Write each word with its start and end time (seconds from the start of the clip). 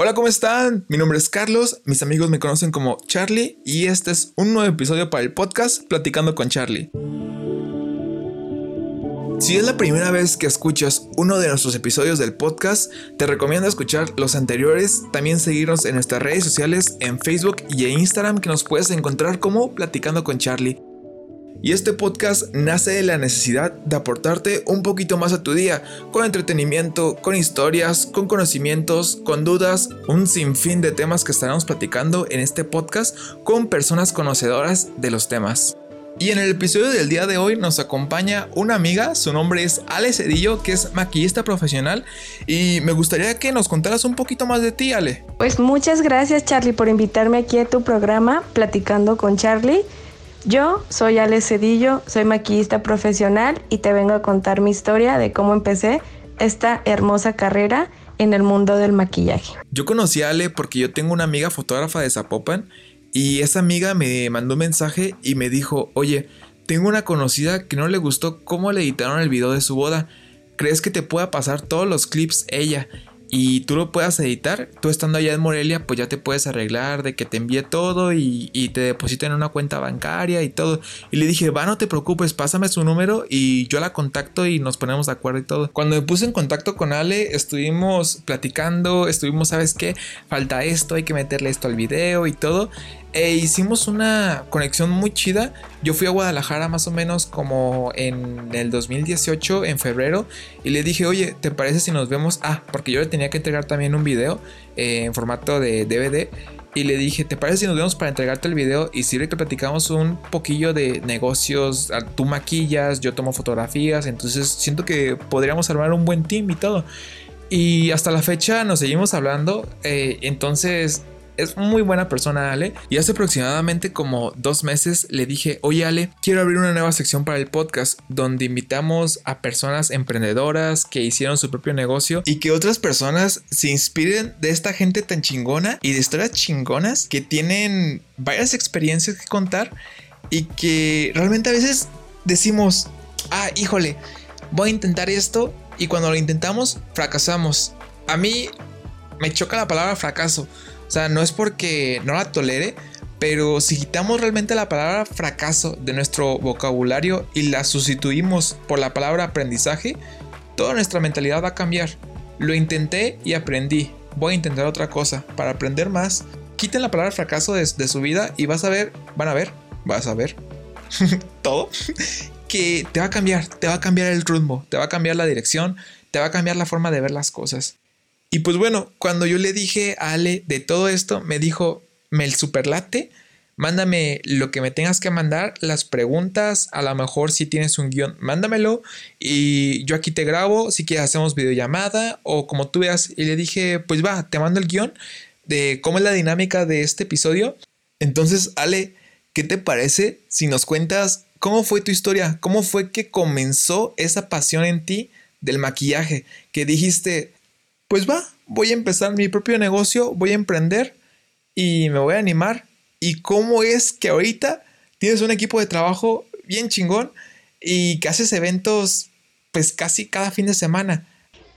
Hola, 0.00 0.14
¿cómo 0.14 0.28
están? 0.28 0.84
Mi 0.86 0.96
nombre 0.96 1.18
es 1.18 1.28
Carlos, 1.28 1.82
mis 1.84 2.04
amigos 2.04 2.30
me 2.30 2.38
conocen 2.38 2.70
como 2.70 2.98
Charlie 3.08 3.58
y 3.64 3.86
este 3.86 4.12
es 4.12 4.32
un 4.36 4.54
nuevo 4.54 4.72
episodio 4.72 5.10
para 5.10 5.24
el 5.24 5.32
podcast 5.32 5.88
Platicando 5.88 6.36
con 6.36 6.48
Charlie. 6.48 6.92
Si 9.40 9.56
es 9.56 9.64
la 9.64 9.76
primera 9.76 10.12
vez 10.12 10.36
que 10.36 10.46
escuchas 10.46 11.08
uno 11.16 11.40
de 11.40 11.48
nuestros 11.48 11.74
episodios 11.74 12.20
del 12.20 12.34
podcast, 12.34 12.92
te 13.18 13.26
recomiendo 13.26 13.66
escuchar 13.66 14.08
los 14.16 14.36
anteriores, 14.36 15.02
también 15.12 15.40
seguirnos 15.40 15.84
en 15.84 15.94
nuestras 15.94 16.22
redes 16.22 16.44
sociales 16.44 16.96
en 17.00 17.18
Facebook 17.18 17.56
y 17.68 17.86
en 17.86 17.98
Instagram 17.98 18.38
que 18.38 18.50
nos 18.50 18.62
puedes 18.62 18.92
encontrar 18.92 19.40
como 19.40 19.74
Platicando 19.74 20.22
con 20.22 20.38
Charlie. 20.38 20.80
Y 21.60 21.72
este 21.72 21.92
podcast 21.92 22.54
nace 22.54 22.92
de 22.92 23.02
la 23.02 23.18
necesidad 23.18 23.72
de 23.72 23.96
aportarte 23.96 24.62
un 24.66 24.84
poquito 24.84 25.18
más 25.18 25.32
a 25.32 25.42
tu 25.42 25.54
día, 25.54 25.82
con 26.12 26.24
entretenimiento, 26.24 27.16
con 27.16 27.34
historias, 27.34 28.06
con 28.06 28.28
conocimientos, 28.28 29.18
con 29.24 29.44
dudas, 29.44 29.88
un 30.06 30.28
sinfín 30.28 30.80
de 30.80 30.92
temas 30.92 31.24
que 31.24 31.32
estaremos 31.32 31.64
platicando 31.64 32.26
en 32.30 32.38
este 32.38 32.62
podcast 32.62 33.16
con 33.42 33.66
personas 33.66 34.12
conocedoras 34.12 34.90
de 34.98 35.10
los 35.10 35.28
temas. 35.28 35.76
Y 36.20 36.30
en 36.30 36.38
el 36.38 36.50
episodio 36.50 36.90
del 36.90 37.08
día 37.08 37.26
de 37.26 37.38
hoy 37.38 37.56
nos 37.56 37.78
acompaña 37.78 38.48
una 38.54 38.74
amiga, 38.76 39.14
su 39.14 39.32
nombre 39.32 39.62
es 39.62 39.82
Ale 39.86 40.12
Cedillo, 40.12 40.62
que 40.62 40.72
es 40.72 40.92
maquillista 40.92 41.44
profesional 41.44 42.04
y 42.46 42.80
me 42.82 42.92
gustaría 42.92 43.38
que 43.38 43.52
nos 43.52 43.68
contaras 43.68 44.04
un 44.04 44.14
poquito 44.14 44.46
más 44.46 44.60
de 44.60 44.72
ti, 44.72 44.92
Ale. 44.92 45.24
Pues 45.38 45.60
muchas 45.60 46.02
gracias 46.02 46.44
Charlie 46.44 46.72
por 46.72 46.88
invitarme 46.88 47.38
aquí 47.38 47.58
a 47.58 47.66
tu 47.66 47.82
programa 47.82 48.42
Platicando 48.52 49.16
con 49.16 49.36
Charlie. 49.36 49.82
Yo 50.48 50.82
soy 50.88 51.18
Ale 51.18 51.42
Cedillo, 51.42 52.00
soy 52.06 52.24
maquillista 52.24 52.82
profesional 52.82 53.60
y 53.68 53.78
te 53.78 53.92
vengo 53.92 54.14
a 54.14 54.22
contar 54.22 54.62
mi 54.62 54.70
historia 54.70 55.18
de 55.18 55.30
cómo 55.30 55.52
empecé 55.52 56.00
esta 56.38 56.80
hermosa 56.86 57.36
carrera 57.36 57.90
en 58.16 58.32
el 58.32 58.42
mundo 58.42 58.78
del 58.78 58.94
maquillaje. 58.94 59.52
Yo 59.72 59.84
conocí 59.84 60.22
a 60.22 60.30
Ale 60.30 60.48
porque 60.48 60.78
yo 60.78 60.90
tengo 60.94 61.12
una 61.12 61.24
amiga 61.24 61.50
fotógrafa 61.50 62.00
de 62.00 62.08
Zapopan 62.08 62.70
y 63.12 63.40
esa 63.40 63.58
amiga 63.58 63.92
me 63.92 64.30
mandó 64.30 64.54
un 64.54 64.60
mensaje 64.60 65.16
y 65.22 65.34
me 65.34 65.50
dijo, 65.50 65.90
oye, 65.92 66.30
tengo 66.64 66.88
una 66.88 67.02
conocida 67.02 67.68
que 67.68 67.76
no 67.76 67.86
le 67.86 67.98
gustó 67.98 68.42
cómo 68.42 68.72
le 68.72 68.80
editaron 68.80 69.20
el 69.20 69.28
video 69.28 69.52
de 69.52 69.60
su 69.60 69.76
boda. 69.76 70.08
¿Crees 70.56 70.80
que 70.80 70.90
te 70.90 71.02
pueda 71.02 71.30
pasar 71.30 71.60
todos 71.60 71.86
los 71.86 72.06
clips 72.06 72.46
ella? 72.48 72.88
Y 73.30 73.60
tú 73.60 73.76
lo 73.76 73.92
puedas 73.92 74.18
editar, 74.20 74.70
tú 74.80 74.88
estando 74.88 75.18
allá 75.18 75.34
en 75.34 75.40
Morelia, 75.40 75.86
pues 75.86 75.98
ya 75.98 76.08
te 76.08 76.18
puedes 76.18 76.46
arreglar 76.46 77.02
de 77.02 77.14
que 77.14 77.24
te 77.24 77.36
envíe 77.36 77.62
todo 77.62 78.12
y, 78.12 78.48
te 78.74 78.80
depositen 78.80 79.30
en 79.30 79.36
una 79.36 79.48
cuenta 79.48 79.78
bancaria 79.78 80.42
y 80.42 80.50
todo. 80.50 80.80
Y 81.10 81.16
le 81.16 81.26
dije, 81.26 81.50
va, 81.50 81.66
no 81.66 81.78
te 81.78 81.86
preocupes, 81.86 82.34
pásame 82.34 82.68
su 82.68 82.84
número 82.84 83.24
y 83.28 83.66
yo 83.68 83.80
la 83.80 83.92
contacto 83.92 84.46
y 84.46 84.58
nos 84.58 84.76
ponemos 84.76 85.06
de 85.06 85.12
acuerdo 85.12 85.40
y 85.40 85.44
todo. 85.44 85.70
Cuando 85.72 85.96
me 85.96 86.02
puse 86.02 86.24
en 86.24 86.32
contacto 86.32 86.76
con 86.76 86.92
Ale, 86.92 87.34
estuvimos 87.34 88.22
platicando, 88.24 89.08
estuvimos, 89.08 89.48
¿sabes 89.48 89.74
qué? 89.74 89.94
Falta 90.28 90.64
esto, 90.64 90.94
hay 90.94 91.02
que 91.02 91.14
meterle 91.14 91.50
esto 91.50 91.68
al 91.68 91.76
video 91.76 92.26
y 92.26 92.32
todo 92.32 92.70
e 93.12 93.32
hicimos 93.32 93.88
una 93.88 94.44
conexión 94.50 94.90
muy 94.90 95.10
chida. 95.12 95.54
Yo 95.82 95.94
fui 95.94 96.06
a 96.06 96.10
Guadalajara 96.10 96.68
más 96.68 96.86
o 96.86 96.90
menos 96.90 97.26
como 97.26 97.90
en 97.94 98.54
el 98.54 98.70
2018, 98.70 99.64
en 99.64 99.78
febrero, 99.78 100.26
y 100.64 100.70
le 100.70 100.82
dije, 100.82 101.06
oye, 101.06 101.34
¿te 101.40 101.50
parece 101.50 101.80
si 101.80 101.90
nos 101.90 102.08
vemos? 102.08 102.40
Ah, 102.42 102.62
porque 102.70 102.92
yo 102.92 103.00
le 103.00 103.06
tenía 103.06 103.30
que 103.30 103.38
entregar 103.38 103.64
también 103.64 103.94
un 103.94 104.04
video 104.04 104.40
eh, 104.76 105.04
en 105.04 105.14
formato 105.14 105.60
de 105.60 105.86
DVD. 105.86 106.28
Y 106.74 106.84
le 106.84 106.96
dije, 106.96 107.24
¿te 107.24 107.36
parece 107.36 107.58
si 107.58 107.66
nos 107.66 107.76
vemos 107.76 107.94
para 107.94 108.10
entregarte 108.10 108.46
el 108.46 108.54
video? 108.54 108.90
Y 108.92 109.04
si 109.04 109.18
que 109.18 109.36
platicamos 109.36 109.90
un 109.90 110.16
poquillo 110.30 110.74
de 110.74 111.00
negocios, 111.00 111.90
ah, 111.92 112.04
tú 112.14 112.24
maquillas, 112.24 113.00
yo 113.00 113.14
tomo 113.14 113.32
fotografías, 113.32 114.06
entonces 114.06 114.48
siento 114.48 114.84
que 114.84 115.16
podríamos 115.16 115.70
armar 115.70 115.92
un 115.92 116.04
buen 116.04 116.22
team 116.24 116.50
y 116.50 116.54
todo. 116.54 116.84
Y 117.50 117.90
hasta 117.90 118.10
la 118.10 118.20
fecha 118.20 118.64
nos 118.64 118.80
seguimos 118.80 119.14
hablando, 119.14 119.66
eh, 119.82 120.18
entonces 120.20 121.02
es 121.38 121.56
muy 121.56 121.82
buena 121.82 122.08
persona 122.08 122.52
Ale 122.52 122.74
y 122.90 122.98
hace 122.98 123.12
aproximadamente 123.12 123.92
como 123.92 124.32
dos 124.36 124.64
meses 124.64 125.06
le 125.08 125.24
dije, 125.24 125.58
oye 125.62 125.84
Ale, 125.84 126.10
quiero 126.20 126.42
abrir 126.42 126.58
una 126.58 126.72
nueva 126.72 126.92
sección 126.92 127.24
para 127.24 127.38
el 127.38 127.46
podcast 127.46 128.00
donde 128.08 128.44
invitamos 128.44 129.20
a 129.24 129.40
personas 129.40 129.90
emprendedoras 129.90 130.84
que 130.84 131.00
hicieron 131.00 131.38
su 131.38 131.50
propio 131.50 131.72
negocio 131.72 132.22
y 132.26 132.40
que 132.40 132.50
otras 132.50 132.78
personas 132.78 133.42
se 133.50 133.70
inspiren 133.70 134.34
de 134.40 134.50
esta 134.50 134.72
gente 134.72 135.02
tan 135.02 135.22
chingona 135.22 135.78
y 135.80 135.92
de 135.92 136.00
historias 136.00 136.32
chingonas 136.32 137.06
que 137.08 137.20
tienen 137.20 138.02
varias 138.16 138.52
experiencias 138.52 139.16
que 139.16 139.26
contar 139.26 139.70
y 140.30 140.42
que 140.44 141.12
realmente 141.14 141.50
a 141.50 141.52
veces 141.52 141.88
decimos, 142.24 142.88
ah, 143.30 143.48
híjole, 143.54 143.96
voy 144.50 144.70
a 144.70 144.72
intentar 144.72 145.08
esto 145.08 145.54
y 145.78 145.86
cuando 145.86 146.10
lo 146.10 146.16
intentamos 146.16 146.78
fracasamos. 146.94 147.72
A 148.08 148.16
mí 148.16 148.48
me 149.20 149.32
choca 149.32 149.56
la 149.56 149.68
palabra 149.68 149.94
fracaso 149.94 150.48
o 150.88 150.90
sea, 150.90 151.08
no 151.10 151.20
es 151.20 151.32
porque 151.32 152.00
no 152.04 152.14
la 152.14 152.32
tolere, 152.32 152.74
pero 153.18 153.60
si 153.60 153.76
quitamos 153.76 154.20
realmente 154.20 154.54
la 154.54 154.68
palabra 154.68 155.04
fracaso 155.04 155.76
de 155.80 155.92
nuestro 155.92 156.38
vocabulario 156.38 157.26
y 157.34 157.42
la 157.42 157.64
sustituimos 157.64 158.56
por 158.66 158.78
la 158.78 158.94
palabra 158.94 159.24
aprendizaje, 159.24 159.96
toda 160.56 160.72
nuestra 160.72 161.00
mentalidad 161.00 161.42
va 161.42 161.48
a 161.48 161.54
cambiar. 161.54 161.90
Lo 162.38 162.54
intenté 162.54 163.18
y 163.24 163.34
aprendí. 163.34 163.90
Voy 164.16 164.32
a 164.32 164.36
intentar 164.36 164.66
otra 164.66 164.88
cosa 164.88 165.24
para 165.36 165.50
aprender 165.50 165.90
más. 165.90 166.24
Quiten 166.56 166.80
la 166.80 166.90
palabra 166.90 167.12
fracaso 167.12 167.54
de, 167.54 167.66
su 167.66 168.00
vida 168.00 168.32
y 168.36 168.46
vas 168.46 168.64
a 168.64 168.68
ver, 168.68 168.92
van 169.14 169.28
a 169.28 169.34
ver, 169.34 169.50
vas 169.84 170.06
a 170.06 170.14
ver 170.14 170.34
todo 171.42 171.70
que 172.48 172.86
te 172.92 173.00
va 173.00 173.06
a 173.06 173.10
cambiar, 173.10 173.46
te 173.46 173.66
va 173.66 173.74
a 173.74 173.80
cambiar 173.80 174.12
el 174.12 174.22
rumbo, 174.22 174.64
te 174.68 174.76
va 174.76 174.84
a 174.84 174.88
cambiar 174.88 175.16
la 175.16 175.26
dirección, 175.26 175.76
te 176.10 176.18
va 176.18 176.26
a 176.26 176.30
cambiar 176.30 176.56
la 176.56 176.66
forma 176.66 176.90
de 176.90 177.00
ver 177.00 177.10
las 177.10 177.30
cosas. 177.30 177.77
Y 178.30 178.40
pues 178.40 178.56
bueno, 178.56 178.92
cuando 178.98 179.26
yo 179.26 179.38
le 179.38 179.52
dije 179.52 179.96
a 179.98 180.12
Ale 180.12 180.44
de 180.46 180.60
todo 180.60 180.88
esto, 180.88 181.22
me 181.22 181.38
dijo, 181.38 181.82
me 182.10 182.30
superlate, 182.30 183.10
mándame 183.56 184.20
lo 184.24 184.50
que 184.50 184.60
me 184.60 184.70
tengas 184.70 185.00
que 185.00 185.10
mandar, 185.10 185.54
las 185.60 185.84
preguntas, 185.84 186.68
a 186.72 186.82
lo 186.82 186.94
mejor 186.94 187.32
si 187.32 187.46
tienes 187.46 187.78
un 187.78 187.90
guion, 187.90 188.16
mándamelo 188.20 188.82
y 189.18 189.84
yo 189.84 189.96
aquí 189.96 190.10
te 190.10 190.24
grabo, 190.24 190.70
si 190.70 190.84
quieres 190.84 191.04
hacemos 191.04 191.34
videollamada 191.34 192.20
o 192.22 192.46
como 192.46 192.68
tú 192.68 192.80
veas. 192.80 193.12
Y 193.16 193.24
le 193.24 193.34
dije, 193.34 193.80
pues 193.80 194.04
va, 194.04 194.28
te 194.28 194.38
mando 194.38 194.60
el 194.60 194.68
guion 194.68 194.92
de 195.46 195.80
cómo 195.82 195.98
es 195.98 196.04
la 196.04 196.12
dinámica 196.12 196.66
de 196.66 196.82
este 196.82 197.04
episodio. 197.04 197.56
Entonces, 197.98 198.52
Ale, 198.56 198.94
¿qué 199.32 199.42
te 199.42 199.58
parece 199.58 200.20
si 200.28 200.46
nos 200.46 200.66
cuentas 200.66 201.24
cómo 201.38 201.64
fue 201.64 201.80
tu 201.80 201.90
historia? 201.90 202.38
¿Cómo 202.40 202.62
fue 202.62 202.92
que 202.92 203.10
comenzó 203.10 203.94
esa 203.96 204.28
pasión 204.28 204.64
en 204.64 204.84
ti 204.84 205.10
del 205.40 205.58
maquillaje? 205.58 206.26
Que 206.52 206.64
dijiste, 206.64 207.32
pues 207.88 208.08
va, 208.08 208.22
voy 208.46 208.70
a 208.70 208.74
empezar 208.74 209.14
mi 209.14 209.28
propio 209.28 209.58
negocio, 209.58 210.14
voy 210.14 210.30
a 210.30 210.34
emprender 210.34 210.96
y 211.54 211.88
me 211.90 211.98
voy 211.98 212.14
a 212.14 212.18
animar. 212.18 212.66
¿Y 213.00 213.22
cómo 213.22 213.62
es 213.62 213.92
que 213.92 214.10
ahorita 214.10 214.62
tienes 214.98 215.22
un 215.22 215.30
equipo 215.30 215.58
de 215.58 215.66
trabajo 215.66 216.26
bien 216.44 216.68
chingón 216.68 217.12
y 217.60 217.98
que 218.00 218.08
haces 218.08 218.32
eventos 218.32 219.10
pues 219.52 219.72
casi 219.72 220.06
cada 220.06 220.30
fin 220.30 220.46
de 220.46 220.54
semana? 220.54 221.07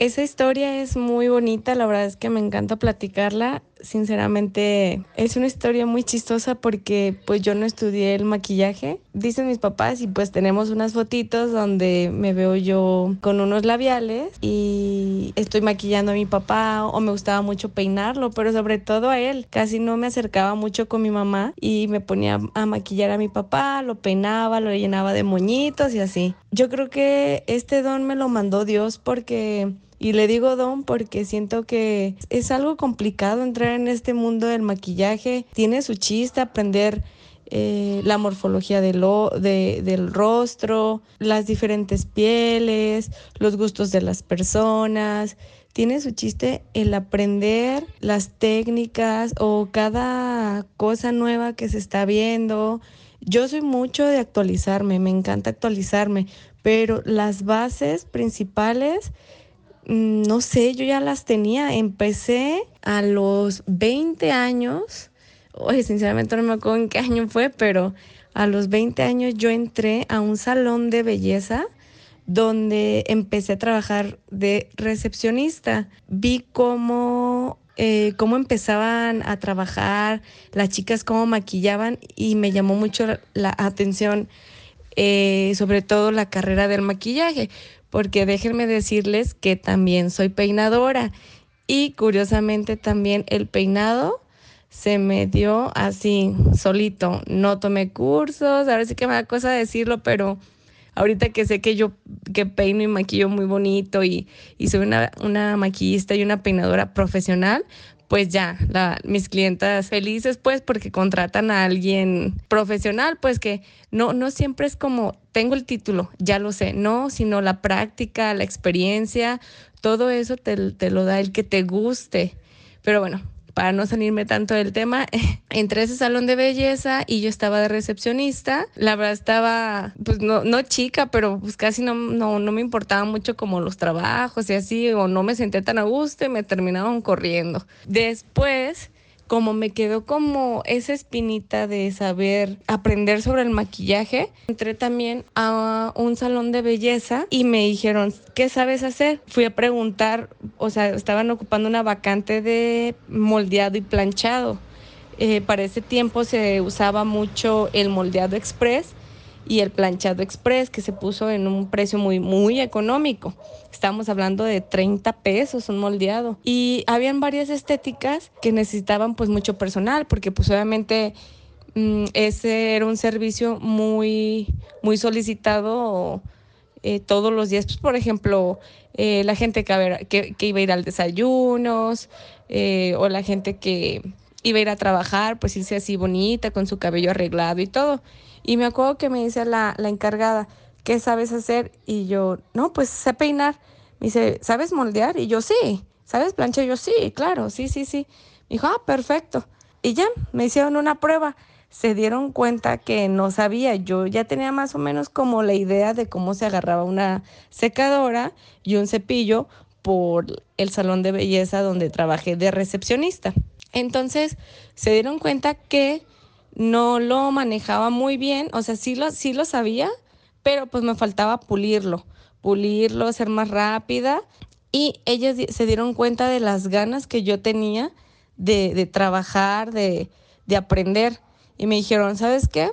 Esa 0.02 0.24
historia 0.24 0.82
es 0.82 0.98
muy 0.98 1.28
bonita, 1.28 1.76
la 1.76 1.86
verdad 1.86 2.06
es 2.06 2.16
que 2.16 2.32
me 2.32 2.40
encanta 2.40 2.76
platicarla. 2.78 3.62
Sinceramente 3.82 5.06
es 5.16 5.36
una 5.36 5.46
historia 5.46 5.86
muy 5.86 6.04
chistosa 6.04 6.56
porque 6.56 7.16
pues 7.28 7.44
yo 7.44 7.54
no 7.54 7.68
estudié 7.68 8.16
el 8.16 8.26
maquillaje, 8.26 9.00
dicen 9.14 9.48
mis 9.48 9.60
papás 9.60 10.02
y 10.02 10.08
pues 10.08 10.32
tenemos 10.32 10.72
unas 10.72 10.94
fotitos 10.94 11.52
donde 11.52 12.10
me 12.12 12.34
veo 12.34 12.56
yo 12.56 13.16
con 13.22 13.42
unos 13.42 13.64
labiales 13.64 14.30
y 14.42 15.34
estoy 15.36 15.62
maquillando 15.62 16.14
a 16.14 16.16
mi 16.16 16.26
papá 16.26 16.84
o 16.88 17.00
me 17.00 17.12
gustaba 17.12 17.44
mucho 17.44 17.70
peinarlo, 17.70 18.32
pero 18.32 18.52
sobre 18.52 18.80
todo 18.80 19.12
a 19.12 19.20
él. 19.20 19.46
Casi 19.52 19.78
no 19.78 19.98
me 19.98 20.08
acercaba 20.08 20.56
mucho 20.56 20.90
con 20.90 21.04
mi 21.04 21.12
mamá 21.12 21.54
y 21.62 21.88
me 21.90 22.02
ponía 22.02 22.40
a 22.56 22.66
maquillar 22.66 23.12
a 23.12 23.20
mi 23.20 23.28
papá, 23.28 23.84
lo 23.84 23.94
peinaba, 23.94 24.62
lo 24.62 24.74
llenaba 24.74 25.14
de 25.14 25.22
moñitos 25.22 25.94
y 25.94 26.00
así. 26.00 26.34
Yo 26.50 26.70
creo 26.70 26.90
que 26.90 27.44
este 27.46 27.84
don 27.84 28.04
me 28.08 28.16
lo 28.16 28.30
mandó 28.30 28.66
Dios 28.66 28.98
porque 28.98 29.76
y 30.02 30.14
le 30.14 30.26
digo 30.26 30.56
don 30.56 30.84
porque 30.84 31.26
siento 31.26 31.64
que 31.64 32.16
es 32.32 32.50
algo 32.50 32.76
complicado 32.76 33.44
entrar 33.44 33.76
en 33.76 33.88
este 33.88 34.16
mundo 34.16 34.48
del 34.48 34.64
maquillaje. 34.64 35.46
Tiene 35.54 35.84
su 35.84 35.94
chiste 35.94 36.42
aprender 36.42 37.04
eh, 37.46 38.02
la 38.04 38.18
morfología 38.18 38.82
del, 38.82 39.06
del 39.42 40.12
rostro, 40.12 41.04
las 41.20 41.46
diferentes 41.46 42.08
pieles, 42.08 43.12
los 43.38 43.58
gustos 43.58 43.92
de 43.92 44.02
las 44.02 44.24
personas. 44.24 45.38
Tiene 45.72 46.02
su 46.02 46.10
chiste 46.12 46.64
el 46.74 46.96
aprender 46.96 47.86
las 48.00 48.30
técnicas 48.40 49.36
o 49.40 49.68
cada 49.70 50.66
cosa 50.78 51.12
nueva 51.12 51.54
que 51.54 51.70
se 51.70 51.78
está 51.78 52.06
viendo. 52.06 52.82
Yo 53.20 53.48
soy 53.48 53.62
mucho 53.62 54.08
de 54.08 54.18
actualizarme, 54.18 54.98
me 54.98 55.12
encanta 55.12 55.52
actualizarme, 55.52 56.26
pero 56.64 57.04
las 57.06 57.46
bases 57.46 58.06
principales 58.06 59.12
no 59.86 60.42
sé, 60.42 60.74
yo 60.74 60.86
ya 60.86 61.00
las 61.00 61.26
tenía. 61.26 61.76
Empecé 61.76 62.64
a 62.82 63.02
los 63.02 63.64
20 63.68 64.32
años. 64.32 65.12
Oye, 65.54 65.84
sinceramente 65.84 66.36
no 66.38 66.44
me 66.44 66.54
acuerdo 66.54 66.78
en 66.78 66.90
qué 66.90 67.00
año 67.00 67.28
fue, 67.28 67.50
pero 67.50 67.94
a 68.34 68.48
los 68.48 68.70
20 68.70 69.04
años 69.04 69.34
yo 69.36 69.50
entré 69.50 70.06
a 70.10 70.22
un 70.22 70.38
salón 70.38 70.90
de 70.90 71.04
belleza 71.04 71.66
donde 72.28 73.04
empecé 73.08 73.54
a 73.54 73.60
trabajar 73.60 74.20
de 74.30 74.70
recepcionista. 74.78 75.90
Vi 76.08 76.46
cómo 76.54 77.60
eh, 77.78 78.14
cómo 78.18 78.36
empezaban 78.36 79.28
a 79.28 79.40
trabajar, 79.40 80.22
las 80.52 80.70
chicas 80.70 81.04
cómo 81.04 81.26
maquillaban 81.26 82.00
y 82.16 82.36
me 82.36 82.52
llamó 82.52 82.76
mucho 82.76 83.08
la 83.34 83.56
atención, 83.58 84.28
eh, 84.96 85.54
sobre 85.56 85.82
todo 85.82 86.12
la 86.12 86.30
carrera 86.30 86.68
del 86.68 86.82
maquillaje, 86.82 87.50
porque 87.92 88.26
déjenme 88.26 88.66
decirles 88.66 89.36
que 89.36 89.56
también 89.56 90.10
soy 90.10 90.30
peinadora 90.30 91.12
y 91.68 91.92
curiosamente 91.92 92.78
también 92.78 93.24
el 93.28 93.46
peinado 93.46 94.22
se 94.70 94.98
me 94.98 95.28
dio 95.28 95.72
así, 95.76 96.34
solito. 96.58 97.22
No 97.28 97.60
tomé 97.60 97.92
cursos, 97.92 98.68
ahora 98.68 98.86
sí 98.86 98.96
que 98.96 99.06
me 99.06 99.14
da 99.14 99.26
cosa 99.26 99.52
decirlo, 99.52 100.02
pero 100.02 100.40
ahorita 100.96 101.30
que 101.30 101.46
sé 101.46 101.60
que 101.62 101.76
yo 101.76 101.92
que 102.34 102.46
peino 102.46 102.82
y 102.82 102.88
maquillo 102.88 103.28
muy 103.28 103.46
bonito 103.46 104.04
y, 104.04 104.28
y 104.58 104.70
soy 104.70 104.80
una, 104.82 105.12
una 105.22 105.58
maquillista 105.58 106.16
y 106.16 106.24
una 106.24 106.42
peinadora 106.42 106.94
profesional, 106.94 107.66
pues 108.12 108.28
ya, 108.28 108.58
la, 108.68 109.00
mis 109.06 109.30
clientas 109.30 109.88
felices 109.88 110.36
pues 110.36 110.60
porque 110.60 110.92
contratan 110.92 111.50
a 111.50 111.64
alguien 111.64 112.34
profesional, 112.50 113.18
pues 113.22 113.40
que 113.40 113.62
no, 113.90 114.12
no 114.12 114.32
siempre 114.32 114.68
es 114.68 114.76
como, 114.76 115.18
tengo 115.32 115.56
el 115.56 115.64
título, 115.64 116.10
ya 116.20 116.38
lo 116.38 116.52
sé, 116.52 116.74
no, 116.74 117.10
sino 117.10 117.40
la 117.40 117.62
práctica, 117.62 118.34
la 118.34 118.44
experiencia, 118.44 119.40
todo 119.80 120.10
eso 120.10 120.36
te, 120.36 120.74
te 120.74 120.92
lo 120.92 121.06
da 121.06 121.22
el 121.22 121.32
que 121.32 121.44
te 121.44 121.64
guste. 121.64 122.36
Pero 122.82 123.00
bueno, 123.00 123.22
para 123.54 123.72
no 123.72 123.86
salirme 123.86 124.26
tanto 124.26 124.54
del 124.54 124.74
tema, 124.74 125.06
entré 125.50 125.84
ese 125.84 125.96
salón 125.96 126.28
de 126.28 126.36
belleza 126.36 127.04
y 127.08 127.22
yo 127.22 127.30
estaba 127.30 127.60
de 127.60 127.68
recepcionista. 127.68 128.68
La 128.76 128.96
verdad 128.96 129.14
estaba, 129.14 129.94
pues 130.04 130.20
no, 130.20 130.44
no 130.44 130.62
chica, 130.62 131.08
pero 131.08 131.40
pues 131.40 131.58
casi 131.58 131.82
no, 131.82 131.94
no, 131.94 132.40
no 132.40 132.52
me 132.52 132.62
importaba 132.62 133.04
mucho 133.04 133.36
como 133.36 133.62
los 133.62 133.78
trabajos 133.78 134.50
y 134.50 134.54
así, 134.54 134.92
o 134.92 135.08
no 135.08 135.24
me 135.24 135.36
senté 135.36 135.62
tan 135.62 135.78
a 135.78 135.84
gusto 135.84 136.26
y 136.26 136.30
me 136.30 136.44
terminaban 136.44 137.02
corriendo. 137.02 137.66
Después 137.88 138.92
como 139.32 139.54
me 139.54 139.70
quedó 139.70 140.06
como 140.06 140.62
esa 140.66 140.92
espinita 140.92 141.66
de 141.66 141.90
saber 141.94 142.58
aprender 142.68 143.22
sobre 143.22 143.44
el 143.44 143.50
maquillaje, 143.50 144.30
entré 144.50 144.74
también 144.74 145.24
a 145.36 145.94
un 145.96 146.18
salón 146.18 146.52
de 146.52 146.62
belleza 146.62 147.28
y 147.30 147.46
me 147.46 147.60
dijeron, 147.60 148.14
¿qué 148.36 148.50
sabes 148.50 148.84
hacer? 148.84 149.22
Fui 149.28 149.46
a 149.46 149.56
preguntar, 149.56 150.28
o 150.58 150.70
sea, 150.70 150.90
estaban 150.90 151.32
ocupando 151.32 151.70
una 151.70 151.82
vacante 151.82 152.42
de 152.42 152.94
moldeado 153.08 153.78
y 153.78 153.82
planchado. 153.82 154.60
Eh, 155.18 155.40
para 155.40 155.64
ese 155.64 155.80
tiempo 155.80 156.26
se 156.26 156.60
usaba 156.60 157.06
mucho 157.06 157.70
el 157.72 157.88
moldeado 157.88 158.36
express 158.36 158.96
y 159.48 159.60
el 159.60 159.72
planchado 159.72 160.22
express 160.22 160.70
que 160.70 160.82
se 160.82 160.94
puso 160.94 161.30
en 161.30 161.48
un 161.48 161.70
precio 161.70 162.00
muy, 162.00 162.20
muy 162.20 162.60
económico. 162.60 163.34
Estamos 163.72 164.10
hablando 164.10 164.44
de 164.44 164.62
30 164.62 165.12
pesos 165.14 165.70
un 165.70 165.80
moldeado. 165.80 166.38
Y 166.44 166.84
habían 166.88 167.20
varias 167.20 167.50
estéticas 167.50 168.32
que 168.42 168.52
necesitaban 168.52 169.16
pues 169.16 169.30
mucho 169.30 169.58
personal 169.58 170.06
porque 170.06 170.32
pues 170.32 170.50
obviamente 170.50 171.14
mm, 171.76 172.06
ese 172.14 172.76
era 172.76 172.86
un 172.86 172.98
servicio 172.98 173.60
muy, 173.60 174.48
muy 174.84 174.98
solicitado 174.98 176.22
eh, 176.84 177.00
todos 177.00 177.32
los 177.32 177.50
días. 177.50 177.66
Pues, 177.66 177.78
por 177.78 177.96
ejemplo, 177.96 178.60
eh, 178.94 179.24
la 179.24 179.36
gente 179.36 179.64
que, 179.64 180.36
que, 180.38 180.46
iba 180.46 180.60
a 180.60 180.62
ir 180.62 180.72
al 180.72 180.84
desayunos 180.84 182.10
eh, 182.50 182.96
o 182.98 183.08
la 183.08 183.24
gente 183.24 183.58
que 183.58 184.02
iba 184.44 184.58
a 184.58 184.62
ir 184.62 184.70
a 184.70 184.76
trabajar, 184.76 185.40
pues 185.40 185.56
irse 185.56 185.76
así 185.76 185.96
bonita, 185.96 186.52
con 186.52 186.68
su 186.68 186.78
cabello 186.80 187.12
arreglado 187.12 187.62
y 187.62 187.68
todo. 187.68 188.02
Y 188.44 188.58
me 188.58 188.66
acuerdo 188.66 188.98
que 188.98 189.10
me 189.10 189.24
dice 189.24 189.46
la, 189.46 189.76
la 189.78 189.90
encargada, 189.90 190.48
¿qué 190.84 191.00
sabes 191.00 191.32
hacer? 191.32 191.72
Y 191.86 192.08
yo, 192.08 192.38
no, 192.54 192.74
pues 192.74 192.90
sé 192.90 193.14
peinar. 193.14 193.60
Me 194.00 194.08
dice, 194.08 194.40
¿sabes 194.42 194.74
moldear? 194.74 195.18
Y 195.18 195.28
yo, 195.28 195.42
sí. 195.42 195.86
¿Sabes 196.06 196.34
planchar? 196.34 196.66
Yo, 196.66 196.76
sí, 196.76 197.14
claro, 197.16 197.50
sí, 197.50 197.70
sí, 197.70 197.86
sí. 197.86 198.06
Me 198.50 198.56
dijo, 198.56 198.68
ah, 198.68 198.82
perfecto. 198.86 199.46
Y 199.82 199.94
ya, 199.94 200.08
me 200.34 200.46
hicieron 200.46 200.76
una 200.76 201.00
prueba. 201.00 201.38
Se 201.70 201.96
dieron 201.96 202.34
cuenta 202.34 202.78
que 202.78 203.08
no 203.08 203.32
sabía. 203.32 203.76
Yo 203.76 204.08
ya 204.08 204.26
tenía 204.26 204.52
más 204.52 204.76
o 204.76 204.78
menos 204.78 205.08
como 205.08 205.42
la 205.42 205.54
idea 205.54 205.94
de 205.94 206.10
cómo 206.10 206.34
se 206.34 206.46
agarraba 206.46 206.84
una 206.84 207.24
secadora 207.50 208.34
y 208.62 208.76
un 208.76 208.88
cepillo 208.88 209.48
por 209.82 210.44
el 210.58 210.70
salón 210.70 211.02
de 211.02 211.14
belleza 211.14 211.62
donde 211.62 211.90
trabajé 211.90 212.36
de 212.36 212.52
recepcionista. 212.52 213.34
Entonces 213.72 214.36
se 214.76 214.92
dieron 214.92 215.18
cuenta 215.18 215.56
que 215.56 216.04
no 216.56 217.00
lo 217.00 217.32
manejaba 217.32 217.90
muy 217.90 218.18
bien, 218.18 218.50
o 218.54 218.62
sea, 218.62 218.76
sí 218.76 218.96
lo, 218.96 219.12
sí 219.12 219.34
lo 219.34 219.46
sabía, 219.46 219.90
pero 220.44 220.68
pues 220.68 220.84
me 220.84 220.96
faltaba 220.96 221.40
pulirlo, 221.40 222.06
pulirlo, 222.42 223.12
ser 223.14 223.30
más 223.30 223.50
rápida. 223.50 224.22
Y 224.72 225.02
ellas 225.06 225.36
se 225.50 225.66
dieron 225.66 225.94
cuenta 225.94 226.30
de 226.30 226.40
las 226.40 226.68
ganas 226.68 227.08
que 227.08 227.24
yo 227.24 227.42
tenía 227.42 227.92
de, 228.38 228.74
de 228.74 228.86
trabajar, 228.86 229.72
de, 229.72 230.10
de 230.46 230.56
aprender. 230.56 231.20
Y 231.58 231.68
me 231.68 231.76
dijeron, 231.76 232.18
¿sabes 232.18 232.48
qué? 232.48 232.72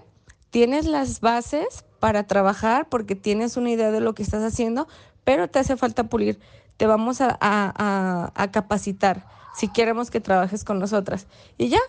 Tienes 0.50 0.86
las 0.86 1.20
bases 1.20 1.84
para 1.98 2.26
trabajar 2.26 2.88
porque 2.88 3.16
tienes 3.16 3.56
una 3.56 3.70
idea 3.70 3.90
de 3.90 4.00
lo 4.00 4.14
que 4.14 4.22
estás 4.22 4.42
haciendo, 4.42 4.88
pero 5.24 5.48
te 5.48 5.58
hace 5.58 5.76
falta 5.76 6.04
pulir. 6.04 6.38
Te 6.76 6.86
vamos 6.86 7.20
a, 7.20 7.36
a, 7.40 8.32
a, 8.34 8.50
capacitar 8.50 9.26
si 9.56 9.68
queremos 9.68 10.10
que 10.10 10.20
trabajes 10.20 10.64
con 10.64 10.78
nosotras. 10.78 11.26
Y 11.58 11.68
ya, 11.68 11.80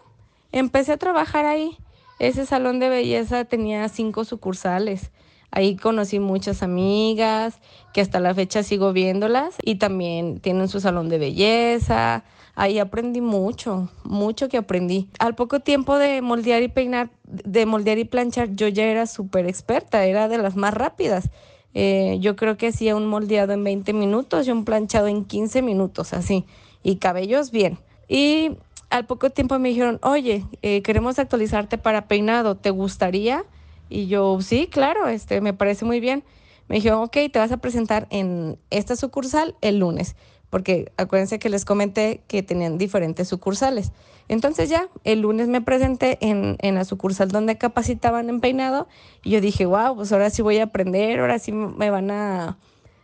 empecé 0.52 0.94
a 0.94 0.98
trabajar 0.98 1.46
ahí. 1.46 1.78
Ese 2.20 2.46
salón 2.46 2.80
de 2.80 2.90
belleza 2.90 3.46
tenía 3.46 3.88
cinco 3.90 4.26
sucursales. 4.26 5.12
Ahí 5.52 5.76
conocí 5.76 6.20
muchas 6.20 6.62
amigas 6.62 7.60
que 7.94 8.02
hasta 8.02 8.20
la 8.20 8.36
fecha 8.36 8.62
sigo 8.62 8.94
viéndolas 8.94 9.56
y 9.64 9.76
también 9.76 10.40
tienen 10.40 10.68
su 10.68 10.80
salón 10.80 11.10
de 11.10 11.18
belleza. 11.18 12.24
Ahí 12.56 12.78
aprendí 12.78 13.22
mucho, 13.22 13.90
mucho 14.04 14.50
que 14.50 14.58
aprendí. 14.58 15.10
Al 15.18 15.34
poco 15.34 15.62
tiempo 15.62 15.98
de 15.98 16.22
moldear 16.22 16.62
y 16.62 16.68
peinar, 16.68 17.10
de 17.24 17.66
moldear 17.66 17.98
y 17.98 18.06
planchar, 18.06 18.54
yo 18.54 18.68
ya 18.68 18.84
era 18.84 19.08
súper 19.08 19.48
experta, 19.48 20.06
era 20.06 20.28
de 20.28 20.38
las 20.38 20.56
más 20.56 20.74
rápidas. 20.74 21.30
Eh, 21.74 22.18
yo 22.20 22.36
creo 22.36 22.58
que 22.58 22.68
hacía 22.68 22.96
un 22.96 23.08
moldeado 23.08 23.54
en 23.54 23.64
20 23.64 23.94
minutos 23.94 24.48
y 24.48 24.52
un 24.52 24.66
planchado 24.66 25.08
en 25.08 25.26
15 25.26 25.62
minutos, 25.62 26.14
así. 26.14 26.46
Y 26.84 26.98
cabellos 26.98 27.52
bien. 27.52 27.80
Y 28.08 28.58
al 28.90 29.06
poco 29.06 29.30
tiempo 29.30 29.60
me 29.60 29.70
dijeron, 29.70 30.00
oye, 30.02 30.46
eh, 30.62 30.82
queremos 30.82 31.20
actualizarte 31.20 31.78
para 31.78 32.08
peinado, 32.08 32.56
¿te 32.56 32.70
gustaría? 32.72 33.44
Y 33.90 34.08
yo, 34.08 34.42
sí, 34.42 34.68
claro, 34.68 35.08
este, 35.08 35.42
me 35.42 35.54
parece 35.54 35.86
muy 35.86 36.00
bien. 36.00 36.24
Me 36.68 36.76
dijeron, 36.76 37.04
ok, 37.04 37.18
te 37.32 37.40
vas 37.40 37.52
a 37.52 37.58
presentar 37.58 38.08
en 38.12 38.58
esta 38.70 38.96
sucursal 38.96 39.56
el 39.62 39.80
lunes, 39.80 40.16
porque 40.50 40.92
acuérdense 40.98 41.40
que 41.40 41.50
les 41.50 41.66
comenté 41.66 42.22
que 42.28 42.44
tenían 42.44 42.78
diferentes 42.78 43.28
sucursales. 43.28 43.92
Entonces 44.28 44.70
ya, 44.70 44.88
el 45.04 45.22
lunes 45.22 45.48
me 45.48 45.62
presenté 45.62 46.20
en, 46.22 46.58
en 46.60 46.76
la 46.76 46.86
sucursal 46.86 47.30
donde 47.30 47.58
capacitaban 47.58 48.30
en 48.30 48.40
peinado 48.40 48.88
y 49.24 49.32
yo 49.32 49.42
dije, 49.42 49.66
wow, 49.66 49.96
pues 49.96 50.12
ahora 50.12 50.30
sí 50.30 50.44
voy 50.44 50.60
a 50.60 50.66
aprender, 50.66 51.20
ahora 51.20 51.40
sí 51.40 51.52
me 51.52 51.90
van 51.90 52.12
a, 52.12 52.60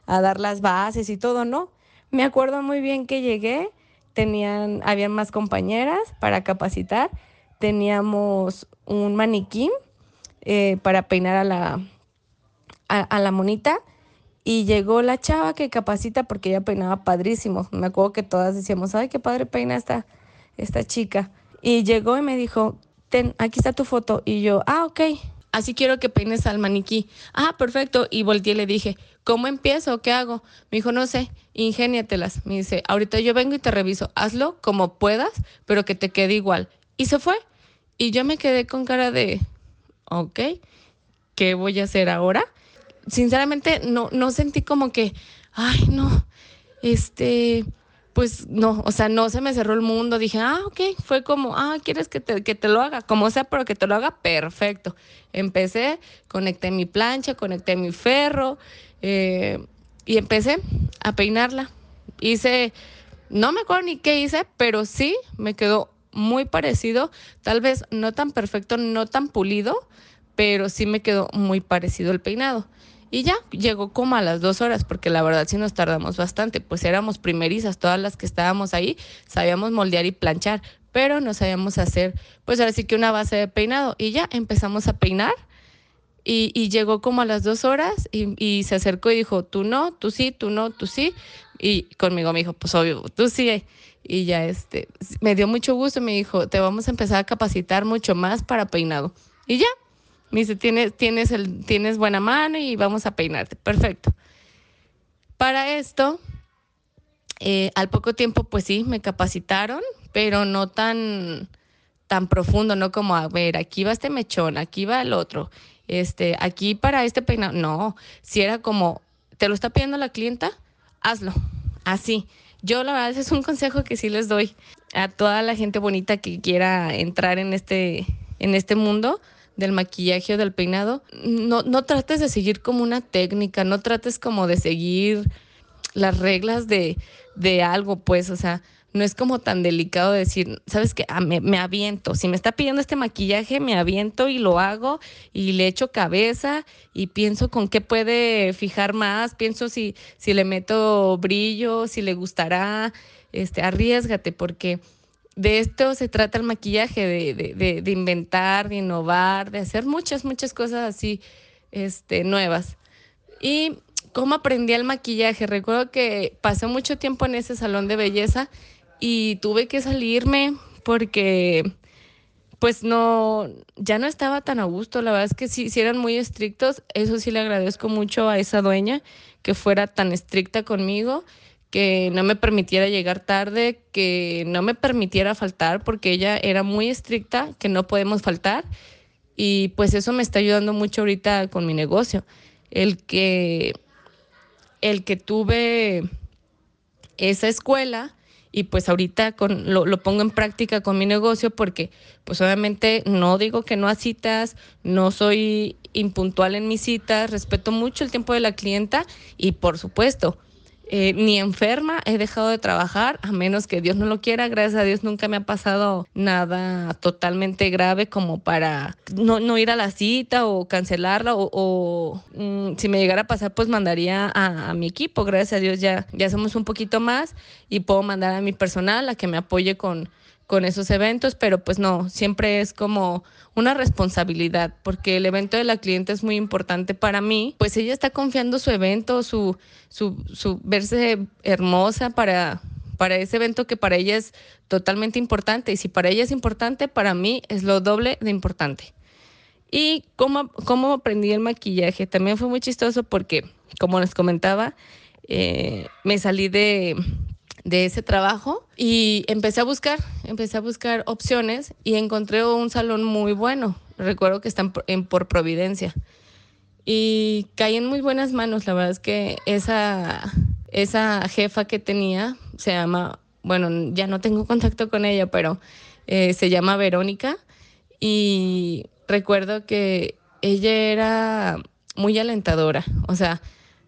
a 0.06 0.22
dar 0.22 0.40
las 0.40 0.62
bases 0.62 1.10
y 1.10 1.18
todo, 1.18 1.44
¿no? 1.44 1.70
Me 2.12 2.24
acuerdo 2.24 2.62
muy 2.62 2.82
bien 2.82 3.08
que 3.08 3.22
llegué 3.22 3.72
tenían, 4.16 4.82
habían 4.84 5.12
más 5.12 5.32
compañeras 5.32 6.00
para 6.20 6.44
capacitar, 6.44 7.12
teníamos 7.60 8.68
un 8.86 9.16
maniquí 9.16 9.70
eh, 10.42 10.78
para 10.82 11.04
peinar 11.04 11.36
a 11.36 11.44
la, 11.44 11.80
a, 12.88 13.20
la 13.20 13.32
monita 13.32 13.80
y 14.44 14.66
llegó 14.66 15.02
la 15.02 15.20
chava 15.20 15.54
que 15.54 15.70
capacita 15.70 16.24
porque 16.24 16.50
ella 16.50 16.62
peinaba 16.62 17.04
padrísimo. 17.04 17.68
Me 17.72 17.88
acuerdo 17.88 18.14
que 18.14 18.24
todas 18.24 18.56
decíamos, 18.56 18.96
ay, 18.96 19.10
qué 19.10 19.20
padre 19.20 19.46
peina 19.46 19.76
esta, 19.76 20.06
esta 20.58 20.84
chica. 20.84 21.32
Y 21.62 21.84
llegó 21.84 22.18
y 22.18 22.22
me 22.22 22.38
dijo, 22.38 22.78
ten, 23.10 23.36
aquí 23.38 23.60
está 23.60 23.74
tu 23.74 23.86
foto. 23.86 24.22
Y 24.24 24.42
yo, 24.42 24.62
ah, 24.66 24.86
ok 24.86 25.02
así 25.56 25.74
quiero 25.74 26.00
que 26.00 26.10
peines 26.10 26.46
al 26.48 26.60
maniquí. 26.60 27.08
Ah, 27.34 27.56
perfecto. 27.58 28.08
Y 28.12 28.24
volteé 28.24 28.54
y 28.54 28.58
le 28.58 28.66
dije, 28.66 28.98
¿cómo 29.24 29.48
empiezo? 29.48 30.02
¿Qué 30.02 30.12
hago? 30.12 30.44
Me 30.70 30.78
dijo, 30.78 30.92
no 30.92 31.08
sé, 31.08 31.32
ingéniatelas. 31.54 32.46
Me 32.46 32.58
dice, 32.58 32.84
ahorita 32.90 33.22
yo 33.22 33.34
vengo 33.34 33.56
y 33.56 33.60
te 33.60 33.72
reviso. 33.72 34.12
Hazlo 34.16 34.58
como 34.62 34.96
puedas, 34.96 35.32
pero 35.66 35.86
que 35.86 35.96
te 35.96 36.10
quede 36.10 36.34
igual. 36.34 36.68
Y 36.98 37.06
se 37.06 37.20
fue. 37.20 37.36
Y 37.98 38.12
yo 38.12 38.26
me 38.26 38.38
quedé 38.38 38.68
con 38.68 38.84
cara 38.84 39.12
de, 39.12 39.40
ok, 40.04 40.40
¿qué 41.36 41.54
voy 41.54 41.80
a 41.80 41.86
hacer 41.86 42.10
ahora? 42.10 42.44
Sinceramente, 43.08 43.80
no, 43.80 44.10
no 44.12 44.32
sentí 44.32 44.62
como 44.62 44.92
que, 44.92 45.14
ay, 45.54 45.86
no, 45.90 46.26
este, 46.82 47.64
pues 48.16 48.48
no, 48.48 48.82
o 48.86 48.94
sea, 48.94 49.10
no 49.10 49.30
se 49.30 49.42
me 49.42 49.54
cerró 49.54 49.74
el 49.74 49.82
mundo. 49.82 50.18
Dije, 50.18 50.40
ah, 50.40 50.62
ok, 50.66 50.80
fue 51.04 51.22
como, 51.26 51.58
ah, 51.58 51.76
¿quieres 51.84 52.08
que 52.08 52.22
te, 52.22 52.44
que 52.44 52.56
te 52.56 52.70
lo 52.70 52.82
haga? 52.82 53.02
Como 53.02 53.30
sea, 53.30 53.44
pero 53.44 53.66
que 53.66 53.76
te 53.76 53.88
lo 53.88 53.96
haga, 53.96 54.12
perfecto. 54.22 54.96
Empecé, 55.34 56.00
conecté 56.30 56.72
mi 56.72 56.86
plancha, 56.86 57.36
conecté 57.36 57.76
mi 57.76 57.92
ferro 57.92 58.58
eh, 59.02 59.60
y 60.06 60.16
empecé 60.16 60.62
a 61.04 61.14
peinarla. 61.14 61.70
Hice, 62.22 62.72
no 63.30 63.52
me 63.52 63.60
acuerdo 63.60 63.84
ni 63.84 63.98
qué 63.98 64.22
hice, 64.22 64.48
pero 64.56 64.86
sí 64.86 65.18
me 65.38 65.54
quedó 65.54 65.92
muy 66.14 66.46
parecido, 66.46 67.12
tal 67.44 67.60
vez 67.60 67.84
no 67.92 68.14
tan 68.14 68.32
perfecto, 68.32 68.78
no 68.78 69.08
tan 69.08 69.28
pulido, 69.28 69.90
pero 70.36 70.70
sí 70.70 70.86
me 70.86 71.02
quedó 71.02 71.28
muy 71.34 71.60
parecido 71.60 72.14
el 72.14 72.22
peinado. 72.22 72.66
Y 73.12 73.24
ya, 73.24 73.36
llegó 73.52 73.94
como 73.94 74.16
a 74.16 74.22
las 74.22 74.42
dos 74.42 74.62
horas, 74.62 74.84
porque 74.84 75.10
la 75.10 75.22
verdad 75.22 75.48
sí 75.48 75.58
nos 75.58 75.74
tardamos 75.74 76.18
bastante, 76.18 76.60
pues 76.60 76.84
éramos 76.84 77.18
primerizas, 77.18 77.78
todas 77.78 78.00
las 78.00 78.18
que 78.18 78.26
estábamos 78.26 78.74
ahí, 78.74 78.98
sabíamos 79.28 79.72
moldear 79.72 80.06
y 80.06 80.12
planchar, 80.12 80.62
pero 80.92 81.22
no 81.22 81.34
sabíamos 81.34 81.78
hacer, 81.78 82.14
pues 82.46 82.60
ahora 82.60 82.72
sí 82.72 82.86
que 82.86 82.96
una 82.96 83.12
base 83.12 83.36
de 83.36 83.48
peinado. 83.48 83.96
Y 83.98 84.12
ya 84.12 84.30
empezamos 84.32 84.88
a 84.88 84.94
peinar. 84.94 85.34
Y, 86.28 86.70
llegó 86.70 87.02
como 87.02 87.22
a 87.22 87.26
las 87.26 87.44
dos 87.44 87.66
horas 87.66 88.10
y, 88.12 88.34
y, 88.44 88.64
se 88.64 88.74
acercó 88.74 89.12
y 89.12 89.16
dijo, 89.16 89.44
tú 89.44 89.64
no, 89.64 89.94
tú 89.94 90.10
sí, 90.10 90.32
tú 90.32 90.50
no, 90.50 90.72
tú 90.72 90.88
sí. 90.88 91.14
Y 91.60 91.84
conmigo 91.98 92.34
me 92.34 92.40
dijo, 92.40 92.54
pues 92.54 92.74
obvio, 92.74 93.04
tú 93.14 93.30
sí. 93.30 93.64
Y 94.08 94.26
ya 94.26 94.46
este, 94.46 94.88
me 95.22 95.36
dio 95.36 95.48
mucho 95.48 95.76
gusto, 95.76 96.00
me 96.00 96.14
dijo, 96.14 96.48
te 96.48 96.60
vamos 96.60 96.88
a 96.88 96.92
empezar 96.92 97.18
a 97.18 97.24
capacitar 97.24 97.86
mucho 97.86 98.16
más 98.16 98.44
para 98.44 98.68
peinado. 98.68 99.14
Y 99.48 99.58
ya, 99.58 99.68
me 100.32 100.42
dice, 100.42 100.56
tienes, 100.56 100.96
tienes, 100.96 101.32
el, 101.32 101.66
tienes 101.66 101.98
buena 101.98 102.20
mano 102.20 102.58
y 102.58 102.76
vamos 102.76 103.06
a 103.06 103.16
peinarte. 103.16 103.56
Perfecto. 103.56 104.14
Para 105.38 105.78
esto, 105.78 106.20
eh, 107.40 107.72
al 107.76 107.90
poco 107.90 108.14
tiempo, 108.14 108.44
pues 108.44 108.64
sí, 108.64 108.84
me 108.84 109.02
capacitaron, 109.02 109.82
pero 110.12 110.46
no 110.46 110.68
tan, 110.68 111.50
tan 112.08 112.28
profundo, 112.28 112.76
no 112.76 112.92
como, 112.92 113.16
a 113.16 113.28
ver, 113.28 113.58
aquí 113.58 113.84
va 113.84 113.92
este 113.92 114.10
mechón, 114.10 114.58
aquí 114.58 114.86
va 114.86 115.02
el 115.02 115.14
otro, 115.14 115.52
este, 115.88 116.36
aquí 116.40 116.76
para 116.76 117.04
este 117.04 117.22
peinado. 117.22 117.54
No, 117.54 117.96
si 118.22 118.42
era 118.42 118.60
como, 118.60 119.02
¿te 119.38 119.48
lo 119.48 119.54
está 119.54 119.70
pidiendo 119.70 119.98
la 119.98 120.10
clienta? 120.10 120.52
Hazlo, 121.02 121.34
así. 121.84 122.28
Yo 122.62 122.84
la 122.84 122.94
verdad 122.94 123.12
es 123.12 123.32
un 123.32 123.44
consejo 123.44 123.84
que 123.84 123.96
sí 123.96 124.10
les 124.10 124.28
doy 124.28 124.56
a 124.94 125.08
toda 125.10 125.42
la 125.44 125.56
gente 125.56 125.78
bonita 125.78 126.18
que 126.18 126.40
quiera 126.40 126.96
entrar 126.96 127.38
en 127.38 127.54
este, 127.54 128.08
en 128.40 128.56
este 128.56 128.76
mundo 128.76 129.20
del 129.58 129.72
maquillaje 129.72 130.34
o 130.34 130.38
del 130.38 130.54
peinado, 130.54 131.04
no, 131.24 131.62
no 131.64 131.86
trates 131.86 132.20
de 132.20 132.30
seguir 132.30 132.62
como 132.62 132.84
una 132.84 133.02
técnica, 133.02 133.64
no 133.64 133.82
trates 133.82 134.20
como 134.20 134.48
de 134.48 134.58
seguir 134.58 135.30
las 135.94 136.18
reglas 136.20 136.68
de, 136.68 136.98
de 137.36 137.64
algo, 137.64 137.98
pues, 137.98 138.30
o 138.30 138.36
sea, 138.36 138.62
no 138.96 139.04
es 139.04 139.14
como 139.14 139.40
tan 139.40 139.62
delicado 139.62 140.14
decir, 140.14 140.62
¿sabes 140.68 140.94
qué? 140.94 141.04
Ah, 141.10 141.20
me, 141.20 141.42
me, 141.42 141.58
aviento. 141.58 142.16
Si 142.16 142.30
me 142.30 142.38
está 142.38 142.54
pidiendo 142.54 142.80
este 142.80 142.96
maquillaje, 142.96 143.60
me 143.60 143.78
aviento 143.78 144.30
y 144.30 144.40
lo 144.40 144.58
hago 144.58 145.02
y 145.34 145.52
le 145.52 145.68
echo 145.68 145.92
cabeza 145.92 146.66
y 146.94 147.08
pienso 147.08 147.52
con 147.52 147.68
qué 147.68 147.82
puede 147.82 148.54
fijar 148.54 148.94
más, 148.94 149.36
pienso 149.36 149.68
si, 149.68 149.96
si 150.18 150.34
le 150.34 150.46
meto 150.46 151.18
brillo, 151.18 151.88
si 151.88 152.02
le 152.02 152.14
gustará, 152.14 152.94
este, 153.34 153.62
arriesgate, 153.62 154.32
porque 154.32 154.80
de 155.36 155.60
esto 155.60 155.96
se 155.96 156.08
trata 156.08 156.38
el 156.38 156.44
maquillaje, 156.44 157.06
de, 157.06 157.82
de, 157.82 157.92
inventar, 157.92 158.70
de 158.70 158.76
innovar, 158.76 159.52
de 159.52 159.60
hacer 159.60 159.86
muchas, 159.86 160.24
muchas 160.24 160.54
cosas 160.54 160.96
así 160.96 161.22
este, 161.72 162.24
nuevas. 162.24 162.78
Y 163.42 163.80
cómo 164.14 164.36
aprendí 164.36 164.74
el 164.74 164.86
maquillaje. 164.86 165.46
Recuerdo 165.46 165.92
que 165.92 166.38
pasé 166.42 166.68
mucho 166.68 166.98
tiempo 166.98 167.26
en 167.26 167.36
ese 167.36 167.58
salón 167.58 167.88
de 167.90 167.98
belleza 167.98 168.50
y 169.00 169.36
tuve 169.38 169.68
que 169.68 169.82
salirme 169.82 170.56
porque 170.84 171.74
pues 172.60 172.84
no, 172.84 173.50
ya 173.76 174.00
no 174.00 174.08
estaba 174.08 174.40
tan 174.40 174.60
a 174.60 174.64
gusto. 174.64 175.02
La 175.02 175.12
verdad 175.12 175.26
es 175.26 175.34
que 175.34 175.50
sí, 175.50 175.70
sí 175.70 175.82
eran 175.82 175.98
muy 175.98 176.16
estrictos. 176.16 176.82
Eso 176.94 177.20
sí 177.20 177.30
le 177.30 177.42
agradezco 177.42 177.90
mucho 177.90 178.30
a 178.30 178.40
esa 178.40 178.62
dueña 178.62 179.02
que 179.42 179.54
fuera 179.54 179.88
tan 179.88 180.14
estricta 180.14 180.64
conmigo 180.64 181.26
que 181.76 182.10
no 182.14 182.24
me 182.24 182.38
permitiera 182.38 182.88
llegar 182.88 183.20
tarde, 183.20 183.82
que 183.92 184.46
no 184.48 184.62
me 184.62 184.76
permitiera 184.76 185.36
faltar, 185.36 185.84
porque 185.84 186.14
ella 186.14 186.38
era 186.38 186.64
muy 186.64 186.88
estricta, 186.88 187.50
que 187.60 187.68
no 187.68 187.86
podemos 187.86 188.22
faltar. 188.22 188.64
Y 189.36 189.74
pues 189.76 189.94
eso 189.94 190.14
me 190.14 190.24
está 190.24 190.40
ayudando 190.40 190.72
mucho 190.72 191.02
ahorita 191.02 191.50
con 191.50 191.66
mi 191.66 191.74
negocio. 191.74 192.24
El 192.72 192.96
que, 192.96 193.74
el 194.80 195.04
que 195.04 195.18
tuve 195.18 196.04
esa 197.18 197.50
escuela 197.50 198.16
y 198.54 198.64
pues 198.64 198.88
ahorita 198.88 199.36
lo, 199.66 199.86
lo, 199.86 200.02
pongo 200.02 200.22
en 200.22 200.32
práctica 200.32 200.80
con 200.80 200.98
mi 200.98 201.06
negocio 201.06 201.50
porque 201.50 201.92
pues 202.24 202.40
obviamente 202.40 203.04
no 203.06 203.38
digo 203.38 203.64
que 203.64 203.76
no 203.76 203.90
a 203.90 203.96
citas, 203.96 204.56
no 204.84 205.12
soy 205.12 205.76
impuntual 205.92 206.56
en 206.56 206.70
mis 206.70 206.80
citas, 206.80 207.32
respeto 207.32 207.74
mucho 207.74 208.06
el 208.06 208.12
tiempo 208.12 208.32
de 208.32 208.40
la 208.40 208.54
clienta 208.54 209.06
y 209.36 209.52
por 209.52 209.78
supuesto 209.78 210.38
eh, 210.88 211.14
ni 211.14 211.40
enferma 211.40 212.00
he 212.06 212.18
dejado 212.18 212.50
de 212.50 212.58
trabajar, 212.58 213.20
a 213.24 213.32
menos 213.32 213.66
que 213.68 213.82
Dios 213.82 213.96
no 213.96 214.06
lo 214.06 214.22
quiera. 214.22 214.48
Gracias 214.48 214.82
a 214.82 214.84
Dios 214.84 215.04
nunca 215.04 215.28
me 215.28 215.38
ha 215.38 215.42
pasado 215.42 216.08
nada 216.14 216.94
totalmente 216.96 217.70
grave 217.70 218.08
como 218.08 218.40
para 218.40 218.96
no, 219.14 219.58
ir 219.58 219.72
a 219.72 219.76
la 219.76 219.92
cita 219.92 220.46
o 220.46 220.68
cancelarla 220.68 221.34
o, 221.36 222.22
mm, 222.36 222.78
si 222.78 222.88
me 222.88 223.00
llegara 223.00 223.22
a 223.22 223.28
pasar 223.28 223.54
pues 223.54 223.68
mandaría 223.68 224.32
a, 224.34 224.70
a, 224.70 224.74
mi 224.74 224.88
equipo. 224.88 225.26
Gracias 225.26 225.54
a 225.54 225.60
Dios 225.60 225.80
ya, 225.80 226.08
ya 226.14 226.30
somos 226.30 226.56
un 226.56 226.66
poquito 226.66 227.00
más 227.00 227.36
y 227.70 227.80
puedo 227.82 228.04
mandar 228.04 228.34
a 228.34 228.42
mi 228.42 228.54
personal 228.54 229.10
a 229.10 229.16
que 229.16 229.28
me 229.28 229.38
apoye 229.38 229.78
con 229.78 230.10
con 230.48 230.64
esos 230.64 230.90
eventos, 230.92 231.36
pero 231.36 231.64
pues 231.64 231.80
no, 231.80 232.10
siempre 232.10 232.62
es 232.62 232.74
como 232.74 233.24
una 233.56 233.74
responsabilidad, 233.74 234.76
porque 234.84 235.18
el 235.18 235.26
evento 235.26 235.58
de 235.58 235.64
la 235.64 235.78
cliente 235.78 236.14
es 236.14 236.24
muy 236.24 236.36
importante 236.36 236.94
para 236.94 237.22
mí, 237.22 237.56
pues 237.58 237.76
ella 237.78 237.94
está 237.94 238.10
confiando 238.12 238.60
su 238.60 238.70
evento, 238.70 239.24
su, 239.24 239.58
su, 239.90 240.24
su 240.32 240.60
verse 240.64 241.20
hermosa 241.44 242.12
para, 242.12 242.62
para 242.98 243.16
ese 243.16 243.38
evento 243.38 243.66
que 243.66 243.78
para 243.78 243.96
ella 243.96 244.18
es 244.18 244.34
totalmente 244.68 245.20
importante, 245.20 245.72
y 245.72 245.78
si 245.78 245.88
para 245.88 246.10
ella 246.10 246.24
es 246.24 246.32
importante, 246.32 246.88
para 246.88 247.14
mí 247.14 247.42
es 247.48 247.64
lo 247.64 247.82
doble 247.82 248.18
de 248.22 248.30
importante. 248.30 248.94
Y 249.72 250.04
cómo, 250.16 250.50
cómo 250.50 250.94
aprendí 250.94 251.32
el 251.32 251.40
maquillaje, 251.40 252.06
también 252.06 252.38
fue 252.38 252.48
muy 252.48 252.60
chistoso 252.60 253.04
porque, 253.04 253.46
como 253.80 254.00
les 254.00 254.14
comentaba, 254.14 254.76
eh, 255.28 255.88
me 256.04 256.20
salí 256.20 256.50
de, 256.50 256.96
de 257.66 257.86
ese 257.86 258.04
trabajo 258.04 258.66
y 258.78 259.26
empecé 259.28 259.60
a 259.60 259.64
buscar, 259.66 260.00
empecé 260.24 260.56
a 260.58 260.62
buscar 260.62 261.04
opciones 261.08 261.74
y 261.84 261.96
encontré 261.96 262.46
un 262.46 262.70
salón 262.70 263.04
muy 263.04 263.34
bueno. 263.34 263.76
Recuerdo 263.98 264.40
que 264.40 264.48
están 264.48 264.72
en 264.88 265.06
por 265.06 265.28
Providencia. 265.28 265.94
Y 266.86 267.48
caí 267.56 267.76
en 267.76 267.88
muy 267.88 268.02
buenas 268.02 268.32
manos. 268.32 268.68
La 268.68 268.76
verdad 268.76 268.92
es 268.92 269.00
que 269.00 269.38
esa, 269.48 270.32
esa 270.72 271.28
jefa 271.28 271.66
que 271.66 271.80
tenía 271.80 272.38
se 272.58 272.72
llama, 272.72 273.18
bueno, 273.42 273.92
ya 273.94 274.06
no 274.06 274.22
tengo 274.22 274.46
contacto 274.46 274.90
con 274.90 275.04
ella, 275.04 275.26
pero 275.26 275.60
eh, 276.06 276.34
se 276.34 276.52
llama 276.52 276.78
Verónica. 276.78 277.38
Y 278.00 278.86
recuerdo 279.08 279.66
que 279.66 280.20
ella 280.44 280.72
era 280.72 281.58
muy 281.96 282.20
alentadora. 282.20 282.86
O 283.08 283.16
sea, 283.16 283.42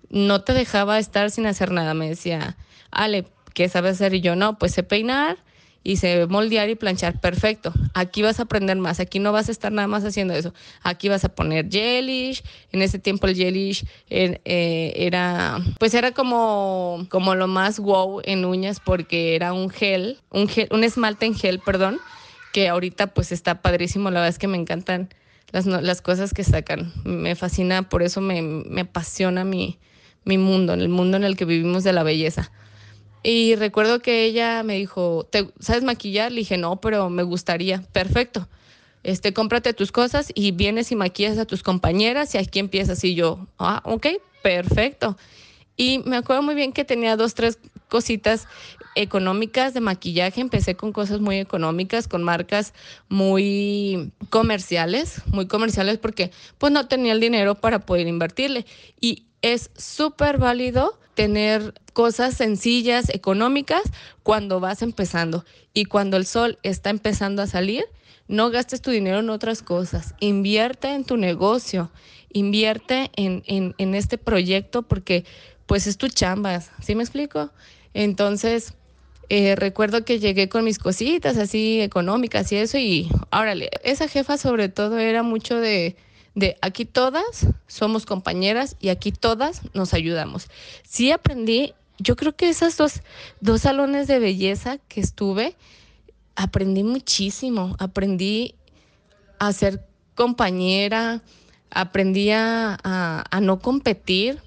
no 0.10 0.42
te 0.42 0.54
dejaba 0.54 0.98
estar 0.98 1.30
sin 1.30 1.46
hacer 1.46 1.72
nada. 1.72 1.94
Me 1.94 2.10
decía, 2.10 2.58
Ale, 2.90 3.28
¿qué 3.58 3.68
sabes 3.70 3.94
hacer? 3.94 4.14
Y 4.14 4.22
yo, 4.22 4.36
no, 4.36 4.60
pues 4.60 4.72
sé 4.72 4.84
peinar 4.84 5.36
y 5.84 5.96
sé 5.98 6.28
moldear 6.28 6.70
y 6.70 6.76
planchar, 6.76 7.20
perfecto. 7.20 7.74
Aquí 7.96 8.22
vas 8.22 8.40
a 8.40 8.44
aprender 8.44 8.78
más, 8.78 9.00
aquí 9.00 9.18
no 9.18 9.32
vas 9.32 9.50
a 9.50 9.52
estar 9.52 9.72
nada 9.72 9.88
más 9.88 10.06
haciendo 10.06 10.36
eso. 10.36 10.54
Aquí 10.84 11.10
vas 11.10 11.26
a 11.26 11.30
poner 11.30 11.68
gelish, 11.68 12.44
en 12.72 12.84
ese 12.84 13.00
tiempo 13.00 13.26
el 13.26 13.36
gelish 13.36 13.84
eh, 14.12 14.94
era, 14.96 15.58
pues 15.80 15.96
era 15.96 16.12
como, 16.12 17.08
como 17.10 17.34
lo 17.34 17.48
más 17.48 17.80
wow 17.80 18.22
en 18.26 18.46
uñas 18.46 18.80
porque 18.80 19.36
era 19.36 19.54
un 19.54 19.72
gel, 19.72 20.20
un 20.30 20.48
gel, 20.48 20.68
un 20.70 20.84
esmalte 20.84 21.26
en 21.26 21.34
gel, 21.34 21.60
perdón, 21.60 21.98
que 22.54 22.68
ahorita 22.68 23.08
pues 23.08 23.32
está 23.32 23.64
padrísimo, 23.64 24.12
la 24.12 24.20
verdad 24.20 24.30
es 24.30 24.38
que 24.38 24.48
me 24.48 24.58
encantan 24.58 25.10
las, 25.52 25.66
las 25.66 26.04
cosas 26.04 26.32
que 26.32 26.44
sacan, 26.44 26.94
me 27.06 27.34
fascina, 27.34 27.90
por 27.90 28.04
eso 28.04 28.22
me, 28.22 28.44
me 28.44 28.82
apasiona 28.82 29.44
mi, 29.46 29.80
mi 30.26 30.38
mundo, 30.38 30.76
el 30.76 30.90
mundo 30.90 31.18
en 31.18 31.24
el 31.24 31.36
que 31.36 31.46
vivimos 31.46 31.84
de 31.84 31.94
la 31.94 32.04
belleza. 32.04 32.52
Y 33.24 33.56
recuerdo 33.56 34.00
que 34.00 34.26
ella 34.26 34.64
me 34.64 34.76
dijo, 34.76 35.28
¿Te, 35.30 35.50
¿sabes 35.60 35.84
maquillar? 35.84 36.32
Le 36.32 36.40
dije, 36.40 36.58
no, 36.58 36.80
pero 36.80 37.10
me 37.10 37.24
gustaría. 37.24 37.82
Perfecto. 37.92 38.48
Este, 39.04 39.34
cómprate 39.34 39.74
tus 39.74 39.92
cosas 39.92 40.32
y 40.34 40.52
vienes 40.52 40.92
y 40.92 40.96
maquillas 40.96 41.38
a 41.38 41.46
tus 41.46 41.64
compañeras 41.64 42.36
y 42.36 42.38
aquí 42.38 42.60
empiezas. 42.60 43.04
Y 43.04 43.16
yo, 43.16 43.48
ah, 43.60 43.82
ok, 43.86 44.08
perfecto. 44.42 45.18
Y 45.78 46.00
me 46.06 46.18
acuerdo 46.18 46.42
muy 46.42 46.56
bien 46.56 46.74
que 46.74 46.84
tenía 46.84 47.16
dos, 47.16 47.36
tres 47.36 47.60
cositas 47.88 48.48
económicas 48.96 49.74
de 49.74 49.80
maquillaje. 49.80 50.42
Empecé 50.42 50.76
con 50.76 50.92
cosas 50.92 51.20
muy 51.22 51.38
económicas, 51.38 52.08
con 52.08 52.24
marcas 52.24 52.74
muy 53.10 54.12
comerciales, 54.30 55.22
muy 55.28 55.48
comerciales 55.48 56.00
porque 56.00 56.32
pues 56.58 56.74
no 56.74 56.88
tenía 56.88 57.14
el 57.14 57.20
dinero 57.20 57.56
para 57.56 57.80
poder 57.80 58.08
invertirle. 58.08 58.66
Y 59.00 59.26
es 59.42 59.70
súper 59.78 60.38
válido 60.38 61.00
tener 61.18 61.74
cosas 61.94 62.36
sencillas, 62.36 63.10
económicas, 63.10 63.82
cuando 64.22 64.60
vas 64.60 64.84
empezando. 64.84 65.44
Y 65.74 65.86
cuando 65.86 66.16
el 66.16 66.28
sol 66.28 66.60
está 66.62 66.92
empezando 66.92 67.42
a 67.42 67.48
salir, 67.48 67.86
no 68.28 68.52
gastes 68.52 68.84
tu 68.84 68.92
dinero 68.92 69.20
en 69.20 69.32
otras 69.32 69.64
cosas. 69.64 70.14
Invierte 70.20 70.94
en 70.94 71.06
tu 71.06 71.18
negocio, 71.18 71.90
invierte 72.32 73.10
en, 73.16 73.42
en, 73.48 73.96
este 73.96 74.20
proyecto 74.20 74.84
porque 74.84 75.26
pues 75.66 75.88
es 75.88 75.98
tu 75.98 76.08
chamba, 76.08 76.62
¿sí 76.84 76.94
me 76.94 77.02
explico? 77.02 77.50
Entonces, 77.96 78.76
eh, 79.30 79.56
recuerdo 79.56 80.06
que 80.06 80.20
llegué 80.20 80.50
con 80.50 80.66
mis 80.66 80.78
cositas 80.78 81.36
así 81.38 81.82
económicas 81.82 82.52
y 82.52 82.58
eso 82.58 82.78
y 82.78 83.10
órale, 83.32 83.72
esa 83.84 84.08
jefa 84.08 84.38
sobre 84.38 84.70
todo 84.70 85.00
era 85.00 85.24
mucho 85.24 85.58
de 85.60 85.96
de 86.38 86.56
aquí 86.62 86.86
todas 86.86 87.48
somos 87.66 88.06
compañeras 88.06 88.76
y 88.80 88.90
aquí 88.90 89.12
todas 89.12 89.62
nos 89.74 89.96
ayudamos. 89.96 90.50
Sí 90.88 91.12
aprendí, 91.12 91.74
yo 91.98 92.16
creo 92.16 92.36
que 92.36 92.48
esas 92.48 92.78
dos, 92.78 93.02
dos 93.42 93.62
salones 93.62 94.06
de 94.06 94.20
belleza 94.20 94.78
que 94.88 95.02
estuve, 95.02 95.56
aprendí 96.36 96.84
muchísimo, 96.84 97.76
aprendí 97.80 98.54
a 99.40 99.52
ser 99.52 99.84
compañera, 100.14 101.24
aprendí 101.72 102.30
a, 102.30 102.78
a, 102.84 103.42
no 103.42 103.58
competir, 103.58 104.40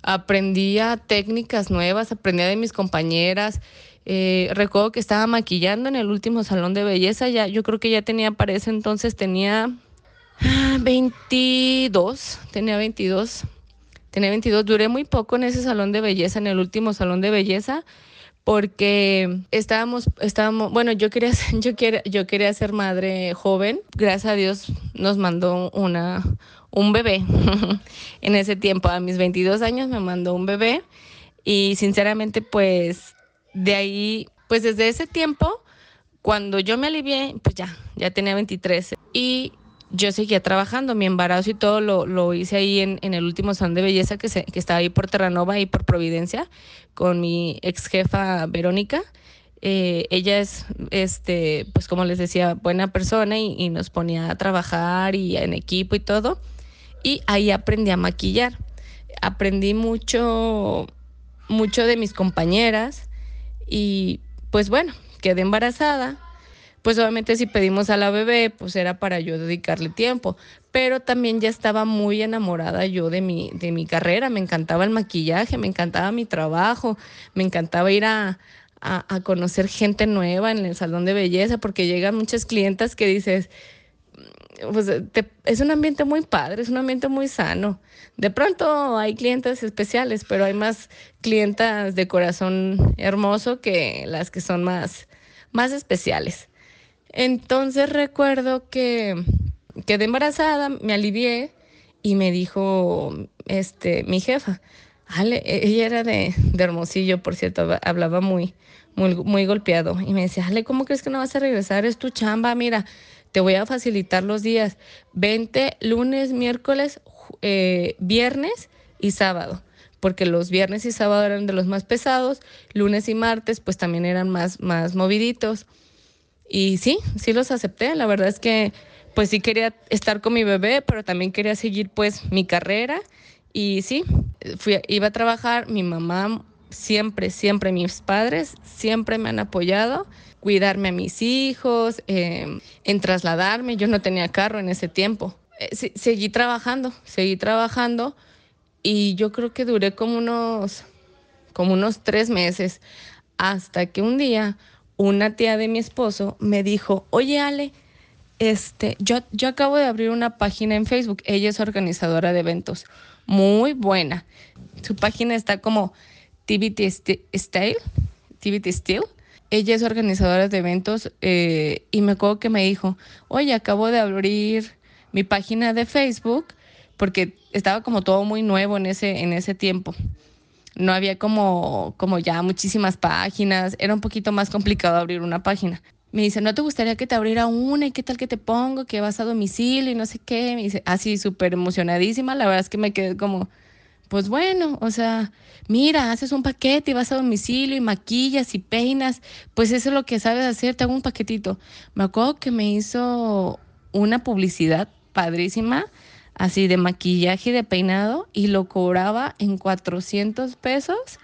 aprendí 0.00 0.78
a 0.78 0.96
técnicas 0.96 1.70
nuevas, 1.70 2.12
aprendí 2.12 2.44
de 2.44 2.56
mis 2.56 2.72
compañeras. 2.72 3.60
Eh, 4.06 4.48
recuerdo 4.54 4.90
que 4.90 5.00
estaba 5.00 5.26
maquillando 5.26 5.90
en 5.90 5.96
el 5.96 6.08
último 6.08 6.44
salón 6.44 6.72
de 6.72 6.82
belleza, 6.82 7.28
ya, 7.28 7.46
yo 7.46 7.62
creo 7.62 7.78
que 7.78 7.90
ya 7.90 8.00
tenía 8.00 8.30
para 8.30 8.54
ese 8.54 8.70
entonces, 8.70 9.16
tenía 9.16 9.76
22, 10.80 12.38
tenía 12.50 12.76
22, 12.76 13.44
tenía 14.10 14.30
22, 14.30 14.64
duré 14.64 14.88
muy 14.88 15.04
poco 15.04 15.36
en 15.36 15.44
ese 15.44 15.62
salón 15.62 15.92
de 15.92 16.00
belleza, 16.00 16.38
en 16.38 16.46
el 16.46 16.58
último 16.58 16.92
salón 16.92 17.20
de 17.20 17.30
belleza, 17.30 17.84
porque 18.44 19.40
estábamos, 19.50 20.08
estábamos, 20.20 20.72
bueno, 20.72 20.92
yo 20.92 21.10
quería, 21.10 21.32
yo 21.52 21.74
quería, 21.74 22.02
yo 22.04 22.28
quería 22.28 22.54
ser 22.54 22.72
madre 22.72 23.34
joven. 23.34 23.80
Gracias 23.96 24.32
a 24.32 24.36
Dios 24.36 24.72
nos 24.94 25.16
mandó 25.18 25.68
una, 25.72 26.22
un 26.70 26.92
bebé. 26.92 27.24
en 28.20 28.36
ese 28.36 28.54
tiempo, 28.54 28.88
a 28.88 29.00
mis 29.00 29.18
22 29.18 29.62
años 29.62 29.88
me 29.88 29.98
mandó 29.98 30.32
un 30.32 30.46
bebé. 30.46 30.84
Y 31.42 31.74
sinceramente, 31.76 32.40
pues 32.40 33.16
de 33.52 33.74
ahí, 33.74 34.28
pues 34.48 34.62
desde 34.62 34.88
ese 34.88 35.08
tiempo, 35.08 35.62
cuando 36.22 36.60
yo 36.60 36.78
me 36.78 36.86
alivié, 36.86 37.34
pues 37.42 37.56
ya, 37.56 37.76
ya 37.96 38.12
tenía 38.12 38.36
23. 38.36 38.94
Y 39.12 39.52
yo 39.90 40.12
seguía 40.12 40.42
trabajando, 40.42 40.94
mi 40.94 41.06
embarazo 41.06 41.50
y 41.50 41.54
todo 41.54 41.80
lo, 41.80 42.06
lo 42.06 42.34
hice 42.34 42.56
ahí 42.56 42.80
en, 42.80 42.98
en, 43.02 43.14
el 43.14 43.24
último 43.24 43.54
salón 43.54 43.74
de 43.74 43.82
belleza 43.82 44.16
que, 44.16 44.28
se, 44.28 44.44
que 44.44 44.58
estaba 44.58 44.78
ahí 44.78 44.88
por 44.88 45.08
Terranova 45.08 45.58
y 45.58 45.66
por 45.66 45.84
Providencia 45.84 46.48
con 46.94 47.20
mi 47.20 47.58
ex 47.62 47.86
jefa 47.86 48.46
Verónica. 48.46 49.02
Eh, 49.62 50.06
ella 50.10 50.38
es, 50.38 50.66
este, 50.90 51.66
pues 51.72 51.88
como 51.88 52.04
les 52.04 52.18
decía, 52.18 52.54
buena 52.54 52.88
persona 52.88 53.38
y, 53.38 53.54
y, 53.58 53.68
nos 53.68 53.90
ponía 53.90 54.30
a 54.30 54.36
trabajar 54.36 55.14
y 55.14 55.36
en 55.36 55.54
equipo 55.54 55.94
y 55.94 56.00
todo. 56.00 56.40
Y 57.02 57.22
ahí 57.26 57.50
aprendí 57.50 57.90
a 57.90 57.96
maquillar. 57.96 58.58
Aprendí 59.22 59.72
mucho, 59.72 60.86
mucho 61.48 61.86
de 61.86 61.96
mis 61.96 62.12
compañeras 62.12 63.08
y 63.66 64.20
pues 64.50 64.68
bueno, 64.68 64.92
quedé 65.20 65.42
embarazada 65.42 66.18
pues 66.86 67.00
obviamente 67.00 67.34
si 67.34 67.46
pedimos 67.46 67.90
a 67.90 67.96
la 67.96 68.10
bebé, 68.10 68.48
pues 68.48 68.76
era 68.76 69.00
para 69.00 69.18
yo 69.18 69.38
dedicarle 69.38 69.88
tiempo, 69.88 70.36
pero 70.70 71.00
también 71.00 71.40
ya 71.40 71.48
estaba 71.48 71.84
muy 71.84 72.22
enamorada 72.22 72.86
yo 72.86 73.10
de 73.10 73.20
mi, 73.20 73.50
de 73.54 73.72
mi 73.72 73.86
carrera, 73.86 74.30
me 74.30 74.38
encantaba 74.38 74.84
el 74.84 74.90
maquillaje, 74.90 75.58
me 75.58 75.66
encantaba 75.66 76.12
mi 76.12 76.26
trabajo, 76.26 76.96
me 77.34 77.42
encantaba 77.42 77.90
ir 77.90 78.04
a, 78.04 78.38
a, 78.80 79.20
conocer 79.24 79.66
gente 79.66 80.06
nueva 80.06 80.52
en 80.52 80.64
el 80.64 80.76
salón 80.76 81.04
de 81.04 81.12
belleza, 81.12 81.58
porque 81.58 81.88
llegan 81.88 82.14
muchas 82.14 82.46
clientas 82.46 82.94
que 82.94 83.08
dices, 83.08 83.50
pues 84.72 84.88
es 85.44 85.60
un 85.60 85.72
ambiente 85.72 86.04
muy 86.04 86.22
padre, 86.22 86.62
es 86.62 86.68
un 86.68 86.76
ambiente 86.76 87.08
muy 87.08 87.26
sano. 87.26 87.80
De 88.16 88.30
pronto 88.30 88.96
hay 88.96 89.16
clientes 89.16 89.64
especiales, 89.64 90.24
pero 90.24 90.44
hay 90.44 90.54
más 90.54 90.88
clientas 91.20 91.96
de 91.96 92.06
corazón 92.06 92.94
hermoso 92.96 93.60
que 93.60 94.04
las 94.06 94.30
que 94.30 94.40
son 94.40 94.62
más, 94.62 95.08
más 95.50 95.72
especiales. 95.72 96.48
Entonces 97.12 97.90
recuerdo 97.90 98.68
que 98.68 99.24
quedé 99.86 100.04
embarazada, 100.04 100.68
me 100.68 100.92
alivié 100.92 101.52
y 102.02 102.14
me 102.14 102.30
dijo 102.30 103.14
este 103.46 104.04
mi 104.04 104.20
jefa, 104.20 104.60
Ale, 105.06 105.42
e-, 105.44 105.66
ella 105.66 105.86
era 105.86 106.02
de, 106.02 106.34
de 106.36 106.64
Hermosillo, 106.64 107.22
por 107.22 107.36
cierto, 107.36 107.78
hablaba 107.82 108.20
muy, 108.20 108.54
muy, 108.94 109.14
muy 109.14 109.46
golpeado. 109.46 110.00
Y 110.00 110.12
me 110.12 110.22
decía, 110.22 110.46
Ale, 110.46 110.64
¿cómo 110.64 110.84
crees 110.84 111.02
que 111.02 111.10
no 111.10 111.18
vas 111.18 111.34
a 111.36 111.38
regresar? 111.38 111.84
Es 111.84 111.98
tu 111.98 112.10
chamba, 112.10 112.54
mira, 112.54 112.84
te 113.32 113.40
voy 113.40 113.54
a 113.54 113.66
facilitar 113.66 114.24
los 114.24 114.42
días. 114.42 114.78
Vente 115.12 115.76
lunes, 115.80 116.32
miércoles, 116.32 117.00
eh, 117.42 117.94
viernes 117.98 118.68
y 118.98 119.12
sábado. 119.12 119.62
Porque 120.00 120.26
los 120.26 120.50
viernes 120.50 120.84
y 120.84 120.92
sábado 120.92 121.24
eran 121.24 121.46
de 121.46 121.52
los 121.52 121.66
más 121.66 121.84
pesados, 121.84 122.40
lunes 122.72 123.08
y 123.08 123.14
martes 123.14 123.60
pues 123.60 123.76
también 123.76 124.04
eran 124.04 124.28
más, 124.28 124.60
más 124.60 124.94
moviditos. 124.94 125.66
Y 126.48 126.78
sí, 126.78 126.98
sí 127.20 127.32
los 127.32 127.50
acepté. 127.50 127.94
La 127.94 128.06
verdad 128.06 128.28
es 128.28 128.38
que 128.38 128.72
pues 129.14 129.30
sí 129.30 129.40
quería 129.40 129.74
estar 129.88 130.20
con 130.20 130.34
mi 130.34 130.44
bebé, 130.44 130.82
pero 130.82 131.02
también 131.02 131.32
quería 131.32 131.56
seguir 131.56 131.88
pues 131.88 132.30
mi 132.30 132.44
carrera. 132.44 133.00
Y 133.52 133.82
sí, 133.82 134.04
fui, 134.58 134.78
iba 134.88 135.06
a 135.06 135.10
trabajar, 135.10 135.68
mi 135.68 135.82
mamá 135.82 136.44
siempre, 136.70 137.30
siempre, 137.30 137.72
mis 137.72 138.02
padres 138.02 138.54
siempre 138.62 139.16
me 139.16 139.30
han 139.30 139.38
apoyado, 139.38 140.06
cuidarme 140.40 140.88
a 140.88 140.92
mis 140.92 141.22
hijos, 141.22 142.02
em, 142.06 142.60
en 142.84 143.00
trasladarme. 143.00 143.76
Yo 143.76 143.86
no 143.88 144.02
tenía 144.02 144.28
carro 144.28 144.58
en 144.58 144.68
ese 144.68 144.88
tiempo. 144.88 145.34
Eh, 145.58 145.90
seguí 145.94 146.28
trabajando, 146.28 146.92
seguí 147.04 147.36
trabajando 147.36 148.14
y 148.82 149.14
yo 149.14 149.32
creo 149.32 149.54
que 149.54 149.64
duré 149.64 149.94
como 149.94 150.18
unos, 150.18 150.84
como 151.54 151.72
unos 151.72 152.04
tres 152.04 152.28
meses 152.28 152.82
hasta 153.38 153.86
que 153.86 154.02
un 154.02 154.18
día 154.18 154.58
una 154.96 155.36
tía 155.36 155.56
de 155.56 155.68
mi 155.68 155.78
esposo 155.78 156.36
me 156.40 156.62
dijo, 156.62 157.06
oye 157.10 157.40
Ale, 157.40 157.72
este, 158.38 158.96
yo, 158.98 159.18
yo 159.32 159.48
acabo 159.48 159.76
de 159.76 159.84
abrir 159.84 160.10
una 160.10 160.36
página 160.36 160.74
en 160.74 160.86
Facebook, 160.86 161.22
ella 161.24 161.48
es 161.48 161.60
organizadora 161.60 162.32
de 162.32 162.40
eventos, 162.40 162.84
muy 163.26 163.72
buena. 163.72 164.24
Su 164.82 164.94
página 164.94 165.34
está 165.34 165.58
como 165.58 165.92
TVT 166.46 166.80
Style, 167.34 167.78
TVT 168.40 168.66
Style. 168.72 169.06
Ella 169.50 169.76
es 169.76 169.82
organizadora 169.82 170.48
de 170.48 170.58
eventos 170.58 171.12
eh, 171.20 171.82
y 171.92 172.00
me 172.00 172.12
acuerdo 172.12 172.40
que 172.40 172.50
me 172.50 172.64
dijo, 172.64 172.98
oye, 173.28 173.54
acabo 173.54 173.88
de 173.88 174.00
abrir 174.00 174.72
mi 175.12 175.22
página 175.22 175.72
de 175.72 175.86
Facebook 175.86 176.46
porque 176.96 177.34
estaba 177.52 177.82
como 177.82 178.02
todo 178.02 178.24
muy 178.24 178.42
nuevo 178.42 178.76
en 178.76 178.86
ese, 178.86 179.20
en 179.20 179.32
ese 179.32 179.54
tiempo 179.54 179.94
no 180.76 180.92
había 180.92 181.18
como, 181.18 181.94
como 181.96 182.18
ya 182.18 182.42
muchísimas 182.42 182.96
páginas, 182.96 183.76
era 183.78 183.94
un 183.94 184.00
poquito 184.00 184.32
más 184.32 184.50
complicado 184.50 184.96
abrir 184.96 185.22
una 185.22 185.42
página. 185.42 185.82
Me 186.12 186.22
dice, 186.22 186.40
¿no 186.40 186.54
te 186.54 186.62
gustaría 186.62 186.96
que 186.96 187.06
te 187.06 187.14
abriera 187.14 187.46
una? 187.46 187.86
¿Y 187.86 187.90
qué 187.92 188.02
tal 188.02 188.16
que 188.16 188.26
te 188.26 188.36
pongo? 188.36 188.84
Que 188.84 189.00
vas 189.00 189.18
a 189.20 189.24
domicilio 189.24 189.90
y 189.90 189.94
no 189.94 190.06
sé 190.06 190.18
qué. 190.18 190.54
Me 190.54 190.62
dice, 190.62 190.82
así 190.86 191.18
súper 191.18 191.52
emocionadísima. 191.52 192.34
La 192.34 192.44
verdad 192.46 192.60
es 192.60 192.68
que 192.68 192.78
me 192.78 192.92
quedé 192.92 193.16
como, 193.16 193.48
pues 194.08 194.28
bueno, 194.28 194.78
o 194.80 194.90
sea, 194.90 195.32
mira, 195.68 196.12
haces 196.12 196.32
un 196.32 196.42
paquete 196.42 196.92
y 196.92 196.94
vas 196.94 197.10
a 197.12 197.16
domicilio 197.16 197.76
y 197.76 197.80
maquillas 197.80 198.54
y 198.54 198.60
peinas. 198.60 199.20
Pues 199.54 199.72
eso 199.72 199.88
es 199.88 199.94
lo 199.94 200.04
que 200.04 200.20
sabes 200.20 200.46
hacer, 200.46 200.74
te 200.74 200.84
hago 200.84 200.94
un 200.94 201.02
paquetito. 201.02 201.58
Me 201.94 202.04
acuerdo 202.04 202.36
que 202.36 202.50
me 202.50 202.70
hizo 202.70 203.58
una 203.92 204.22
publicidad 204.22 204.88
padrísima 205.12 205.86
así 206.36 206.68
de 206.68 206.76
maquillaje 206.76 207.50
y 207.50 207.52
de 207.52 207.64
peinado 207.64 208.28
y 208.32 208.48
lo 208.48 208.66
cobraba 208.66 209.34
en 209.38 209.58
400 209.58 210.56
pesos 210.56 211.18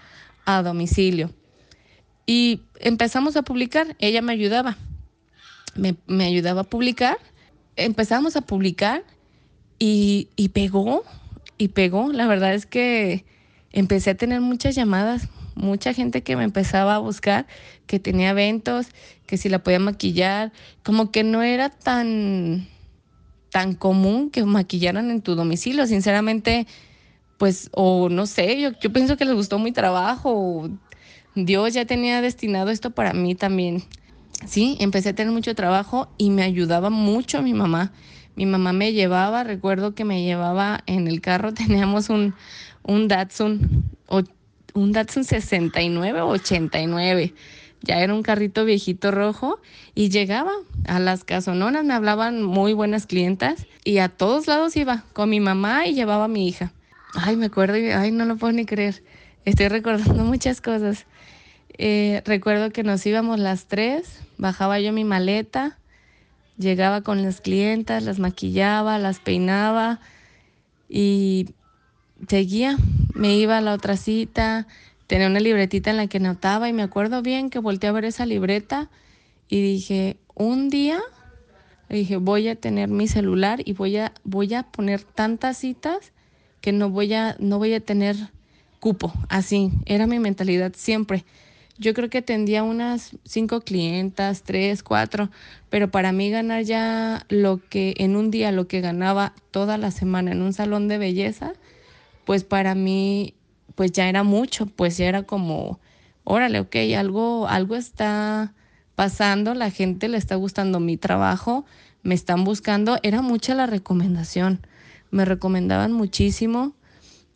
a 0.45 0.61
domicilio. 0.61 1.31
Y 2.25 2.61
empezamos 2.79 3.35
a 3.35 3.43
publicar, 3.43 3.95
ella 3.99 4.21
me 4.21 4.33
ayudaba, 4.33 4.77
me, 5.75 6.25
ayudaba 6.25 6.61
a 6.61 6.65
publicar, 6.65 7.17
empezamos 7.75 8.35
a 8.35 8.41
publicar 8.41 9.03
y, 9.77 10.29
y 10.35 10.49
pegó, 10.49 11.03
y 11.57 11.69
pegó. 11.69 12.11
La 12.11 12.27
verdad 12.27 12.53
es 12.53 12.65
que 12.65 13.25
empecé 13.71 14.11
a 14.11 14.15
tener 14.15 14.41
muchas 14.41 14.73
llamadas, 14.73 15.27
mucha 15.55 15.93
gente 15.93 16.23
que 16.23 16.35
me 16.35 16.43
empezaba 16.43 16.95
a 16.95 16.99
buscar, 16.99 17.45
que 17.85 17.99
tenía 17.99 18.31
eventos, 18.31 18.87
que 19.27 19.37
si 19.37 19.49
la 19.49 19.59
podía 19.59 19.79
maquillar, 19.79 20.51
como 20.81 21.11
que 21.11 21.23
no 21.23 21.43
era 21.43 21.69
tan 21.69 22.67
tan 23.53 23.75
común 23.75 24.31
que 24.31 24.43
maquillaran 24.43 25.11
en 25.11 25.21
tu 25.21 25.35
domicilio. 25.35 25.85
Sinceramente, 25.85 26.65
pues, 27.37 27.69
o 27.71 28.09
no 28.09 28.25
sé, 28.25 28.59
yo, 28.59 28.71
yo 28.81 28.91
pienso 28.91 29.15
que 29.15 29.25
les 29.25 29.35
gustó 29.35 29.59
mi 29.59 29.71
trabajo. 29.71 30.71
Dios 31.35 31.71
ya 31.75 31.85
tenía 31.85 32.19
destinado 32.21 32.71
esto 32.71 32.89
para 32.89 33.13
mí 33.13 33.35
también. 33.35 33.83
Sí, 34.47 34.75
empecé 34.79 35.09
a 35.09 35.13
tener 35.13 35.31
mucho 35.31 35.53
trabajo 35.53 36.09
y 36.17 36.31
me 36.31 36.41
ayudaba 36.41 36.89
mucho 36.89 37.43
mi 37.43 37.53
mamá. 37.53 37.93
Mi 38.35 38.47
mamá 38.47 38.73
me 38.73 38.91
llevaba, 38.91 39.43
recuerdo 39.43 39.93
que 39.93 40.03
me 40.03 40.23
llevaba 40.23 40.81
en 40.87 41.07
el 41.07 41.21
carro, 41.21 41.53
teníamos 41.53 42.09
un, 42.09 42.33
un 42.81 43.07
Datsun, 43.07 43.83
un 44.73 44.91
Datsun 44.91 45.25
69 45.25 46.21
o 46.21 46.29
89 46.29 47.35
ya 47.83 47.99
era 47.99 48.13
un 48.13 48.23
carrito 48.23 48.65
viejito 48.65 49.11
rojo 49.11 49.59
y 49.93 50.09
llegaba 50.09 50.51
a 50.87 50.99
las 50.99 51.23
casononas, 51.23 51.85
me 51.85 51.93
hablaban 51.93 52.41
muy 52.41 52.73
buenas 52.73 53.05
clientas 53.05 53.67
y 53.83 53.99
a 53.99 54.09
todos 54.09 54.47
lados 54.47 54.75
iba 54.75 55.03
con 55.13 55.29
mi 55.29 55.39
mamá 55.39 55.85
y 55.85 55.93
llevaba 55.93 56.25
a 56.25 56.29
mi 56.29 56.47
hija. 56.47 56.73
Ay, 57.13 57.35
me 57.35 57.45
acuerdo, 57.45 57.75
ay, 57.75 58.11
no 58.11 58.25
lo 58.25 58.37
puedo 58.37 58.53
ni 58.53 58.65
creer. 58.65 59.03
Estoy 59.45 59.67
recordando 59.69 60.23
muchas 60.23 60.61
cosas. 60.61 61.05
Eh, 61.77 62.23
recuerdo 62.25 62.71
que 62.71 62.83
nos 62.83 63.05
íbamos 63.05 63.39
las 63.39 63.67
tres, 63.67 64.19
bajaba 64.37 64.79
yo 64.79 64.91
mi 64.91 65.03
maleta 65.03 65.77
Llegaba 66.57 67.01
con 67.01 67.23
las 67.23 67.41
clientas, 67.41 68.03
las 68.03 68.19
maquillaba, 68.19 68.99
las 68.99 69.19
peinaba 69.19 69.99
y 70.87 71.49
seguía. 72.27 72.77
Me 73.15 73.35
iba 73.35 73.57
a 73.57 73.61
la 73.61 73.73
otra 73.73 73.97
cita, 73.97 74.67
tenía 75.13 75.27
una 75.27 75.39
libretita 75.39 75.91
en 75.91 75.97
la 75.97 76.07
que 76.07 76.19
notaba 76.19 76.69
y 76.69 76.73
me 76.73 76.81
acuerdo 76.81 77.21
bien 77.21 77.51
que 77.51 77.59
volteé 77.59 77.87
a 77.87 77.91
ver 77.91 78.03
esa 78.03 78.25
libreta 78.25 78.89
y 79.47 79.61
dije, 79.61 80.17
un 80.33 80.71
día, 80.71 80.99
dije, 81.87 82.17
voy 82.17 82.47
a 82.47 82.55
tener 82.55 82.89
mi 82.89 83.07
celular 83.07 83.61
y 83.63 83.73
voy 83.73 83.97
a, 83.97 84.11
voy 84.23 84.55
a 84.55 84.63
poner 84.63 85.03
tantas 85.03 85.57
citas 85.57 86.13
que 86.61 86.71
no 86.71 86.89
voy 86.89 87.13
a, 87.13 87.35
no 87.37 87.59
voy 87.59 87.75
a 87.75 87.79
tener 87.79 88.15
cupo. 88.79 89.13
Así, 89.29 89.69
era 89.85 90.07
mi 90.07 90.17
mentalidad 90.17 90.73
siempre. 90.75 91.25
Yo 91.77 91.93
creo 91.93 92.09
que 92.09 92.23
tendría 92.23 92.63
unas 92.63 93.15
cinco 93.23 93.61
clientas, 93.61 94.41
tres, 94.41 94.81
cuatro, 94.81 95.29
pero 95.69 95.91
para 95.91 96.11
mí 96.11 96.31
ganar 96.31 96.63
ya 96.63 97.27
lo 97.29 97.61
que 97.69 97.93
en 97.99 98.15
un 98.15 98.31
día, 98.31 98.51
lo 98.51 98.67
que 98.67 98.81
ganaba 98.81 99.35
toda 99.51 99.77
la 99.77 99.91
semana 99.91 100.31
en 100.31 100.41
un 100.41 100.53
salón 100.53 100.87
de 100.87 100.97
belleza, 100.97 101.53
pues 102.25 102.43
para 102.43 102.73
mí, 102.73 103.35
pues 103.75 103.91
ya 103.91 104.09
era 104.09 104.23
mucho, 104.23 104.65
pues 104.65 104.97
ya 104.97 105.05
era 105.07 105.23
como, 105.23 105.79
órale, 106.23 106.59
ok, 106.59 106.75
algo, 106.97 107.47
algo 107.47 107.75
está 107.75 108.53
pasando, 108.95 109.53
la 109.53 109.71
gente 109.71 110.07
le 110.07 110.17
está 110.17 110.35
gustando 110.35 110.79
mi 110.79 110.97
trabajo, 110.97 111.65
me 112.03 112.15
están 112.15 112.43
buscando, 112.43 112.97
era 113.03 113.21
mucha 113.21 113.55
la 113.55 113.65
recomendación, 113.65 114.65
me 115.11 115.25
recomendaban 115.25 115.93
muchísimo 115.93 116.73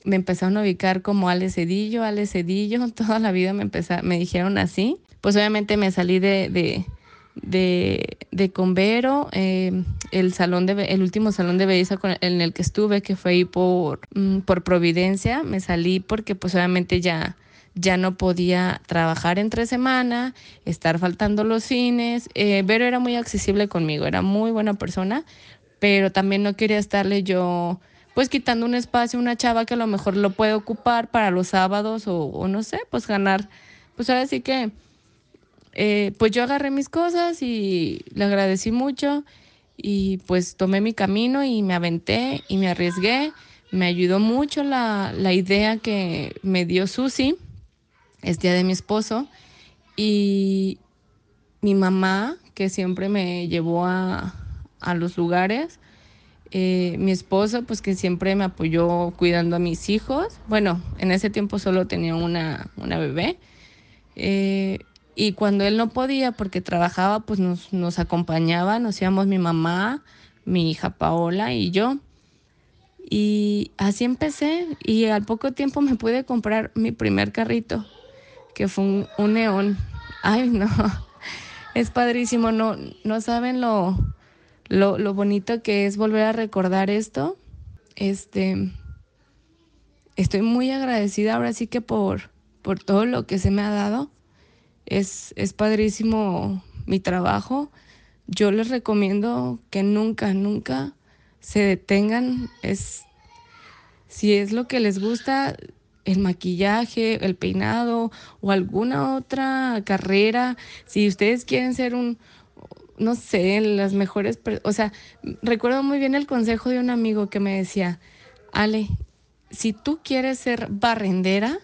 me 0.08 0.16
empezaron 0.16 0.58
a 0.58 0.62
ubicar 0.62 1.02
como 1.02 1.30
Ale 1.30 1.50
Cedillo, 1.50 2.04
Ale 2.04 2.26
Cedillo, 2.26 2.88
toda 2.96 3.20
la 3.20 3.32
vida 3.32 3.54
me, 3.54 3.64
empezaron, 3.64 4.08
me 4.08 4.18
dijeron 4.18 4.58
así. 4.58 4.98
Pues 5.22 5.36
obviamente 5.36 5.78
me 5.78 5.92
salí 5.92 6.20
de, 6.20 6.50
de, 6.50 6.86
de, 7.42 8.18
de 8.32 8.52
Convero, 8.52 9.30
eh, 9.32 9.84
el, 10.12 10.34
salón 10.34 10.66
de, 10.66 10.86
el 10.86 11.02
último 11.02 11.32
salón 11.32 11.58
de 11.58 11.66
belleza 11.66 12.00
en 12.22 12.42
el 12.42 12.54
que 12.54 12.62
estuve, 12.62 13.02
que 13.02 13.16
fue 13.16 13.32
ahí 13.32 13.46
por, 13.46 14.02
mm, 14.14 14.40
por 14.40 14.64
Providencia, 14.64 15.44
me 15.44 15.60
salí 15.60 16.00
porque 16.00 16.36
pues 16.36 16.56
obviamente 16.56 17.02
ya, 17.02 17.36
ya 17.76 17.98
no 17.98 18.16
podía 18.16 18.82
trabajar 18.88 19.40
entre 19.40 19.66
semana, 19.66 20.34
estar 20.66 21.00
faltando 21.00 21.44
los 21.44 21.66
fines. 21.66 22.30
Eh, 22.36 22.64
era 22.68 23.00
muy 23.00 23.16
accesible 23.16 23.68
conmigo, 23.68 24.06
era 24.06 24.22
muy 24.22 24.52
buena 24.52 24.74
persona, 24.76 25.24
pero 25.80 26.12
también 26.12 26.44
no 26.44 26.56
quería 26.56 26.78
estarle 26.78 27.24
yo 27.24 27.80
pues 28.18 28.30
quitando 28.30 28.66
un 28.66 28.74
espacio, 28.74 29.20
una 29.20 29.36
chava 29.36 29.66
que 29.66 29.76
a 29.76 29.78
lo 29.78 29.86
mejor 29.86 30.18
lo 30.18 30.32
puede 30.32 30.56
ocupar 30.56 31.12
para 31.12 31.30
los 31.30 31.50
sábados 31.50 32.06
o, 32.08 32.48
no 32.48 32.64
sé, 32.64 32.80
pues 32.90 33.06
ganar, 33.06 33.48
pues 33.96 34.10
ahora 34.10 34.26
sí 34.26 34.42
que, 34.42 34.72
eh, 35.78 36.12
pues 36.18 36.32
yo 36.32 36.44
agarré 36.44 36.72
mis 36.72 36.90
cosas 36.90 37.42
y 37.42 38.02
le 38.14 38.26
agradecí 38.26 38.72
mucho 38.72 39.24
y 39.78 40.18
pues 40.26 40.56
tomé 40.56 40.82
mi 40.82 40.94
camino 40.94 41.44
y 41.44 41.62
me 41.62 41.76
aventé 41.76 42.44
y 42.48 42.58
me 42.58 42.68
arriesgué. 42.68 43.32
Me 43.72 43.86
ayudó 43.86 44.20
mucho 44.20 44.64
la, 44.64 45.14
la 45.16 45.34
idea 45.34 45.78
que 45.78 46.36
me 46.42 46.66
dio 46.66 46.88
Susi, 46.88 47.36
es 48.24 48.40
día 48.40 48.54
de 48.54 48.64
mi 48.64 48.72
esposo, 48.72 49.28
y 49.96 50.80
mi 51.62 51.76
mamá, 51.76 52.38
que 52.54 52.70
siempre 52.70 53.08
me 53.10 53.48
llevó 53.48 53.86
a, 53.86 54.34
a 54.80 54.96
los 54.96 55.18
lugares, 55.18 55.80
eh, 56.52 56.96
mi 56.98 57.12
esposo, 57.12 57.64
pues 57.64 57.82
que 57.82 57.94
siempre 57.94 58.36
me 58.36 58.46
apoyó 58.46 59.12
cuidando 59.12 59.58
a 59.58 59.60
mis 59.60 59.90
hijos. 59.90 60.40
Bueno, 60.48 60.82
en 60.98 61.12
ese 61.12 61.30
tiempo 61.30 61.60
solo 61.60 61.88
tenía 61.88 62.16
una, 62.16 62.72
una 62.78 62.98
bebé. 62.98 63.38
Eh, 64.16 64.80
y 65.20 65.34
cuando 65.34 65.64
él 65.64 65.78
no 65.78 65.90
podía, 65.90 66.32
porque 66.32 66.62
trabajaba, 66.62 67.22
pues 67.22 67.40
nos, 67.40 67.74
nos 67.74 67.98
acompañaba, 67.98 68.78
nos 68.78 69.02
íbamos 69.02 69.26
mi 69.26 69.40
mamá, 69.40 70.04
mi 70.46 70.70
hija 70.70 70.92
Paola 70.92 71.56
y 71.56 71.72
yo. 71.72 71.98
Y 73.10 73.72
así 73.78 74.04
empecé 74.04 74.68
y 74.84 75.06
al 75.06 75.26
poco 75.26 75.54
tiempo 75.54 75.82
me 75.82 75.96
pude 75.96 76.24
comprar 76.24 76.70
mi 76.76 76.92
primer 76.92 77.32
carrito, 77.32 77.84
que 78.54 78.68
fue 78.68 78.84
un, 78.84 79.08
un 79.18 79.34
neón. 79.34 79.80
Ay, 80.22 80.50
no, 80.52 80.68
es 81.74 81.90
padrísimo, 81.90 82.52
no, 82.52 82.76
no 83.04 83.20
saben 83.20 83.60
lo, 83.60 83.98
lo, 84.68 85.00
lo 85.00 85.16
bonito 85.16 85.64
que 85.64 85.88
es 85.88 85.98
volver 85.98 86.26
a 86.26 86.32
recordar 86.32 86.92
esto. 86.92 87.40
Este, 87.96 88.72
estoy 90.16 90.44
muy 90.44 90.70
agradecida 90.70 91.34
ahora 91.34 91.54
sí 91.54 91.66
que 91.66 91.82
por, 91.82 92.30
por 92.62 92.78
todo 92.78 93.08
lo 93.08 93.26
que 93.26 93.40
se 93.40 93.50
me 93.50 93.64
ha 93.64 93.72
dado. 93.72 94.12
Es, 94.88 95.34
es 95.36 95.54
padrísimo 95.54 96.64
mi 96.88 97.00
trabajo. 97.00 97.72
Yo 98.26 98.52
les 98.52 98.70
recomiendo 98.70 99.60
que 99.70 99.84
nunca, 99.84 100.34
nunca 100.34 100.94
se 101.40 101.60
detengan. 101.60 102.50
Es, 102.64 103.04
si 104.08 104.34
es 104.34 104.52
lo 104.52 104.68
que 104.68 104.80
les 104.80 105.00
gusta, 105.00 105.56
el 106.08 106.20
maquillaje, 106.20 107.24
el 107.24 107.36
peinado 107.36 108.12
o 108.40 108.52
alguna 108.52 109.16
otra 109.16 109.82
carrera, 109.86 110.56
si 110.86 111.08
ustedes 111.08 111.44
quieren 111.44 111.74
ser 111.74 111.94
un, 111.94 112.18
no 112.98 113.16
sé, 113.16 113.60
las 113.60 113.94
mejores, 113.94 114.40
o 114.64 114.72
sea, 114.72 114.94
recuerdo 115.42 115.84
muy 115.84 116.00
bien 116.00 116.16
el 116.16 116.26
consejo 116.26 116.70
de 116.70 116.80
un 116.80 116.90
amigo 116.90 117.30
que 117.30 117.42
me 117.42 117.58
decía, 117.58 118.00
Ale, 118.54 118.88
si 119.52 119.74
tú 119.74 120.00
quieres 120.02 120.40
ser 120.40 120.68
barrendera, 120.70 121.60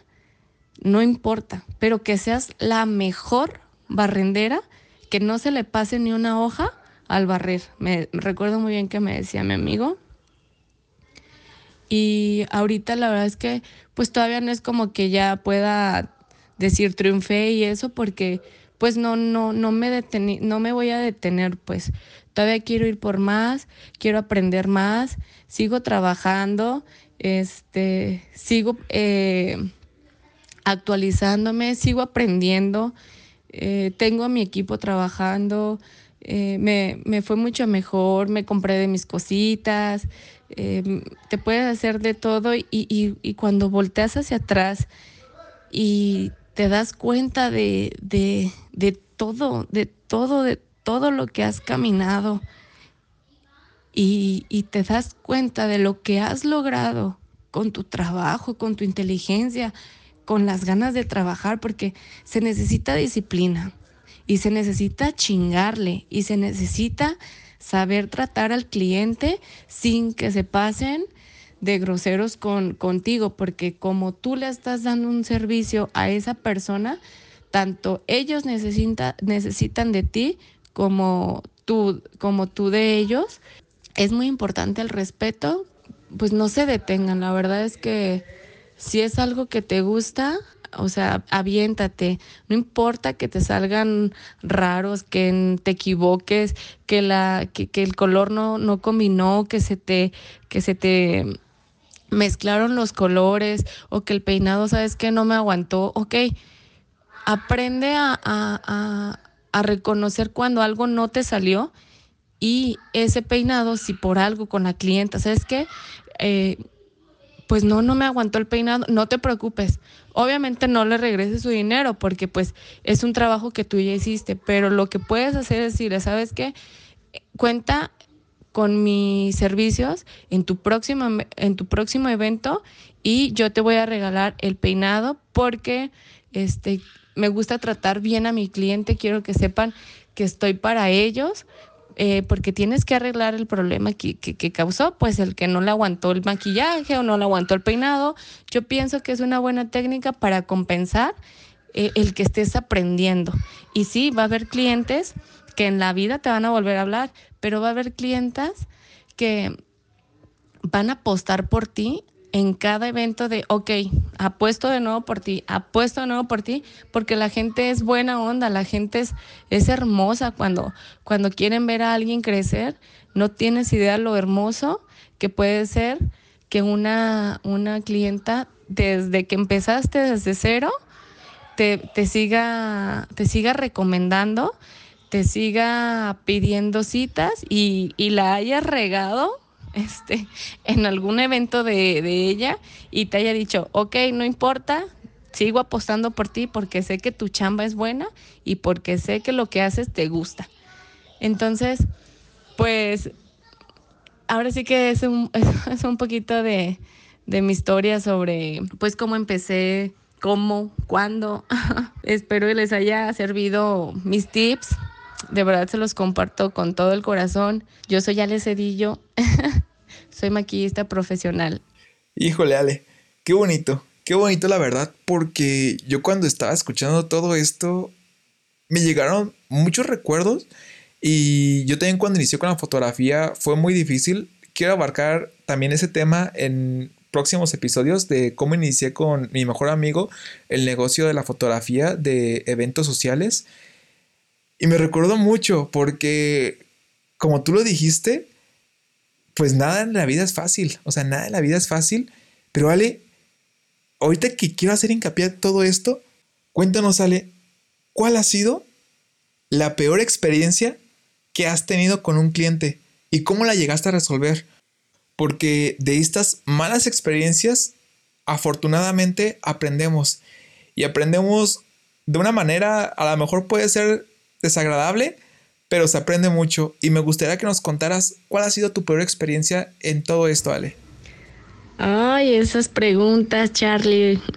no 0.84 1.02
importa, 1.02 1.66
pero 1.80 2.04
que 2.04 2.18
seas 2.18 2.54
la 2.60 2.86
mejor 2.86 3.62
barrendera, 3.88 4.62
que 5.10 5.20
no 5.20 5.38
se 5.38 5.52
le 5.52 5.64
pase 5.64 6.00
ni 6.00 6.12
una 6.12 6.42
hoja 6.42 6.72
al 7.08 7.26
barrer. 7.26 7.62
Me 7.80 8.10
recuerdo 8.12 8.60
muy 8.60 8.74
bien 8.74 8.90
que 8.90 9.00
me 9.00 9.16
decía 9.16 9.44
mi 9.44 9.54
amigo. 9.54 9.98
Y 11.90 12.46
ahorita 12.52 12.96
la 12.96 13.10
verdad 13.10 13.26
es 13.26 13.38
que 13.38 13.62
pues 13.94 14.12
todavía 14.12 14.42
no 14.42 14.52
es 14.52 14.62
como 14.62 14.94
que 14.94 15.10
ya 15.10 15.38
pueda 15.38 16.16
decir 16.58 16.96
triunfé 16.96 17.52
y 17.52 17.64
eso 17.64 17.90
porque 17.90 18.42
pues 18.78 18.98
no, 18.98 19.16
no, 19.16 19.54
no 19.54 19.72
me 19.72 20.04
no 20.42 20.60
me 20.60 20.72
voy 20.74 20.90
a 20.90 20.98
detener, 20.98 21.58
pues 21.58 21.92
todavía 22.34 22.60
quiero 22.62 22.88
ir 22.88 23.00
por 23.00 23.18
más, 23.18 23.68
quiero 23.98 24.18
aprender 24.18 24.68
más, 24.68 25.18
sigo 25.48 25.82
trabajando, 25.82 26.84
este, 27.20 28.24
sigo 28.34 28.78
eh, 28.90 29.58
actualizándome, 30.64 31.76
sigo 31.76 32.02
aprendiendo, 32.02 32.94
eh, 33.50 33.92
tengo 33.98 34.24
a 34.24 34.30
mi 34.30 34.42
equipo 34.42 34.78
trabajando, 34.78 35.80
eh, 36.22 36.58
me, 36.60 37.02
me, 37.06 37.22
fue 37.22 37.36
mucho 37.36 37.68
mejor, 37.68 38.30
me 38.30 38.46
compré 38.46 38.76
de 38.76 38.88
mis 38.88 39.06
cositas, 39.06 40.08
te 40.56 41.38
puedes 41.44 41.66
hacer 41.66 42.00
de 42.00 42.14
todo 42.14 42.54
y, 42.54 42.68
y, 42.70 43.16
y 43.24 43.34
cuando 43.34 43.72
volteas 43.72 44.18
hacia 44.18 44.38
atrás 44.38 44.88
y 45.72 46.32
te 46.54 46.70
das 46.70 46.94
cuenta 46.94 47.50
de, 47.50 47.96
de, 48.02 48.52
de 48.72 48.92
todo, 48.92 49.68
de 49.72 49.88
todo, 49.88 50.44
de 50.44 50.62
todo 50.84 51.12
lo 51.12 51.26
que 51.28 51.44
has 51.44 51.60
caminado 51.60 52.42
y, 53.92 54.46
y, 54.50 54.64
te 54.64 54.84
das 54.84 55.16
cuenta 55.22 55.68
de 55.68 55.78
lo 55.78 56.02
que 56.02 56.20
has 56.20 56.46
logrado 56.46 57.20
con 57.52 57.72
tu 57.72 57.84
trabajo, 57.84 58.56
con 58.56 58.76
tu 58.76 58.84
inteligencia, 58.84 59.74
con 60.26 60.46
las 60.46 60.66
ganas 60.66 60.94
de 60.94 61.06
trabajar, 61.06 61.60
porque 61.60 61.94
se 62.24 62.42
necesita 62.42 62.96
disciplina 62.96 63.74
y 64.28 64.38
se 64.38 64.52
necesita 64.52 65.12
chingarle 65.14 66.06
y 66.10 66.24
se 66.24 66.38
necesita 66.38 67.18
saber 67.60 68.08
tratar 68.08 68.52
al 68.52 68.66
cliente 68.66 69.40
sin 69.68 70.14
que 70.14 70.32
se 70.32 70.44
pasen 70.44 71.06
de 71.62 71.80
groseros 71.80 72.36
con, 72.36 72.74
contigo, 72.74 73.38
porque 73.38 73.74
como 73.74 74.14
tú 74.14 74.36
le 74.36 74.50
estás 74.50 74.84
dando 74.84 75.08
un 75.08 75.24
servicio 75.24 75.90
a 75.94 76.10
esa 76.10 76.34
persona, 76.34 77.00
tanto 77.52 78.04
ellos 78.08 78.46
necesita, 78.46 79.16
necesitan 79.22 79.94
de 79.94 80.04
ti 80.04 80.38
como 80.74 81.42
tú, 81.64 82.04
como 82.18 82.48
tú 82.48 82.70
de 82.70 82.98
ellos. 82.98 83.40
Es 83.96 84.12
muy 84.12 84.28
importante 84.28 84.82
el 84.82 84.90
respeto, 84.90 85.66
pues 86.18 86.34
no 86.34 86.50
se 86.50 86.66
detengan, 86.66 87.22
la 87.22 87.32
verdad 87.32 87.64
es 87.64 87.78
que 87.78 88.26
si 88.84 89.02
es 89.02 89.18
algo 89.18 89.48
que 89.48 89.62
te 89.62 89.82
gusta, 89.82 90.38
o 90.78 90.90
sea, 90.90 91.24
aviéntate. 91.30 92.20
No 92.50 92.56
importa 92.56 93.14
que 93.14 93.28
te 93.28 93.40
salgan 93.42 94.14
raros, 94.42 95.04
que 95.04 95.58
te 95.64 95.72
equivoques, 95.72 96.56
que 96.86 97.02
la, 97.02 97.48
que, 97.52 97.68
que 97.68 97.84
el 97.84 97.96
color 97.96 98.30
no, 98.32 98.58
no 98.58 98.82
combinó, 98.82 99.46
que 99.46 99.62
se 99.62 99.78
te, 99.78 100.12
que 100.50 100.62
se 100.62 100.76
te 100.76 101.26
mezclaron 102.10 102.76
los 102.76 102.92
colores 102.94 103.66
o 103.90 104.02
que 104.02 104.14
el 104.14 104.22
peinado, 104.22 104.68
¿sabes 104.68 104.96
qué? 104.96 105.12
No 105.12 105.24
me 105.24 105.36
aguantó. 105.36 105.92
Ok, 105.96 106.16
aprende 107.26 107.96
a, 107.96 108.20
a, 108.24 109.20
a, 109.52 109.62
reconocer 109.62 110.32
cuando 110.32 110.62
algo 110.62 110.88
no 110.88 111.08
te 111.08 111.24
salió 111.24 111.72
y 112.40 112.78
ese 112.92 113.22
peinado, 113.22 113.78
si 113.78 113.94
por 113.94 114.20
algo 114.20 114.48
con 114.48 114.64
la 114.64 114.74
clienta, 114.74 115.20
¿sabes 115.20 115.46
qué? 115.46 115.68
Eh, 116.20 116.58
pues 117.48 117.64
no, 117.64 117.82
no 117.82 117.96
me 117.96 118.06
aguantó 118.06 118.38
el 118.38 118.48
peinado, 118.48 118.86
no 118.90 119.08
te 119.08 119.20
preocupes. 119.20 119.80
Obviamente 120.14 120.68
no 120.68 120.86
le 120.86 120.98
regreses 120.98 121.42
su 121.42 121.50
dinero 121.50 121.96
porque 122.00 122.28
pues 122.28 122.54
es 122.84 123.04
un 123.04 123.14
trabajo 123.14 123.52
que 123.52 123.64
tú 123.64 123.80
ya 123.80 123.94
hiciste, 123.94 124.36
pero 124.36 124.70
lo 124.70 124.88
que 124.90 125.00
puedes 125.00 125.36
hacer 125.36 125.62
es 125.62 125.74
decirle, 125.74 126.00
¿sabes 126.00 126.34
qué? 126.34 126.54
cuenta 127.38 127.92
con 128.52 128.84
mis 128.84 129.36
servicios 129.36 130.06
en 130.30 130.44
tu, 130.44 130.58
próximo, 130.58 131.24
en 131.36 131.56
tu 131.56 131.66
próximo 131.66 132.10
evento 132.10 132.62
y 133.02 133.34
yo 133.34 133.52
te 133.52 133.62
voy 133.62 133.76
a 133.76 133.86
regalar 133.86 134.36
el 134.40 134.56
peinado 134.56 135.18
porque 135.32 135.92
este, 136.34 136.80
me 137.16 137.30
gusta 137.30 137.58
tratar 137.58 138.00
bien 138.00 138.28
a 138.28 138.32
mi 138.32 138.50
cliente, 138.50 138.96
quiero 138.96 139.24
que 139.24 139.34
sepan 139.34 139.74
que 140.14 140.24
estoy 140.24 140.54
para 140.54 140.90
ellos, 140.90 141.48
eh, 141.96 142.24
porque 142.24 142.54
tienes 142.54 142.86
que 142.86 142.96
arreglar 142.96 143.36
el 143.36 143.48
problema 143.48 143.94
que, 143.94 144.16
que, 144.16 144.52
causó, 144.52 144.98
pues 144.98 145.20
el 145.20 145.36
que 145.36 145.48
no 145.48 145.62
le 145.62 145.72
aguantó 145.72 146.12
el 146.12 146.24
maquillaje 146.24 146.98
o 146.98 147.04
no 147.04 147.18
le 147.18 147.24
aguantó 147.24 147.54
el 147.54 147.62
peinado. 147.62 148.16
Yo 148.50 148.64
pienso 148.64 149.02
que 149.02 149.12
es 149.12 149.20
una 149.20 149.40
buena 149.40 149.70
técnica 149.70 150.12
para 150.12 150.44
compensar 150.44 151.16
eh, 151.74 151.92
el 151.96 152.14
que 152.14 152.24
estés 152.24 152.56
aprendiendo. 152.56 153.34
Y 153.74 153.86
sí, 153.86 154.12
va 154.12 154.24
a 154.24 154.26
haber 154.26 154.48
clientes 154.48 155.14
que 155.56 155.68
en 155.68 155.80
la 155.80 155.94
vida 155.94 156.20
te 156.20 156.30
van 156.30 156.46
a 156.46 156.52
volver 156.52 156.78
a 156.78 156.82
hablar, 156.82 157.12
pero 157.40 157.62
va 157.62 157.68
a 157.68 157.72
haber 157.72 157.94
clientas 157.94 158.68
que 159.16 159.56
van 160.62 160.90
a 160.90 160.94
apostar 160.94 161.50
por 161.50 161.68
ti 161.68 162.04
en 162.34 162.56
cada 162.56 162.88
evento 162.88 163.30
de, 163.30 163.46
ok, 163.48 163.70
apuesto 164.18 164.68
de 164.68 164.80
nuevo 164.80 165.02
por 165.02 165.20
ti, 165.20 165.44
apuesto 165.48 166.02
de 166.02 166.08
nuevo 166.08 166.24
por 166.26 166.42
ti, 166.42 166.64
porque 166.92 167.16
la 167.16 167.30
gente 167.30 167.70
es 167.70 167.84
buena 167.84 168.20
onda, 168.20 168.50
la 168.50 168.64
gente 168.64 169.00
es, 169.00 169.14
es 169.52 169.70
hermosa. 169.70 170.32
Cuando, 170.32 170.74
cuando 171.04 171.30
quieren 171.30 171.68
ver 171.68 171.84
a 171.84 171.94
alguien 171.94 172.22
crecer, 172.22 172.76
no 173.14 173.30
tienes 173.30 173.72
idea 173.72 174.00
lo 174.00 174.18
hermoso 174.18 174.82
que 175.20 175.30
puede 175.30 175.68
ser 175.68 176.00
que 176.50 176.64
una, 176.64 177.40
una 177.44 177.82
clienta 177.82 178.48
desde 178.68 179.26
que 179.26 179.36
empezaste 179.36 180.00
desde 180.00 180.34
cero 180.34 180.72
te, 181.56 181.78
te, 181.78 182.08
siga, 182.08 183.08
te 183.14 183.28
siga 183.28 183.54
recomendando, 183.54 184.56
te 185.10 185.24
siga 185.24 186.18
pidiendo 186.26 186.84
citas 186.84 187.46
y, 187.48 187.94
y 187.96 188.10
la 188.10 188.34
hayas 188.34 188.64
regado 188.64 189.43
este, 189.74 190.28
en 190.64 190.86
algún 190.86 191.20
evento 191.20 191.64
de, 191.64 192.00
ella 192.30 192.58
y 192.92 193.08
te 193.08 193.18
haya 193.18 193.34
dicho, 193.34 193.70
ok, 193.72 193.96
no 194.14 194.24
importa, 194.24 194.86
sigo 195.32 195.60
apostando 195.60 196.12
por 196.12 196.30
ti 196.30 196.48
porque 196.48 196.84
sé 196.84 196.98
que 197.00 197.12
tu 197.12 197.28
chamba 197.30 197.66
es 197.66 197.76
buena 197.76 198.08
y 198.44 198.56
porque 198.56 198.98
sé 198.98 199.22
que 199.22 199.32
lo 199.32 199.48
que 199.48 199.62
haces 199.62 199.92
te 199.92 200.08
gusta. 200.08 200.50
Entonces, 201.20 201.86
pues, 202.58 203.12
ahora 204.28 204.52
sí 204.52 204.64
que 204.64 204.92
es 204.92 205.04
un, 205.04 205.32
es 205.72 205.84
un 205.84 205.98
poquito 205.98 206.44
de, 206.44 206.80
de 207.26 207.42
mi 207.42 207.54
historia 207.54 208.00
sobre, 208.00 208.62
pues, 208.80 208.96
cómo 208.96 209.16
empecé, 209.16 209.94
cómo, 210.22 210.72
cuándo. 210.88 211.46
Espero 212.04 212.48
que 212.48 212.56
les 212.56 212.74
haya 212.74 213.12
servido 213.14 213.94
mis 214.04 214.28
tips 214.28 214.78
de 215.34 215.44
verdad 215.44 215.68
se 215.68 215.78
los 215.78 215.94
comparto 215.94 216.52
con 216.52 216.76
todo 216.76 216.94
el 216.94 217.02
corazón. 217.02 217.64
Yo 217.88 218.02
soy 218.02 218.20
Ale 218.20 218.40
Cedillo, 218.40 219.00
soy 220.14 220.30
maquillista 220.30 220.88
profesional. 220.88 221.62
Híjole, 222.16 222.56
Ale, 222.56 222.86
qué 223.24 223.34
bonito, 223.34 223.84
qué 224.04 224.16
bonito 224.16 224.48
la 224.48 224.58
verdad, 224.58 224.92
porque 225.06 225.78
yo 225.88 226.02
cuando 226.02 226.28
estaba 226.28 226.54
escuchando 226.54 227.08
todo 227.08 227.36
esto, 227.36 227.92
me 228.70 228.82
llegaron 228.82 229.34
muchos 229.50 229.86
recuerdos 229.86 230.48
y 231.02 231.66
yo 231.66 231.78
también 231.78 231.98
cuando 231.98 232.20
inicié 232.20 232.40
con 232.40 232.50
la 232.50 232.58
fotografía 232.58 233.34
fue 233.38 233.56
muy 233.56 233.74
difícil. 233.74 234.30
Quiero 234.54 234.74
abarcar 234.74 235.32
también 235.46 235.72
ese 235.72 235.88
tema 235.88 236.32
en 236.36 236.92
próximos 237.12 237.54
episodios 237.54 238.08
de 238.08 238.34
cómo 238.34 238.56
inicié 238.56 238.94
con 238.94 239.30
mi 239.32 239.46
mejor 239.46 239.70
amigo 239.70 240.10
el 240.50 240.66
negocio 240.66 241.06
de 241.06 241.14
la 241.14 241.24
fotografía 241.24 241.96
de 241.96 242.44
eventos 242.48 242.88
sociales. 242.88 243.46
Y 244.58 244.68
me 244.68 244.78
recuerdo 244.78 245.18
mucho 245.18 245.70
porque, 245.72 246.66
como 247.18 247.44
tú 247.44 247.54
lo 247.54 247.64
dijiste, 247.64 248.28
pues 249.34 249.54
nada 249.54 249.82
en 249.82 249.94
la 249.94 250.06
vida 250.06 250.24
es 250.24 250.34
fácil. 250.34 250.80
O 250.84 250.92
sea, 250.92 251.04
nada 251.04 251.28
en 251.28 251.32
la 251.32 251.42
vida 251.42 251.58
es 251.58 251.68
fácil. 251.68 252.12
Pero 252.52 252.70
Ale, 252.70 253.02
ahorita 254.00 254.36
que 254.36 254.56
quiero 254.56 254.74
hacer 254.74 254.92
hincapié 254.92 255.26
en 255.26 255.40
todo 255.40 255.64
esto, 255.64 256.02
cuéntanos, 256.52 257.00
Ale, 257.00 257.30
¿cuál 257.94 258.16
ha 258.18 258.24
sido 258.24 258.66
la 259.50 259.76
peor 259.76 260.00
experiencia 260.00 260.78
que 261.34 261.48
has 261.48 261.66
tenido 261.66 262.04
con 262.04 262.18
un 262.18 262.32
cliente 262.32 262.80
y 263.10 263.24
cómo 263.24 263.46
la 263.46 263.56
llegaste 263.56 263.90
a 263.90 263.94
resolver? 263.94 264.46
Porque 265.16 265.76
de 265.80 265.98
estas 265.98 266.42
malas 266.46 266.88
experiencias, 266.88 267.74
afortunadamente 268.26 269.40
aprendemos. 269.42 270.22
Y 270.76 270.84
aprendemos 270.84 271.60
de 272.06 272.20
una 272.20 272.32
manera, 272.32 272.84
a 272.84 273.12
lo 273.12 273.18
mejor 273.18 273.48
puede 273.48 273.70
ser 273.70 274.06
desagradable, 274.42 275.18
pero 275.74 275.88
se 275.88 275.98
aprende 275.98 276.30
mucho. 276.30 276.76
Y 276.82 276.92
me 276.92 277.00
gustaría 277.00 277.36
que 277.38 277.48
nos 277.48 277.60
contaras 277.60 278.18
cuál 278.28 278.44
ha 278.44 278.52
sido 278.52 278.72
tu 278.72 278.86
peor 278.86 279.02
experiencia 279.02 279.74
en 279.80 280.04
todo 280.04 280.28
esto, 280.28 280.52
Ale. 280.52 280.76
Ay, 281.80 282.36
esas 282.36 282.70
preguntas, 282.70 283.52
Charlie. 283.54 284.22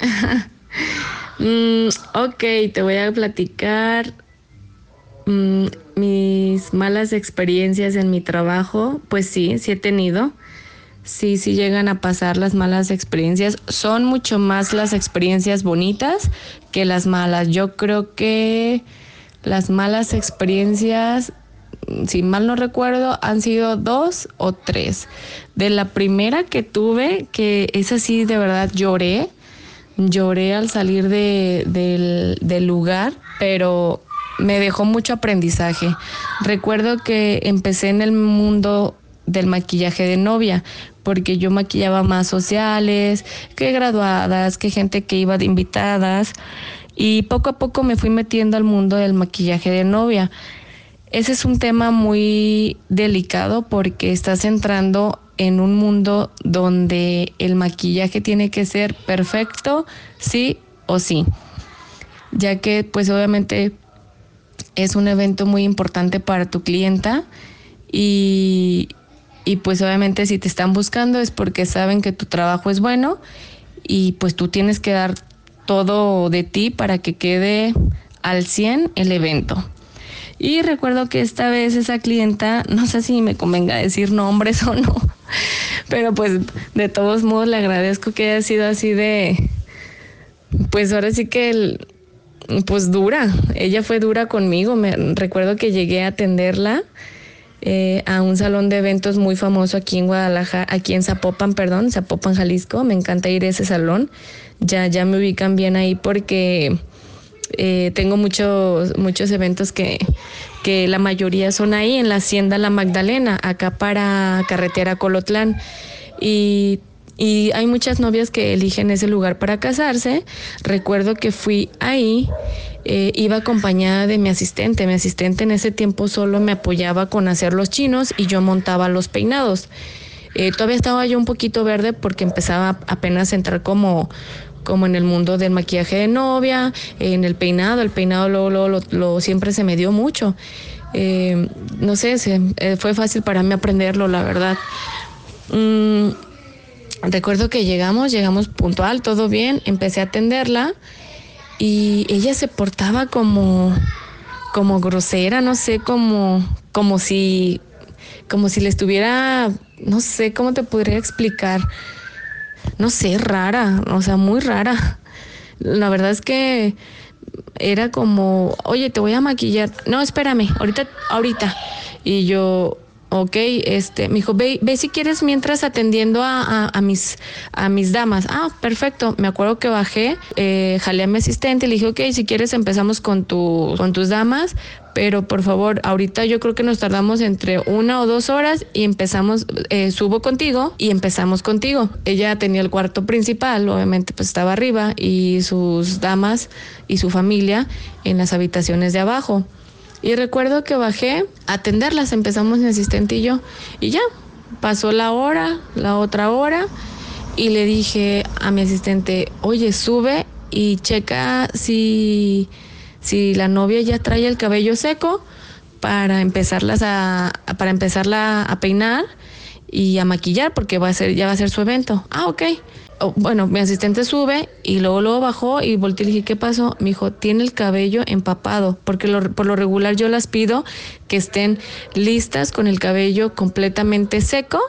Mm, 1.39 1.89
ok, 2.15 2.73
te 2.73 2.81
voy 2.81 2.97
a 2.97 3.13
platicar 3.13 4.15
mm, 5.27 5.67
mis 5.97 6.73
malas 6.73 7.13
experiencias 7.13 7.95
en 7.95 8.11
mi 8.11 8.23
trabajo. 8.23 9.03
Pues 9.09 9.27
sí, 9.29 9.59
sí 9.59 9.73
he 9.73 9.77
tenido. 9.77 10.33
Sí, 11.05 11.37
sí 11.37 11.55
llegan 11.55 11.89
a 11.89 12.01
pasar 12.01 12.39
las 12.39 12.55
malas 12.55 12.91
experiencias. 12.91 13.59
Son 13.69 14.05
mucho 14.05 14.39
más 14.39 14.73
las 14.73 14.95
experiencias 14.95 15.63
bonitas 15.63 16.31
que 16.73 16.87
las 16.87 17.07
malas. 17.07 17.49
Yo 17.49 17.77
creo 17.77 18.15
que 18.15 18.83
las 19.47 19.71
malas 19.71 20.13
experiencias, 20.13 21.33
si 22.09 22.25
mal 22.25 22.49
no 22.49 22.57
recuerdo, 22.57 23.17
han 23.23 23.41
sido 23.41 23.77
dos 23.77 24.29
o 24.39 24.53
tres. 24.53 25.09
De 25.55 25.71
la 25.71 25.87
primera 25.87 26.43
que 26.43 26.65
tuve, 26.65 27.29
que 27.31 27.71
es 27.73 27.93
así, 27.93 28.25
de 28.25 28.39
verdad 28.39 28.71
lloré, 28.75 29.29
lloré 29.97 30.53
al 30.53 30.69
salir 30.69 31.09
del, 31.09 32.39
del 32.41 32.67
lugar, 32.67 33.13
pero 33.39 34.03
me 34.41 34.59
dejó 34.59 34.85
mucho 34.85 35.13
aprendizaje. 35.13 35.95
Recuerdo 36.41 36.99
que 36.99 37.39
empecé 37.45 37.89
en 37.89 38.03
el 38.03 38.11
mundo 38.11 38.97
del 39.27 39.47
maquillaje 39.47 40.09
de 40.09 40.17
novia, 40.17 40.65
porque 41.05 41.39
yo 41.39 41.53
maquillaba 41.53 42.03
más 42.03 42.27
sociales, 42.27 43.25
que 43.55 43.71
graduadas, 43.71 44.59
que 44.59 44.71
gente 44.71 45.05
que 45.05 45.19
iba 45.19 45.39
de 45.39 45.45
invitadas. 45.45 46.33
Y 46.97 47.23
poco 47.23 47.51
a 47.51 47.59
poco 47.59 47.83
me 47.83 47.97
fui 47.97 48.09
metiendo 48.11 48.57
al 48.57 48.65
mundo 48.65 48.97
del 48.97 49.13
maquillaje 49.13 49.71
de 49.71 49.85
novia. 49.85 50.31
Ese 51.13 51.33
es 51.33 51.45
un 51.45 51.59
tema 51.59 51.91
muy 51.91 52.79
delicado 52.89 53.63
porque 53.63 54.13
estás 54.13 54.45
entrando 54.45 55.21
en 55.37 55.61
un 55.61 55.75
mundo 55.75 56.33
donde 56.43 57.35
el 57.39 57.55
maquillaje 57.55 58.21
tiene 58.21 58.51
que 58.51 58.65
ser 58.65 58.95
perfecto, 58.95 59.87
sí 60.19 60.59
o 60.87 60.99
sí. 60.99 61.27
Ya 62.33 62.61
que 62.61 62.83
pues 62.83 63.11
obviamente 63.11 63.73
es 64.75 64.97
un 64.97 65.07
evento 65.09 65.47
muy 65.47 65.65
importante 65.65 66.19
para 66.19 66.51
tu 66.51 66.63
clienta 66.63 67.25
y, 67.93 68.89
y 69.45 69.57
pues 69.57 69.83
obviamente 69.83 70.27
si 70.27 70.39
te 70.39 70.49
están 70.49 70.73
buscando 70.73 71.21
es 71.21 71.31
porque 71.31 71.67
saben 71.67 72.01
que 72.01 72.13
tu 72.13 72.27
trabajo 72.27 72.71
es 72.71 72.81
bueno 72.81 73.19
y 73.87 74.13
pues 74.13 74.35
tú 74.35 74.49
tienes 74.49 74.81
que 74.81 74.93
dar 74.93 75.15
todo 75.67 76.31
de 76.31 76.45
ti 76.45 76.71
para 76.71 76.99
que 76.99 77.15
quede 77.15 77.75
al 78.23 78.47
100 78.47 78.93
el 78.95 79.13
evento. 79.13 79.63
Y 80.39 80.63
recuerdo 80.63 81.09
que 81.09 81.21
esta 81.21 81.49
vez 81.49 81.77
esa 81.77 81.99
clienta, 81.99 82.63
no 82.69 82.87
sé 82.87 83.03
si 83.03 83.23
me 83.23 83.37
convenga 83.37 83.77
decir 83.77 84.11
nombres 84.13 84.63
o 84.67 84.75
no, 84.75 84.95
pero 85.89 86.15
pues 86.15 86.41
de 86.75 86.89
todos 86.89 87.23
modos 87.23 87.49
le 87.49 87.57
agradezco 87.57 88.13
que 88.13 88.31
haya 88.31 88.43
sido 88.43 88.67
así 88.67 88.93
de, 88.93 89.49
pues 90.71 90.93
ahora 90.93 91.11
sí 91.11 91.27
que, 91.27 91.79
pues 92.67 92.91
dura, 92.91 93.33
ella 93.55 93.83
fue 93.83 93.99
dura 93.99 94.27
conmigo, 94.27 94.77
me 94.77 94.93
recuerdo 95.15 95.57
que 95.57 95.73
llegué 95.73 96.05
a 96.05 96.09
atenderla 96.09 96.83
eh, 97.63 98.03
a 98.07 98.23
un 98.23 98.37
salón 98.37 98.69
de 98.69 98.79
eventos 98.79 99.17
muy 99.17 99.37
famoso 99.37 99.79
aquí 99.79 99.99
en 99.99 100.07
Guadalajara, 100.07 100.67
aquí 100.69 100.93
en 100.93 101.03
Zapopan, 101.03 101.55
perdón, 101.55 101.91
Zapopan, 101.91 102.35
Jalisco, 102.35 102.85
me 102.85 102.95
encanta 102.95 103.31
ir 103.31 103.45
a 103.45 103.49
ese 103.49 103.65
salón 103.65 104.11
ya, 104.61 104.87
ya 104.87 105.05
me 105.05 105.19
ubican 105.19 105.57
bien 105.57 105.77
ahí 105.77 105.95
porque 105.95 106.79
eh, 107.57 107.93
tengo 107.95 108.17
muchos, 108.17 108.97
muchos 108.99 109.31
eventos 109.31 109.73
que, 109.73 109.99
que 110.63 110.89
la 110.89 110.99
mayoría 110.99 111.53
son 111.53 111.75
ahí 111.75 111.97
en 111.97 112.09
la 112.09 112.17
Hacienda 112.17 112.59
La 112.59 112.71
Magdalena, 112.71 113.39
acá 113.43 113.73
para 113.73 114.45
Carretera 114.49 114.97
Colotlán. 114.97 115.57
Y 116.21 116.81
y 117.19 117.51
hay 117.55 117.67
muchas 117.67 117.99
novias 117.99 118.31
que 118.31 118.53
eligen 118.53 118.91
ese 118.91 119.07
lugar 119.07 119.39
para 119.39 119.59
casarse. 119.59 120.25
Recuerdo 120.63 121.15
que 121.15 121.33
fui 121.33 121.71
ahí, 121.81 122.29
eh, 122.85 123.11
iba 123.15 123.37
acompañada 123.37 124.07
de 124.07 124.19
mi 124.19 124.29
asistente. 124.29 124.87
Mi 124.87 124.93
asistente 124.93 125.45
en 125.45 125.51
ese 125.51 125.71
tiempo 125.71 126.09
solo 126.09 126.41
me 126.41 126.53
apoyaba 126.53 127.09
con 127.09 127.29
hacer 127.29 127.55
los 127.55 127.71
chinos 127.71 128.13
y 128.19 128.27
yo 128.27 128.43
montaba 128.43 128.89
los 128.89 129.09
peinados. 129.09 129.69
Eh, 130.35 130.53
todavía 130.53 130.77
estaba 130.77 131.07
yo 131.07 131.17
un 131.17 131.25
poquito 131.25 131.65
verde 131.65 131.95
porque 131.95 132.25
empezaba 132.25 132.79
apenas 132.87 133.33
a 133.33 133.37
entrar 133.37 133.63
como, 133.63 134.11
como 134.67 134.85
en 134.85 134.97
el 134.97 135.05
mundo 135.05 135.39
del 135.39 135.53
maquillaje 135.53 135.97
de 135.97 136.09
novia, 136.09 136.75
en 136.99 137.25
el 137.25 137.37
peinado, 137.37 137.81
el 137.81 137.91
peinado 137.91 138.29
lo, 138.29 138.51
lo, 138.51 139.21
siempre 139.21 139.53
se 139.53 139.63
me 139.63 139.77
dio 139.77 139.93
mucho. 139.93 140.35
Eh, 140.93 141.49
no 141.79 141.95
sé, 141.95 142.17
eh, 142.57 142.77
fue 142.77 142.93
fácil 142.93 143.23
para 143.23 143.43
mí 143.43 143.53
aprenderlo, 143.55 144.09
la 144.09 144.25
verdad. 144.25 144.59
Mm, 145.51 146.09
recuerdo 147.03 147.49
que 147.49 147.65
llegamos, 147.65 148.11
llegamos 148.11 148.49
puntual, 148.49 149.03
todo 149.03 149.29
bien, 149.29 149.63
empecé 149.67 150.01
a 150.01 150.05
atenderla 150.05 150.75
y 151.59 152.07
ella 152.11 152.35
se 152.35 152.49
portaba 152.49 153.07
como, 153.07 153.73
como 154.53 154.81
grosera, 154.81 155.41
no 155.41 155.55
sé, 155.55 155.79
como, 155.79 156.45
como 156.73 156.99
si, 156.99 157.61
como 158.29 158.49
si 158.49 158.61
le 158.61 158.69
estuviera, 158.69 159.53
no 159.79 160.01
sé 160.01 160.33
cómo 160.33 160.55
te 160.55 160.65
podría 160.65 160.99
explicar, 160.99 161.61
no 162.79 162.91
sé, 162.91 163.19
rara, 163.19 163.83
o 163.91 164.03
sea, 164.03 164.17
muy 164.17 164.41
rara. 164.41 164.99
La 165.59 165.89
verdad 165.89 166.11
es 166.11 166.21
que 166.21 166.75
era 167.59 167.91
como, 167.91 168.57
oye, 168.65 168.91
te 168.91 169.01
voy 169.01 169.13
a 169.13 169.21
maquillar. 169.21 169.71
No, 169.87 170.01
espérame, 170.01 170.49
ahorita, 170.59 170.87
ahorita. 171.11 171.57
Y 172.05 172.27
yo, 172.27 172.79
ok, 173.09 173.37
este, 173.65 174.09
me 174.09 174.17
dijo, 174.17 174.35
ve, 174.35 174.59
ve 174.63 174.77
si 174.77 174.89
quieres 174.89 175.23
mientras 175.23 175.65
atendiendo 175.65 176.23
a, 176.23 176.69
a, 176.69 176.81
mis, 176.81 177.19
a 177.53 177.69
mis 177.69 177.93
damas. 177.93 178.27
Ah, 178.29 178.49
perfecto. 178.61 179.15
Me 179.19 179.29
acuerdo 179.29 179.59
que 179.59 179.69
bajé, 179.69 180.17
eh, 180.37 180.79
jalé 180.83 181.05
a 181.05 181.07
mi 181.07 181.19
asistente 181.19 181.67
le 181.67 181.75
dije, 181.75 181.87
ok, 181.87 182.01
si 182.13 182.25
quieres 182.25 182.53
empezamos 182.53 183.01
con, 183.01 183.25
tu, 183.25 183.75
con 183.77 183.93
tus 183.93 184.09
damas, 184.09 184.55
pero 184.97 185.29
por 185.29 185.43
favor, 185.43 185.79
ahorita 185.85 186.25
yo 186.25 186.41
creo 186.41 186.55
que 186.55 186.63
nos 186.63 186.79
tardamos 186.79 187.21
entre 187.21 187.59
una 187.59 188.01
o 188.01 188.07
dos 188.07 188.31
horas 188.31 188.65
y 188.73 188.85
empezamos, 188.85 189.45
eh, 189.69 189.91
subo 189.91 190.23
contigo 190.23 190.73
y 190.79 190.89
empezamos 190.89 191.43
contigo. 191.43 191.91
Ella 192.07 192.39
tenía 192.39 192.63
el 192.63 192.71
cuarto 192.71 193.05
principal, 193.05 193.69
obviamente 193.69 194.15
pues 194.15 194.29
estaba 194.29 194.55
arriba 194.55 194.95
y 194.97 195.43
sus 195.43 196.01
damas 196.01 196.49
y 196.89 196.97
su 196.97 197.11
familia 197.11 197.69
en 198.05 198.17
las 198.17 198.33
habitaciones 198.33 198.95
de 198.95 199.01
abajo. 199.01 199.47
Y 200.01 200.15
recuerdo 200.15 200.65
que 200.65 200.77
bajé 200.77 201.27
a 201.47 201.53
atenderlas, 201.53 202.15
empezamos 202.15 202.59
mi 202.61 202.69
asistente 202.69 203.17
y 203.17 203.23
yo, 203.23 203.41
y 203.81 203.91
ya, 203.91 204.01
pasó 204.63 204.93
la 204.93 205.13
hora, 205.13 205.61
la 205.75 205.99
otra 205.99 206.31
hora, 206.31 206.69
y 207.37 207.51
le 207.51 207.67
dije 207.67 208.23
a 208.41 208.51
mi 208.51 208.63
asistente, 208.63 209.31
oye, 209.43 209.75
sube 209.75 210.25
y 210.51 210.77
checa 210.77 211.51
si 211.53 212.49
si 213.07 213.35
la 213.37 213.47
novia 213.47 213.81
ya 213.83 214.01
trae 214.01 214.27
el 214.27 214.37
cabello 214.37 214.75
seco 214.75 215.23
para 215.79 216.21
empezarlas 216.21 216.83
a, 216.83 217.33
para 217.57 217.71
empezarla 217.71 218.43
a 218.43 218.59
peinar 218.59 219.05
y 219.71 219.99
a 219.99 220.05
maquillar 220.05 220.53
porque 220.55 220.79
va 220.79 220.89
a 220.89 220.93
ser 220.93 221.15
ya 221.15 221.27
va 221.27 221.33
a 221.33 221.37
ser 221.37 221.49
su 221.49 221.61
evento. 221.61 222.05
Ah, 222.11 222.27
ok. 222.27 222.43
bueno, 223.15 223.47
mi 223.47 223.61
asistente 223.61 224.05
sube 224.05 224.49
y 224.65 224.81
luego 224.81 225.03
luego 225.03 225.21
bajó 225.21 225.63
y 225.63 225.77
volteé 225.77 226.03
y 226.03 226.07
le 226.07 226.13
dije, 226.15 226.25
¿qué 226.25 226.35
pasó? 226.35 226.77
Me 226.81 226.87
dijo, 226.87 227.13
tiene 227.13 227.45
el 227.45 227.53
cabello 227.53 228.03
empapado, 228.07 228.77
porque 228.83 229.07
por 229.37 229.47
lo 229.47 229.55
regular 229.55 229.95
yo 229.95 230.09
las 230.09 230.27
pido 230.27 230.65
que 231.07 231.17
estén 231.17 231.61
listas 231.95 232.51
con 232.51 232.67
el 232.67 232.81
cabello 232.81 233.37
completamente 233.37 234.21
seco 234.21 234.61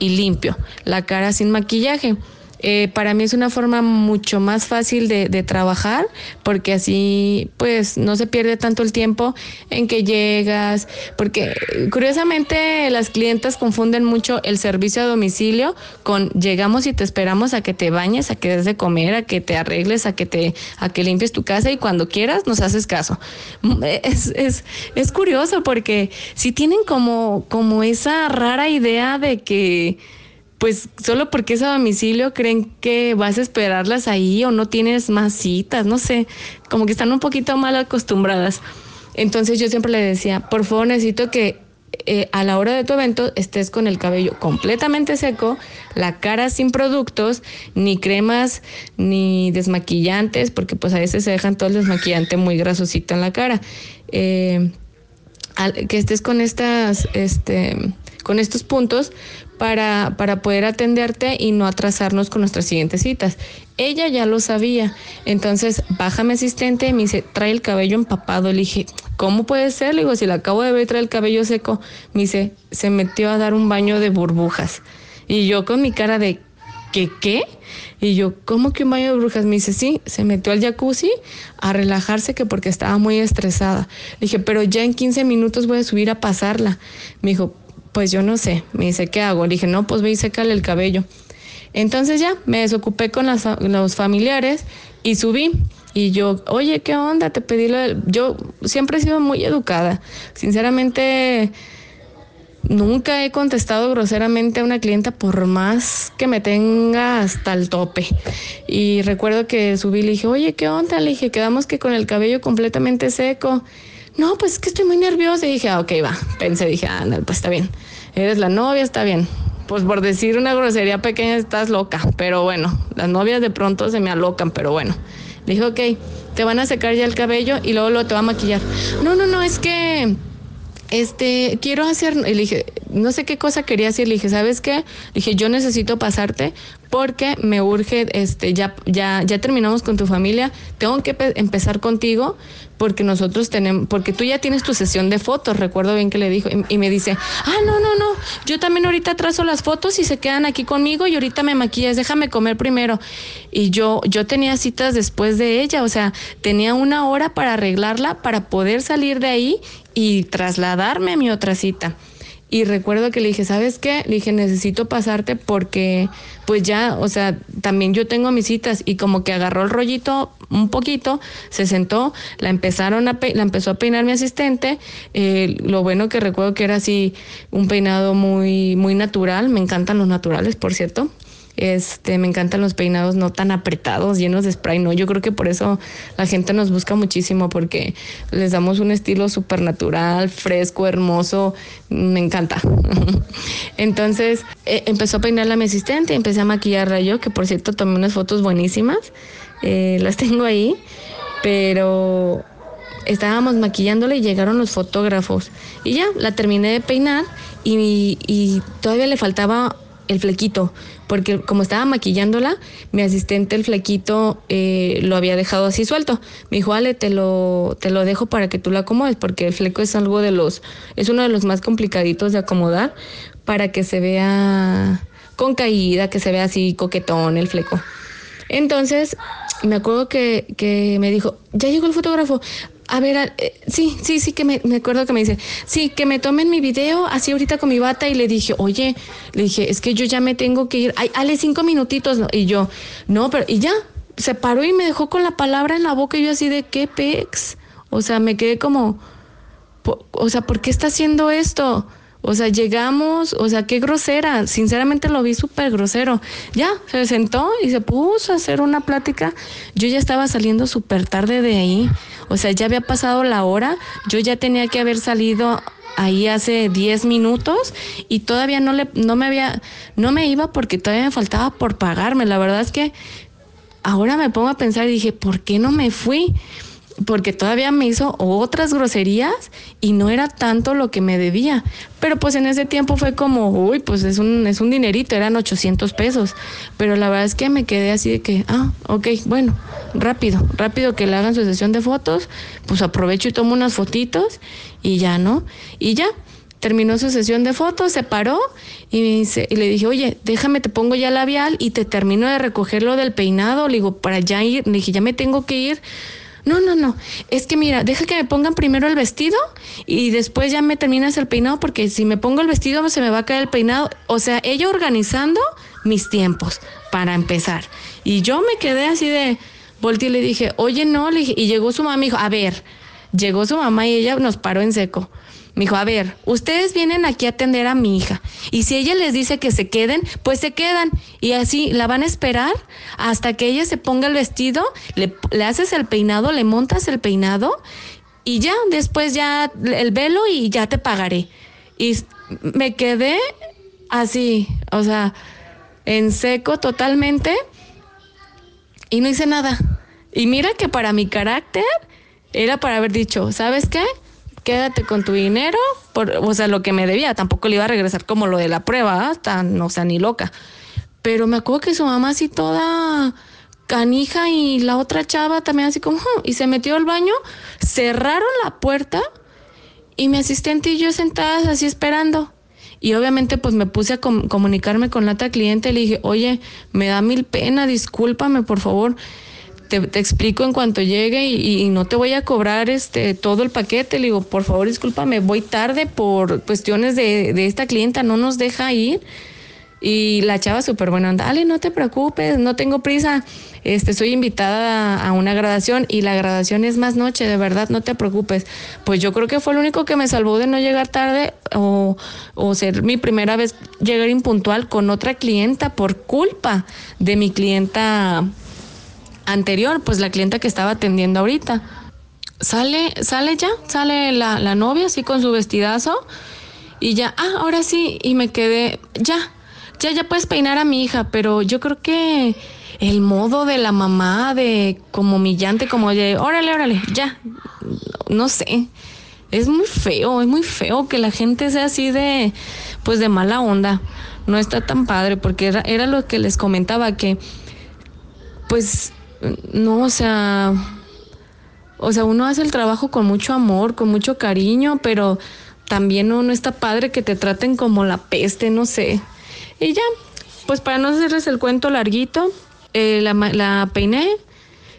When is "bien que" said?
145.94-146.18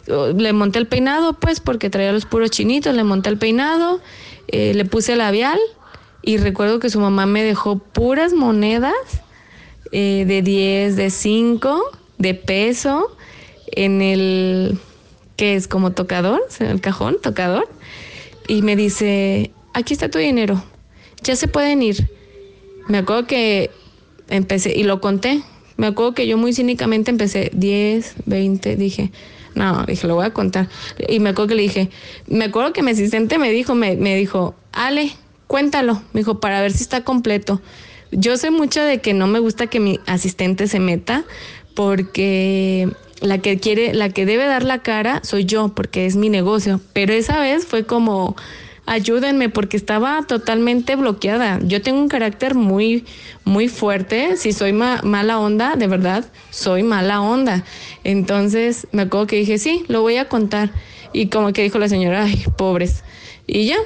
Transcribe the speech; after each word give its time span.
le 0.07 0.53
monté 0.53 0.79
el 0.79 0.87
peinado, 0.87 1.33
pues, 1.33 1.59
porque 1.59 1.89
traía 1.89 2.11
los 2.11 2.25
puros 2.25 2.51
chinitos, 2.51 2.95
le 2.95 3.03
monté 3.03 3.29
el 3.29 3.37
peinado, 3.37 3.99
eh, 4.47 4.73
le 4.73 4.85
puse 4.85 5.15
labial 5.15 5.59
y 6.21 6.37
recuerdo 6.37 6.79
que 6.79 6.89
su 6.89 6.99
mamá 6.99 7.25
me 7.25 7.43
dejó 7.43 7.77
puras 7.77 8.33
monedas 8.33 8.93
eh, 9.91 10.23
de 10.25 10.41
10, 10.41 10.95
de 10.95 11.09
5, 11.09 11.83
de 12.17 12.33
peso 12.33 13.16
en 13.77 14.01
el 14.01 14.79
que 15.35 15.55
es 15.55 15.67
como 15.67 15.91
tocador, 15.91 16.41
en 16.59 16.67
el 16.67 16.81
cajón, 16.81 17.17
tocador, 17.21 17.69
y 18.47 18.63
me 18.63 18.75
dice, 18.75 19.51
aquí 19.73 19.93
está 19.93 20.09
tu 20.09 20.17
dinero, 20.17 20.63
ya 21.21 21.35
se 21.35 21.47
pueden 21.47 21.83
ir. 21.83 22.09
Me 22.87 22.97
acuerdo 22.97 23.27
que 23.27 23.69
empecé, 24.29 24.75
y 24.75 24.83
lo 24.83 24.99
conté, 24.99 25.43
me 25.77 25.87
acuerdo 25.87 26.15
que 26.15 26.25
yo 26.25 26.37
muy 26.37 26.53
cínicamente 26.53 27.11
empecé 27.11 27.51
10, 27.53 28.15
20, 28.25 28.75
dije, 28.77 29.11
no, 29.53 29.85
dije, 29.85 30.07
lo 30.07 30.15
voy 30.15 30.25
a 30.25 30.33
contar. 30.33 30.69
Y 31.07 31.19
me 31.19 31.29
acuerdo 31.29 31.49
que 31.49 31.55
le 31.55 31.61
dije, 31.61 31.89
me 32.27 32.45
acuerdo 32.45 32.73
que 32.73 32.81
mi 32.81 32.91
asistente 32.91 33.37
me 33.37 33.51
dijo, 33.51 33.75
me, 33.75 33.95
me 33.95 34.15
dijo, 34.15 34.55
Ale, 34.71 35.11
cuéntalo, 35.45 36.01
me 36.13 36.21
dijo, 36.21 36.39
para 36.39 36.61
ver 36.61 36.71
si 36.71 36.81
está 36.81 37.03
completo. 37.03 37.61
Yo 38.11 38.37
sé 38.37 38.49
mucho 38.49 38.81
de 38.81 39.01
que 39.01 39.13
no 39.13 39.27
me 39.27 39.39
gusta 39.39 39.67
que 39.67 39.79
mi 39.79 39.99
asistente 40.07 40.67
se 40.67 40.79
meta, 40.79 41.25
porque 41.75 42.89
la 43.21 43.39
que 43.39 43.59
quiere, 43.59 43.93
la 43.93 44.09
que 44.09 44.25
debe 44.25 44.45
dar 44.45 44.63
la 44.63 44.79
cara 44.79 45.21
soy 45.23 45.45
yo, 45.45 45.69
porque 45.69 46.05
es 46.05 46.15
mi 46.15 46.29
negocio. 46.29 46.79
Pero 46.93 47.13
esa 47.13 47.39
vez 47.39 47.65
fue 47.65 47.85
como, 47.85 48.35
ayúdenme, 48.85 49.49
porque 49.49 49.77
estaba 49.77 50.23
totalmente 50.27 50.95
bloqueada. 50.95 51.59
Yo 51.63 51.81
tengo 51.81 51.99
un 51.99 52.07
carácter 52.07 52.55
muy, 52.55 53.05
muy 53.43 53.67
fuerte. 53.67 54.37
Si 54.37 54.53
soy 54.53 54.73
mala 54.73 55.39
onda, 55.39 55.75
de 55.75 55.87
verdad, 55.87 56.25
soy 56.49 56.83
mala 56.83 57.21
onda. 57.21 57.63
Entonces 58.03 58.87
me 58.91 59.03
acuerdo 59.03 59.27
que 59.27 59.35
dije, 59.37 59.57
sí, 59.57 59.83
lo 59.87 60.01
voy 60.01 60.17
a 60.17 60.29
contar. 60.29 60.71
Y 61.13 61.27
como 61.27 61.53
que 61.53 61.63
dijo 61.63 61.79
la 61.79 61.89
señora, 61.89 62.23
ay, 62.23 62.43
pobres. 62.57 63.03
Y 63.47 63.65
ya, 63.65 63.77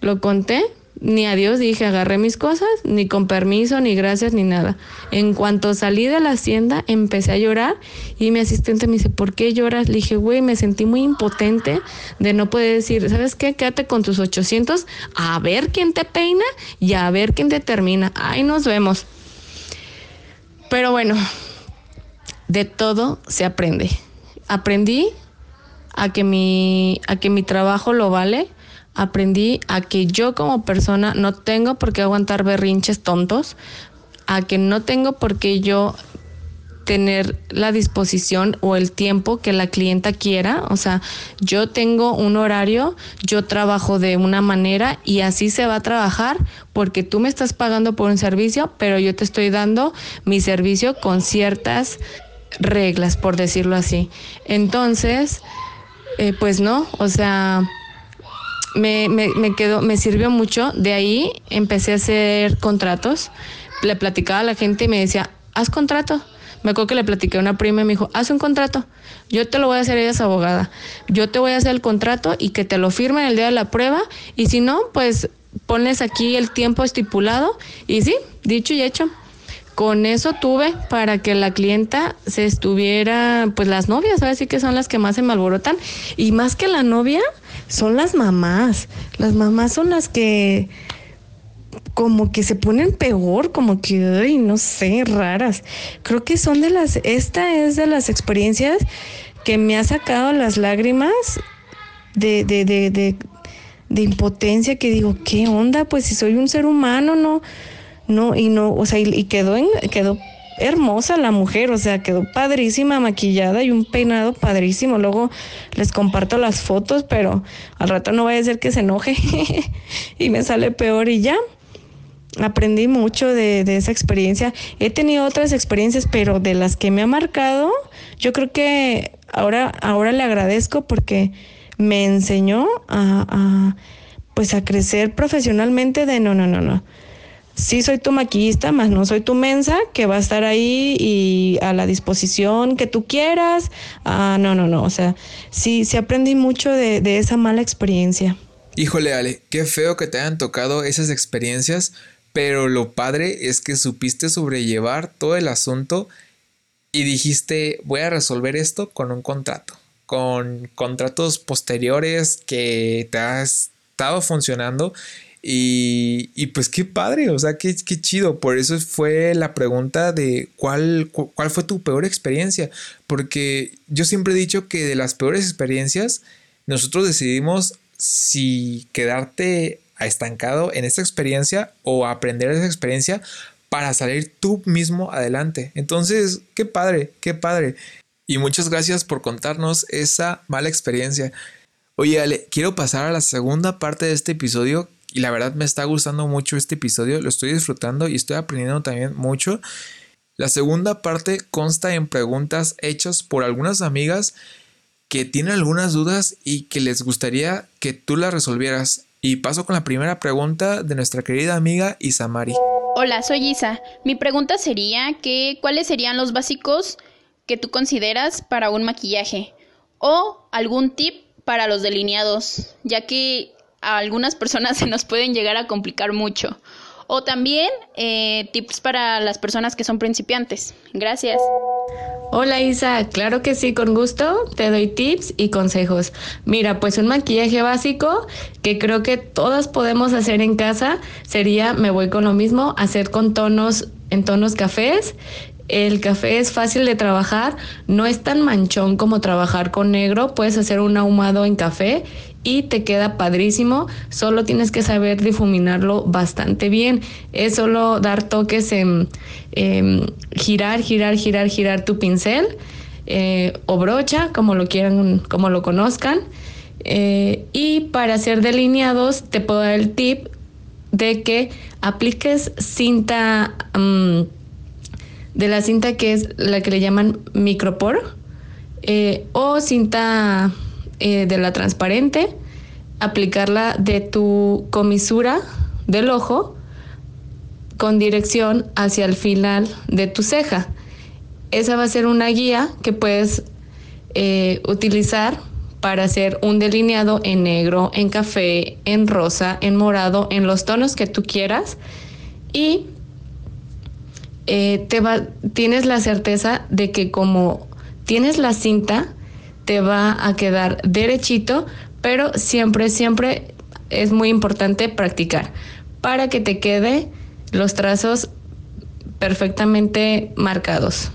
lo 0.00 0.20
conté 0.20 0.64
ni 1.00 1.26
adiós 1.26 1.58
dije, 1.58 1.86
agarré 1.86 2.18
mis 2.18 2.36
cosas, 2.36 2.68
ni 2.84 3.08
con 3.08 3.26
permiso, 3.26 3.80
ni 3.80 3.94
gracias, 3.94 4.34
ni 4.34 4.42
nada. 4.42 4.76
En 5.10 5.32
cuanto 5.32 5.72
salí 5.72 6.06
de 6.06 6.20
la 6.20 6.32
hacienda, 6.32 6.84
empecé 6.86 7.32
a 7.32 7.38
llorar 7.38 7.76
y 8.18 8.30
mi 8.30 8.40
asistente 8.40 8.86
me 8.86 8.94
dice, 8.94 9.08
¿por 9.08 9.34
qué 9.34 9.54
lloras? 9.54 9.88
Le 9.88 9.94
dije, 9.94 10.16
güey, 10.16 10.42
me 10.42 10.56
sentí 10.56 10.84
muy 10.84 11.02
impotente 11.02 11.80
de 12.18 12.32
no 12.34 12.50
poder 12.50 12.76
decir, 12.76 13.08
¿sabes 13.08 13.34
qué? 13.34 13.54
Quédate 13.54 13.86
con 13.86 14.02
tus 14.02 14.18
800, 14.18 14.86
a 15.16 15.38
ver 15.38 15.70
quién 15.70 15.94
te 15.94 16.04
peina 16.04 16.44
y 16.78 16.92
a 16.92 17.10
ver 17.10 17.32
quién 17.32 17.48
te 17.48 17.60
termina. 17.60 18.12
Ahí 18.14 18.42
nos 18.42 18.66
vemos. 18.66 19.06
Pero 20.68 20.92
bueno, 20.92 21.16
de 22.48 22.66
todo 22.66 23.18
se 23.26 23.46
aprende. 23.46 23.88
Aprendí 24.48 25.08
a 25.94 26.12
que 26.12 26.24
mi, 26.24 27.00
a 27.08 27.16
que 27.16 27.30
mi 27.30 27.42
trabajo 27.42 27.94
lo 27.94 28.10
vale 28.10 28.48
aprendí 28.94 29.60
a 29.68 29.80
que 29.80 30.06
yo 30.06 30.34
como 30.34 30.64
persona 30.64 31.14
no 31.14 31.34
tengo 31.34 31.76
por 31.76 31.92
qué 31.92 32.02
aguantar 32.02 32.44
berrinches 32.44 33.02
tontos, 33.02 33.56
a 34.26 34.42
que 34.42 34.58
no 34.58 34.82
tengo 34.82 35.18
por 35.18 35.38
qué 35.38 35.60
yo 35.60 35.94
tener 36.84 37.38
la 37.50 37.70
disposición 37.70 38.56
o 38.60 38.74
el 38.74 38.90
tiempo 38.90 39.36
que 39.36 39.52
la 39.52 39.68
clienta 39.68 40.12
quiera. 40.12 40.64
O 40.70 40.76
sea, 40.76 41.02
yo 41.40 41.68
tengo 41.68 42.14
un 42.14 42.36
horario, 42.36 42.96
yo 43.22 43.44
trabajo 43.44 44.00
de 44.00 44.16
una 44.16 44.40
manera 44.40 44.98
y 45.04 45.20
así 45.20 45.50
se 45.50 45.66
va 45.66 45.76
a 45.76 45.82
trabajar 45.82 46.36
porque 46.72 47.04
tú 47.04 47.20
me 47.20 47.28
estás 47.28 47.52
pagando 47.52 47.94
por 47.94 48.10
un 48.10 48.18
servicio, 48.18 48.72
pero 48.76 48.98
yo 48.98 49.14
te 49.14 49.22
estoy 49.22 49.50
dando 49.50 49.92
mi 50.24 50.40
servicio 50.40 50.94
con 50.94 51.20
ciertas 51.20 52.00
reglas, 52.58 53.16
por 53.16 53.36
decirlo 53.36 53.76
así. 53.76 54.10
Entonces, 54.44 55.42
eh, 56.18 56.32
pues 56.32 56.60
no, 56.60 56.86
o 56.98 57.06
sea, 57.06 57.70
me, 58.74 59.08
me, 59.08 59.54
quedó, 59.54 59.82
me 59.82 59.96
sirvió 59.96 60.30
mucho. 60.30 60.72
De 60.72 60.92
ahí 60.92 61.32
empecé 61.50 61.92
a 61.92 61.96
hacer 61.96 62.58
contratos. 62.58 63.30
Le 63.82 63.96
platicaba 63.96 64.40
a 64.40 64.44
la 64.44 64.54
gente 64.54 64.84
y 64.84 64.88
me 64.88 65.00
decía, 65.00 65.30
haz 65.54 65.70
contrato. 65.70 66.20
Me 66.62 66.72
acuerdo 66.72 66.88
que 66.88 66.94
le 66.94 67.04
platiqué 67.04 67.38
a 67.38 67.40
una 67.40 67.56
prima 67.56 67.82
y 67.82 67.84
me 67.84 67.92
dijo, 67.94 68.10
haz 68.12 68.30
un 68.30 68.38
contrato. 68.38 68.84
Yo 69.30 69.48
te 69.48 69.58
lo 69.58 69.68
voy 69.68 69.78
a 69.78 69.80
hacer, 69.80 69.96
ella 69.96 70.10
es 70.10 70.20
abogada. 70.20 70.70
Yo 71.08 71.30
te 71.30 71.38
voy 71.38 71.52
a 71.52 71.56
hacer 71.56 71.70
el 71.70 71.80
contrato 71.80 72.36
y 72.38 72.50
que 72.50 72.64
te 72.64 72.76
lo 72.76 72.90
firmen 72.90 73.26
el 73.26 73.36
día 73.36 73.46
de 73.46 73.52
la 73.52 73.70
prueba. 73.70 74.02
Y 74.36 74.46
si 74.46 74.60
no, 74.60 74.80
pues 74.92 75.30
pones 75.66 76.02
aquí 76.02 76.36
el 76.36 76.50
tiempo 76.50 76.84
estipulado. 76.84 77.56
Y 77.86 78.02
sí, 78.02 78.14
dicho 78.42 78.74
y 78.74 78.82
hecho. 78.82 79.08
Con 79.74 80.04
eso 80.04 80.34
tuve 80.34 80.74
para 80.90 81.18
que 81.18 81.34
la 81.34 81.54
clienta 81.54 82.14
se 82.26 82.44
estuviera, 82.44 83.50
pues 83.56 83.66
las 83.66 83.88
novias, 83.88 84.22
así 84.22 84.46
que 84.46 84.60
son 84.60 84.74
las 84.74 84.88
que 84.88 84.98
más 84.98 85.14
se 85.14 85.22
me 85.22 85.32
alborotan. 85.32 85.76
Y 86.18 86.32
más 86.32 86.54
que 86.56 86.68
la 86.68 86.82
novia, 86.82 87.22
son 87.70 87.96
las 87.96 88.14
mamás. 88.14 88.88
Las 89.16 89.32
mamás 89.32 89.72
son 89.72 89.90
las 89.90 90.08
que 90.08 90.68
como 91.94 92.32
que 92.32 92.42
se 92.42 92.56
ponen 92.56 92.92
peor, 92.92 93.52
como 93.52 93.80
que, 93.80 94.04
ay, 94.04 94.38
no 94.38 94.56
sé, 94.56 95.04
raras. 95.06 95.62
Creo 96.02 96.24
que 96.24 96.36
son 96.36 96.60
de 96.60 96.70
las, 96.70 96.96
esta 97.04 97.54
es 97.54 97.76
de 97.76 97.86
las 97.86 98.08
experiencias 98.08 98.78
que 99.44 99.56
me 99.56 99.78
ha 99.78 99.84
sacado 99.84 100.32
las 100.32 100.56
lágrimas 100.56 101.12
de, 102.14 102.44
de, 102.44 102.64
de, 102.64 102.90
de, 102.90 103.16
de 103.88 104.02
impotencia, 104.02 104.76
que 104.76 104.90
digo, 104.90 105.16
¿qué 105.24 105.46
onda? 105.46 105.84
Pues 105.84 106.04
si 106.04 106.14
soy 106.14 106.34
un 106.34 106.48
ser 106.48 106.66
humano, 106.66 107.14
no, 107.14 107.40
no, 108.08 108.34
y 108.34 108.48
no, 108.48 108.74
o 108.74 108.84
sea, 108.86 108.98
y, 108.98 109.24
quedó, 109.24 109.56
en, 109.56 109.68
quedó 109.90 110.18
hermosa 110.60 111.16
la 111.16 111.30
mujer, 111.30 111.70
o 111.70 111.78
sea, 111.78 112.02
quedó 112.02 112.30
padrísima, 112.32 113.00
maquillada 113.00 113.62
y 113.62 113.70
un 113.70 113.84
peinado 113.84 114.34
padrísimo. 114.34 114.98
Luego 114.98 115.30
les 115.74 115.90
comparto 115.90 116.38
las 116.38 116.60
fotos, 116.60 117.04
pero 117.04 117.42
al 117.78 117.88
rato 117.88 118.12
no 118.12 118.24
vaya 118.24 118.40
a 118.40 118.44
ser 118.44 118.58
que 118.58 118.70
se 118.70 118.80
enoje 118.80 119.16
y 120.18 120.30
me 120.30 120.42
sale 120.42 120.70
peor 120.70 121.08
y 121.08 121.20
ya. 121.20 121.36
Aprendí 122.40 122.86
mucho 122.86 123.26
de, 123.26 123.64
esa 123.76 123.90
experiencia. 123.90 124.54
He 124.78 124.90
tenido 124.90 125.26
otras 125.26 125.52
experiencias, 125.52 126.06
pero 126.10 126.38
de 126.38 126.54
las 126.54 126.76
que 126.76 126.92
me 126.92 127.02
ha 127.02 127.06
marcado, 127.08 127.72
yo 128.18 128.32
creo 128.32 128.52
que 128.52 129.18
ahora, 129.32 129.72
ahora 129.82 130.12
le 130.12 130.22
agradezco 130.22 130.86
porque 130.86 131.32
me 131.76 132.04
enseñó 132.04 132.68
a, 132.86 133.26
a 133.28 133.76
pues 134.34 134.54
a 134.54 134.64
crecer 134.64 135.14
profesionalmente 135.14 136.06
de 136.06 136.20
no, 136.20 136.34
no, 136.34 136.46
no, 136.46 136.60
no 136.60 136.84
sí 137.54 137.82
soy 137.82 137.98
tu 137.98 138.12
maquillista, 138.12 138.72
más 138.72 138.90
no 138.90 139.04
soy 139.06 139.20
tu 139.20 139.34
mensa 139.34 139.78
que 139.92 140.06
va 140.06 140.16
a 140.16 140.18
estar 140.18 140.44
ahí 140.44 140.96
y 140.98 141.58
a 141.62 141.72
la 141.72 141.86
disposición 141.86 142.76
que 142.76 142.86
tú 142.86 143.06
quieras. 143.06 143.70
Ah, 144.04 144.38
no, 144.40 144.54
no, 144.54 144.66
no. 144.66 144.82
O 144.82 144.90
sea, 144.90 145.14
sí, 145.50 145.84
sí 145.84 145.96
aprendí 145.96 146.34
mucho 146.34 146.70
de, 146.70 147.00
de 147.00 147.18
esa 147.18 147.36
mala 147.36 147.62
experiencia. 147.62 148.36
Híjole, 148.76 149.14
Ale, 149.14 149.42
qué 149.50 149.64
feo 149.64 149.96
que 149.96 150.06
te 150.06 150.20
hayan 150.20 150.38
tocado 150.38 150.84
esas 150.84 151.10
experiencias, 151.10 151.92
pero 152.32 152.68
lo 152.68 152.92
padre 152.92 153.48
es 153.48 153.60
que 153.60 153.76
supiste 153.76 154.28
sobrellevar 154.28 155.12
todo 155.12 155.36
el 155.36 155.48
asunto 155.48 156.08
y 156.92 157.04
dijiste, 157.04 157.80
voy 157.84 158.00
a 158.00 158.10
resolver 158.10 158.56
esto 158.56 158.90
con 158.90 159.12
un 159.12 159.22
contrato, 159.22 159.78
con 160.06 160.70
contratos 160.74 161.38
posteriores 161.38 162.38
que 162.46 163.08
te 163.10 163.18
ha 163.18 163.42
estado 163.42 164.20
funcionando 164.22 164.92
y, 165.42 166.46
pues 166.48 166.68
qué 166.68 166.84
padre, 166.84 167.30
o 167.30 167.38
sea, 167.38 167.56
qué, 167.56 167.74
qué, 167.74 168.00
chido. 168.00 168.40
Por 168.40 168.58
eso 168.58 168.78
fue 168.80 169.34
la 169.34 169.54
pregunta 169.54 170.12
de 170.12 170.48
cuál, 170.56 171.08
cuál 171.12 171.50
fue 171.50 171.64
tu 171.64 171.82
peor 171.82 172.04
experiencia. 172.04 172.70
Porque 173.06 173.72
yo 173.88 174.04
siempre 174.04 174.34
he 174.34 174.36
dicho 174.36 174.68
que 174.68 174.84
de 174.84 174.94
las 174.94 175.14
peores 175.14 175.44
experiencias, 175.44 176.22
nosotros 176.66 177.06
decidimos 177.06 177.74
si 177.96 178.86
quedarte 178.92 179.80
estancado 179.98 180.72
en 180.72 180.84
esta 180.84 181.00
experiencia 181.00 181.72
o 181.82 182.06
aprender 182.06 182.50
esa 182.50 182.66
experiencia 182.66 183.22
para 183.68 183.94
salir 183.94 184.32
tú 184.40 184.62
mismo 184.66 185.12
adelante. 185.12 185.72
Entonces, 185.74 186.40
qué 186.54 186.64
padre, 186.66 187.12
qué 187.20 187.34
padre. 187.34 187.76
Y 188.26 188.38
muchas 188.38 188.68
gracias 188.68 189.04
por 189.04 189.22
contarnos 189.22 189.86
esa 189.88 190.42
mala 190.48 190.68
experiencia. 190.68 191.32
Oye, 191.96 192.20
Ale, 192.20 192.46
quiero 192.50 192.74
pasar 192.74 193.06
a 193.06 193.12
la 193.12 193.20
segunda 193.20 193.78
parte 193.78 194.06
de 194.06 194.12
este 194.12 194.32
episodio 194.32 194.88
y 195.12 195.20
la 195.20 195.30
verdad 195.30 195.54
me 195.54 195.64
está 195.64 195.84
gustando 195.84 196.26
mucho 196.26 196.56
este 196.56 196.74
episodio, 196.74 197.20
lo 197.20 197.28
estoy 197.28 197.52
disfrutando 197.52 198.08
y 198.08 198.14
estoy 198.14 198.36
aprendiendo 198.36 198.82
también 198.82 199.16
mucho. 199.16 199.60
La 200.36 200.48
segunda 200.48 201.02
parte 201.02 201.38
consta 201.50 201.94
en 201.94 202.08
preguntas 202.08 202.74
hechas 202.80 203.22
por 203.22 203.44
algunas 203.44 203.82
amigas 203.82 204.34
que 205.08 205.24
tienen 205.24 205.52
algunas 205.52 205.92
dudas 205.92 206.36
y 206.44 206.62
que 206.62 206.80
les 206.80 207.02
gustaría 207.02 207.68
que 207.80 207.92
tú 207.92 208.16
las 208.16 208.32
resolvieras. 208.32 209.06
Y 209.20 209.36
paso 209.36 209.66
con 209.66 209.74
la 209.74 209.84
primera 209.84 210.18
pregunta 210.18 210.82
de 210.82 210.94
nuestra 210.94 211.22
querida 211.22 211.56
amiga 211.56 211.96
Isamari. 211.98 212.54
Hola, 212.94 213.22
soy 213.22 213.50
Isa. 213.50 213.80
Mi 214.04 214.14
pregunta 214.14 214.56
sería 214.56 215.18
que 215.20 215.58
¿cuáles 215.60 215.88
serían 215.88 216.16
los 216.16 216.32
básicos 216.32 216.96
que 217.46 217.56
tú 217.56 217.70
consideras 217.70 218.40
para 218.40 218.70
un 218.70 218.84
maquillaje? 218.84 219.52
O 219.98 220.48
algún 220.52 220.90
tip 220.90 221.24
para 221.44 221.66
los 221.66 221.82
delineados, 221.82 222.74
ya 222.84 223.06
que 223.06 223.52
a 223.80 223.98
algunas 223.98 224.34
personas 224.34 224.78
se 224.78 224.86
nos 224.86 225.04
pueden 225.04 225.34
llegar 225.34 225.56
a 225.56 225.66
complicar 225.66 226.12
mucho. 226.12 226.58
O 227.12 227.24
también 227.24 227.68
eh, 227.96 228.48
tips 228.52 228.80
para 228.80 229.18
las 229.18 229.38
personas 229.38 229.74
que 229.74 229.82
son 229.82 229.98
principiantes. 229.98 230.74
Gracias. 230.92 231.40
Hola 232.30 232.60
Isa, 232.60 233.08
claro 233.08 233.42
que 233.42 233.56
sí, 233.56 233.74
con 233.74 233.94
gusto 233.94 234.44
te 234.54 234.70
doy 234.70 234.86
tips 234.86 235.34
y 235.36 235.50
consejos. 235.50 236.12
Mira, 236.44 236.78
pues 236.78 236.98
un 236.98 237.08
maquillaje 237.08 237.62
básico 237.62 238.28
que 238.62 238.78
creo 238.78 239.02
que 239.02 239.16
todas 239.16 239.66
podemos 239.66 240.12
hacer 240.12 240.40
en 240.40 240.54
casa 240.54 240.98
sería, 241.26 241.72
me 241.72 241.90
voy 241.90 242.08
con 242.08 242.22
lo 242.22 242.32
mismo, 242.32 242.76
hacer 242.78 243.10
con 243.10 243.34
tonos 243.34 243.88
en 244.10 244.24
tonos 244.24 244.54
cafés. 244.54 245.16
El 245.66 246.00
café 246.00 246.38
es 246.38 246.52
fácil 246.52 246.84
de 246.84 246.94
trabajar, 246.94 247.56
no 247.88 248.06
es 248.06 248.22
tan 248.22 248.42
manchón 248.42 248.96
como 248.96 249.20
trabajar 249.20 249.72
con 249.72 249.90
negro, 249.90 250.34
puedes 250.34 250.58
hacer 250.58 250.80
un 250.80 250.96
ahumado 250.96 251.44
en 251.44 251.56
café 251.56 252.04
y 252.42 252.62
te 252.64 252.84
queda 252.84 253.16
padrísimo. 253.16 253.86
Solo 254.08 254.44
tienes 254.44 254.70
que 254.70 254.82
saber 254.82 255.20
difuminarlo 255.22 256.04
bastante 256.04 256.68
bien. 256.68 257.00
Es 257.32 257.56
solo 257.56 258.00
dar 258.00 258.22
toques 258.22 258.72
en 258.72 259.08
girar, 260.32 260.80
girar, 260.80 261.16
girar, 261.16 261.48
girar 261.48 261.84
tu 261.84 261.98
pincel 261.98 262.46
eh, 263.06 263.54
o 263.66 263.76
brocha, 263.76 264.30
como 264.32 264.54
lo 264.54 264.66
quieran, 264.66 265.20
como 265.28 265.50
lo 265.50 265.62
conozcan. 265.62 266.20
Eh, 266.84 267.44
y 267.52 267.80
para 267.92 268.14
hacer 268.14 268.40
delineados, 268.40 269.24
te 269.24 269.40
puedo 269.40 269.60
dar 269.60 269.74
el 269.74 269.90
tip 269.90 270.28
de 270.92 271.22
que 271.22 271.50
apliques 271.80 272.52
cinta. 272.58 273.54
Mm, 273.74 274.22
de 275.34 275.48
la 275.48 275.62
cinta 275.62 275.96
que 275.96 276.12
es 276.12 276.28
la 276.38 276.60
que 276.60 276.70
le 276.70 276.80
llaman 276.80 277.20
micropor 277.34 278.16
eh, 278.82 279.26
o 279.32 279.60
cinta 279.60 280.52
eh, 281.00 281.26
de 281.26 281.38
la 281.38 281.52
transparente, 281.52 282.28
aplicarla 282.98 283.74
de 283.78 284.00
tu 284.00 284.66
comisura 284.70 285.40
del 285.86 286.10
ojo 286.10 286.56
con 287.76 287.98
dirección 287.98 288.66
hacia 288.76 289.06
el 289.06 289.14
final 289.14 289.66
de 289.88 290.06
tu 290.06 290.22
ceja. 290.22 290.68
Esa 291.50 291.76
va 291.76 291.84
a 291.84 291.88
ser 291.88 292.06
una 292.06 292.28
guía 292.28 292.68
que 292.82 292.92
puedes 292.92 293.44
eh, 294.14 294.60
utilizar 294.68 295.40
para 295.80 296.04
hacer 296.04 296.38
un 296.42 296.58
delineado 296.58 297.20
en 297.24 297.42
negro, 297.42 297.90
en 297.94 298.10
café, 298.10 298.76
en 298.84 299.06
rosa, 299.06 299.56
en 299.62 299.76
morado, 299.76 300.28
en 300.30 300.46
los 300.46 300.66
tonos 300.66 300.94
que 300.94 301.06
tú 301.06 301.22
quieras. 301.22 301.78
Y 302.52 302.86
te 304.44 305.00
va, 305.00 305.28
tienes 305.54 305.86
la 305.86 306.00
certeza 306.00 306.66
de 306.68 306.90
que 306.90 307.10
como 307.10 307.66
tienes 308.04 308.38
la 308.38 308.52
cinta, 308.52 309.14
te 309.70 309.80
va 309.80 310.26
a 310.26 310.34
quedar 310.34 310.82
derechito, 310.82 311.64
pero 312.00 312.32
siempre, 312.32 312.90
siempre 312.90 313.54
es 313.88 314.10
muy 314.10 314.28
importante 314.28 314.88
practicar 314.88 315.52
para 316.00 316.26
que 316.28 316.40
te 316.40 316.58
quede 316.58 317.08
los 317.52 317.74
trazos 317.74 318.30
perfectamente 319.20 320.32
marcados. 320.34 321.12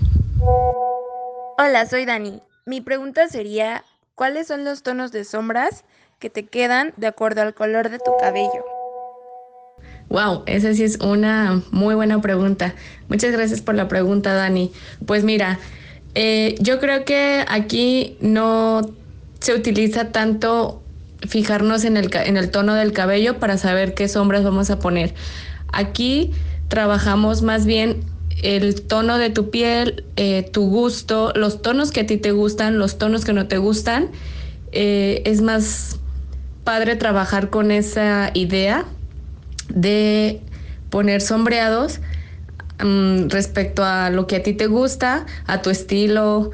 Hola, 1.58 1.84
soy 1.84 2.06
Dani. 2.06 2.40
Mi 2.64 2.80
pregunta 2.80 3.28
sería, 3.28 3.84
¿cuáles 4.14 4.46
son 4.46 4.64
los 4.64 4.82
tonos 4.82 5.12
de 5.12 5.26
sombras 5.26 5.84
que 6.18 6.30
te 6.30 6.46
quedan 6.46 6.94
de 6.96 7.08
acuerdo 7.08 7.42
al 7.42 7.52
color 7.52 7.90
de 7.90 7.98
tu 7.98 8.10
cabello? 8.18 8.64
Wow, 10.08 10.44
esa 10.46 10.72
sí 10.72 10.82
es 10.82 10.98
una 11.00 11.60
muy 11.72 11.94
buena 11.94 12.22
pregunta. 12.22 12.74
Muchas 13.10 13.32
gracias 13.32 13.60
por 13.60 13.74
la 13.74 13.86
pregunta, 13.86 14.32
Dani. 14.32 14.72
Pues 15.04 15.24
mira, 15.24 15.58
eh, 16.18 16.54
yo 16.60 16.80
creo 16.80 17.04
que 17.04 17.44
aquí 17.46 18.16
no 18.22 18.80
se 19.38 19.52
utiliza 19.52 20.12
tanto 20.12 20.82
fijarnos 21.28 21.84
en 21.84 21.98
el, 21.98 22.50
tono 22.50 22.72
del 22.72 22.92
cabello 22.92 23.38
para 23.38 23.58
saber 23.58 23.92
qué 23.92 24.08
sombras 24.08 24.42
vamos 24.42 24.70
a 24.70 24.78
poner. 24.78 25.14
Aquí 25.74 26.30
trabajamos 26.68 27.42
más 27.42 27.66
bien 27.66 28.00
el 28.42 28.80
tono 28.80 29.18
de 29.18 29.28
tu 29.28 29.50
piel, 29.50 30.04
eh, 30.16 30.48
tu 30.50 30.70
gusto, 30.70 31.34
los 31.36 31.60
tonos 31.60 31.90
que 31.90 32.00
a 32.00 32.06
ti 32.06 32.16
te 32.16 32.32
gustan, 32.32 32.78
los 32.78 32.96
tonos 32.96 33.26
que 33.26 33.34
no 33.34 33.46
te 33.46 33.58
gustan. 33.58 34.08
Eh, 34.72 35.20
es 35.26 35.42
más 35.42 36.00
padre 36.64 36.96
trabajar 36.96 37.50
con 37.50 37.70
esa 37.70 38.30
idea 38.32 38.86
de 39.68 40.40
poner 40.88 41.20
sombreados 41.20 42.00
Mm, 42.82 43.28
respecto 43.28 43.84
a 43.84 44.10
lo 44.10 44.26
que 44.26 44.36
a 44.36 44.42
ti 44.42 44.52
te 44.52 44.66
gusta, 44.66 45.24
a 45.46 45.62
tu 45.62 45.70
estilo, 45.70 46.50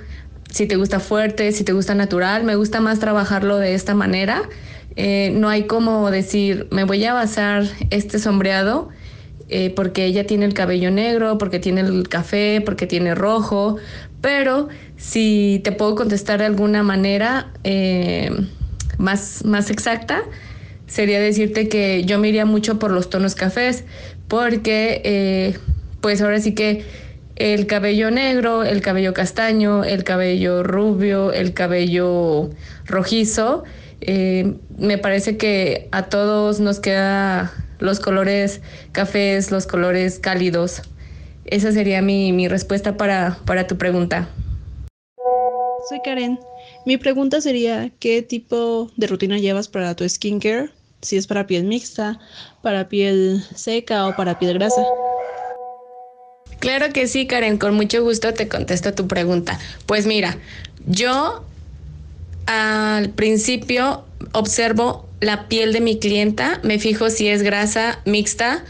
si 0.49 0.66
te 0.66 0.77
gusta 0.77 1.01
fuerte, 1.01 1.51
si 1.53 1.64
te 1.64 1.73
gusta 1.73 1.95
natural. 1.95 2.45
Me 2.45 2.55
gusta 2.55 2.81
más 2.81 3.01
trabajarlo 3.01 3.59
de 3.59 3.75
esta 3.75 3.95
manera. 3.95 4.43
Eh, 4.95 5.33
no 5.35 5.49
hay 5.49 5.64
como 5.64 6.11
decir, 6.11 6.68
me 6.70 6.85
voy 6.85 7.05
a 7.05 7.14
basar 7.14 7.64
este 7.91 8.18
sombreado 8.18 8.91
eh, 9.49 9.70
porque 9.75 10.05
ella 10.05 10.27
tiene 10.27 10.45
el 10.45 10.55
cabello 10.55 10.91
negro, 10.91 11.39
porque 11.39 11.59
tiene 11.59 11.81
el 11.81 12.09
café, 12.09 12.62
porque 12.64 12.87
tiene 12.87 13.14
rojo, 13.14 13.79
pero 14.20 14.68
si 14.97 15.61
te 15.64 15.73
puedo 15.73 15.95
contestar 15.95 16.39
de 16.39 16.47
alguna 16.47 16.83
manera 16.83 17.53
eh, 17.64 18.31
más, 18.99 19.45
más 19.45 19.70
exacta, 19.70 20.23
sería 20.87 21.20
decirte 21.20 21.68
que 21.68 22.05
yo 22.05 22.18
me 22.18 22.29
iría 22.29 22.45
mucho 22.45 22.79
por 22.79 22.93
los 22.93 23.11
tonos 23.11 23.35
cafés, 23.35 23.85
porque 24.29 25.59
pues 26.03 26.20
ahora 26.20 26.40
sí 26.40 26.55
que 26.55 26.84
el 27.36 27.66
cabello 27.66 28.11
negro, 28.11 28.62
el 28.62 28.82
cabello 28.82 29.14
castaño, 29.14 29.84
el 29.84 30.05
cabello 30.05 30.62
rubio, 30.62 31.32
el 31.32 31.55
cabello 31.55 32.50
rojizo, 32.84 33.64
eh, 34.03 34.55
me 34.76 34.98
parece 34.98 35.38
que 35.38 35.88
a 35.92 36.05
todos 36.05 36.61
nos 36.61 36.80
queda 36.80 37.53
los 37.78 38.00
colores 38.00 38.61
cafés, 38.92 39.50
los 39.50 39.66
colores 39.66 40.18
cálidos. 40.18 40.82
Esa 41.44 41.72
sería 41.72 42.03
mi, 42.03 42.32
mi 42.32 42.48
respuesta 42.48 42.96
para, 42.96 43.38
para 43.46 43.66
tu 43.66 43.78
pregunta. 43.78 44.28
Soy 45.88 46.00
Karen. 46.05 46.38
Mi 46.84 46.96
pregunta 46.96 47.40
sería, 47.40 47.90
¿qué 47.98 48.22
tipo 48.22 48.90
de 48.96 49.07
rutina 49.07 49.38
llevas 49.38 49.68
para 49.68 49.94
tu 49.94 50.09
skincare? 50.09 50.70
Si 51.00 51.16
es 51.16 51.26
para 51.26 51.46
piel 51.46 51.64
mixta, 51.64 52.20
para 52.62 52.88
piel 52.88 53.42
seca 53.55 54.07
o 54.07 54.16
para 54.16 54.38
piel 54.38 54.55
grasa. 54.55 54.82
Claro 56.63 56.93
que 56.93 57.09
sí, 57.09 57.27
Karen, 57.27 57.59
con 57.59 57.75
mucho 57.75 58.05
gusto 58.05 58.35
te 58.35 58.47
contesto 58.47 58.95
tu 58.95 59.09
pregunta. 59.09 59.59
Pues 59.85 60.07
mira, 60.07 60.39
yo 60.87 61.45
al 62.47 63.11
principio 63.11 64.05
observo 64.31 65.09
la 65.19 65.49
piel 65.49 65.73
de 65.73 65.81
mi 65.81 65.99
clienta, 65.99 66.61
me 66.63 66.79
fijo 66.79 67.11
si 67.11 67.27
es 67.27 67.43
grasa, 67.43 67.99
mixta 68.05 68.65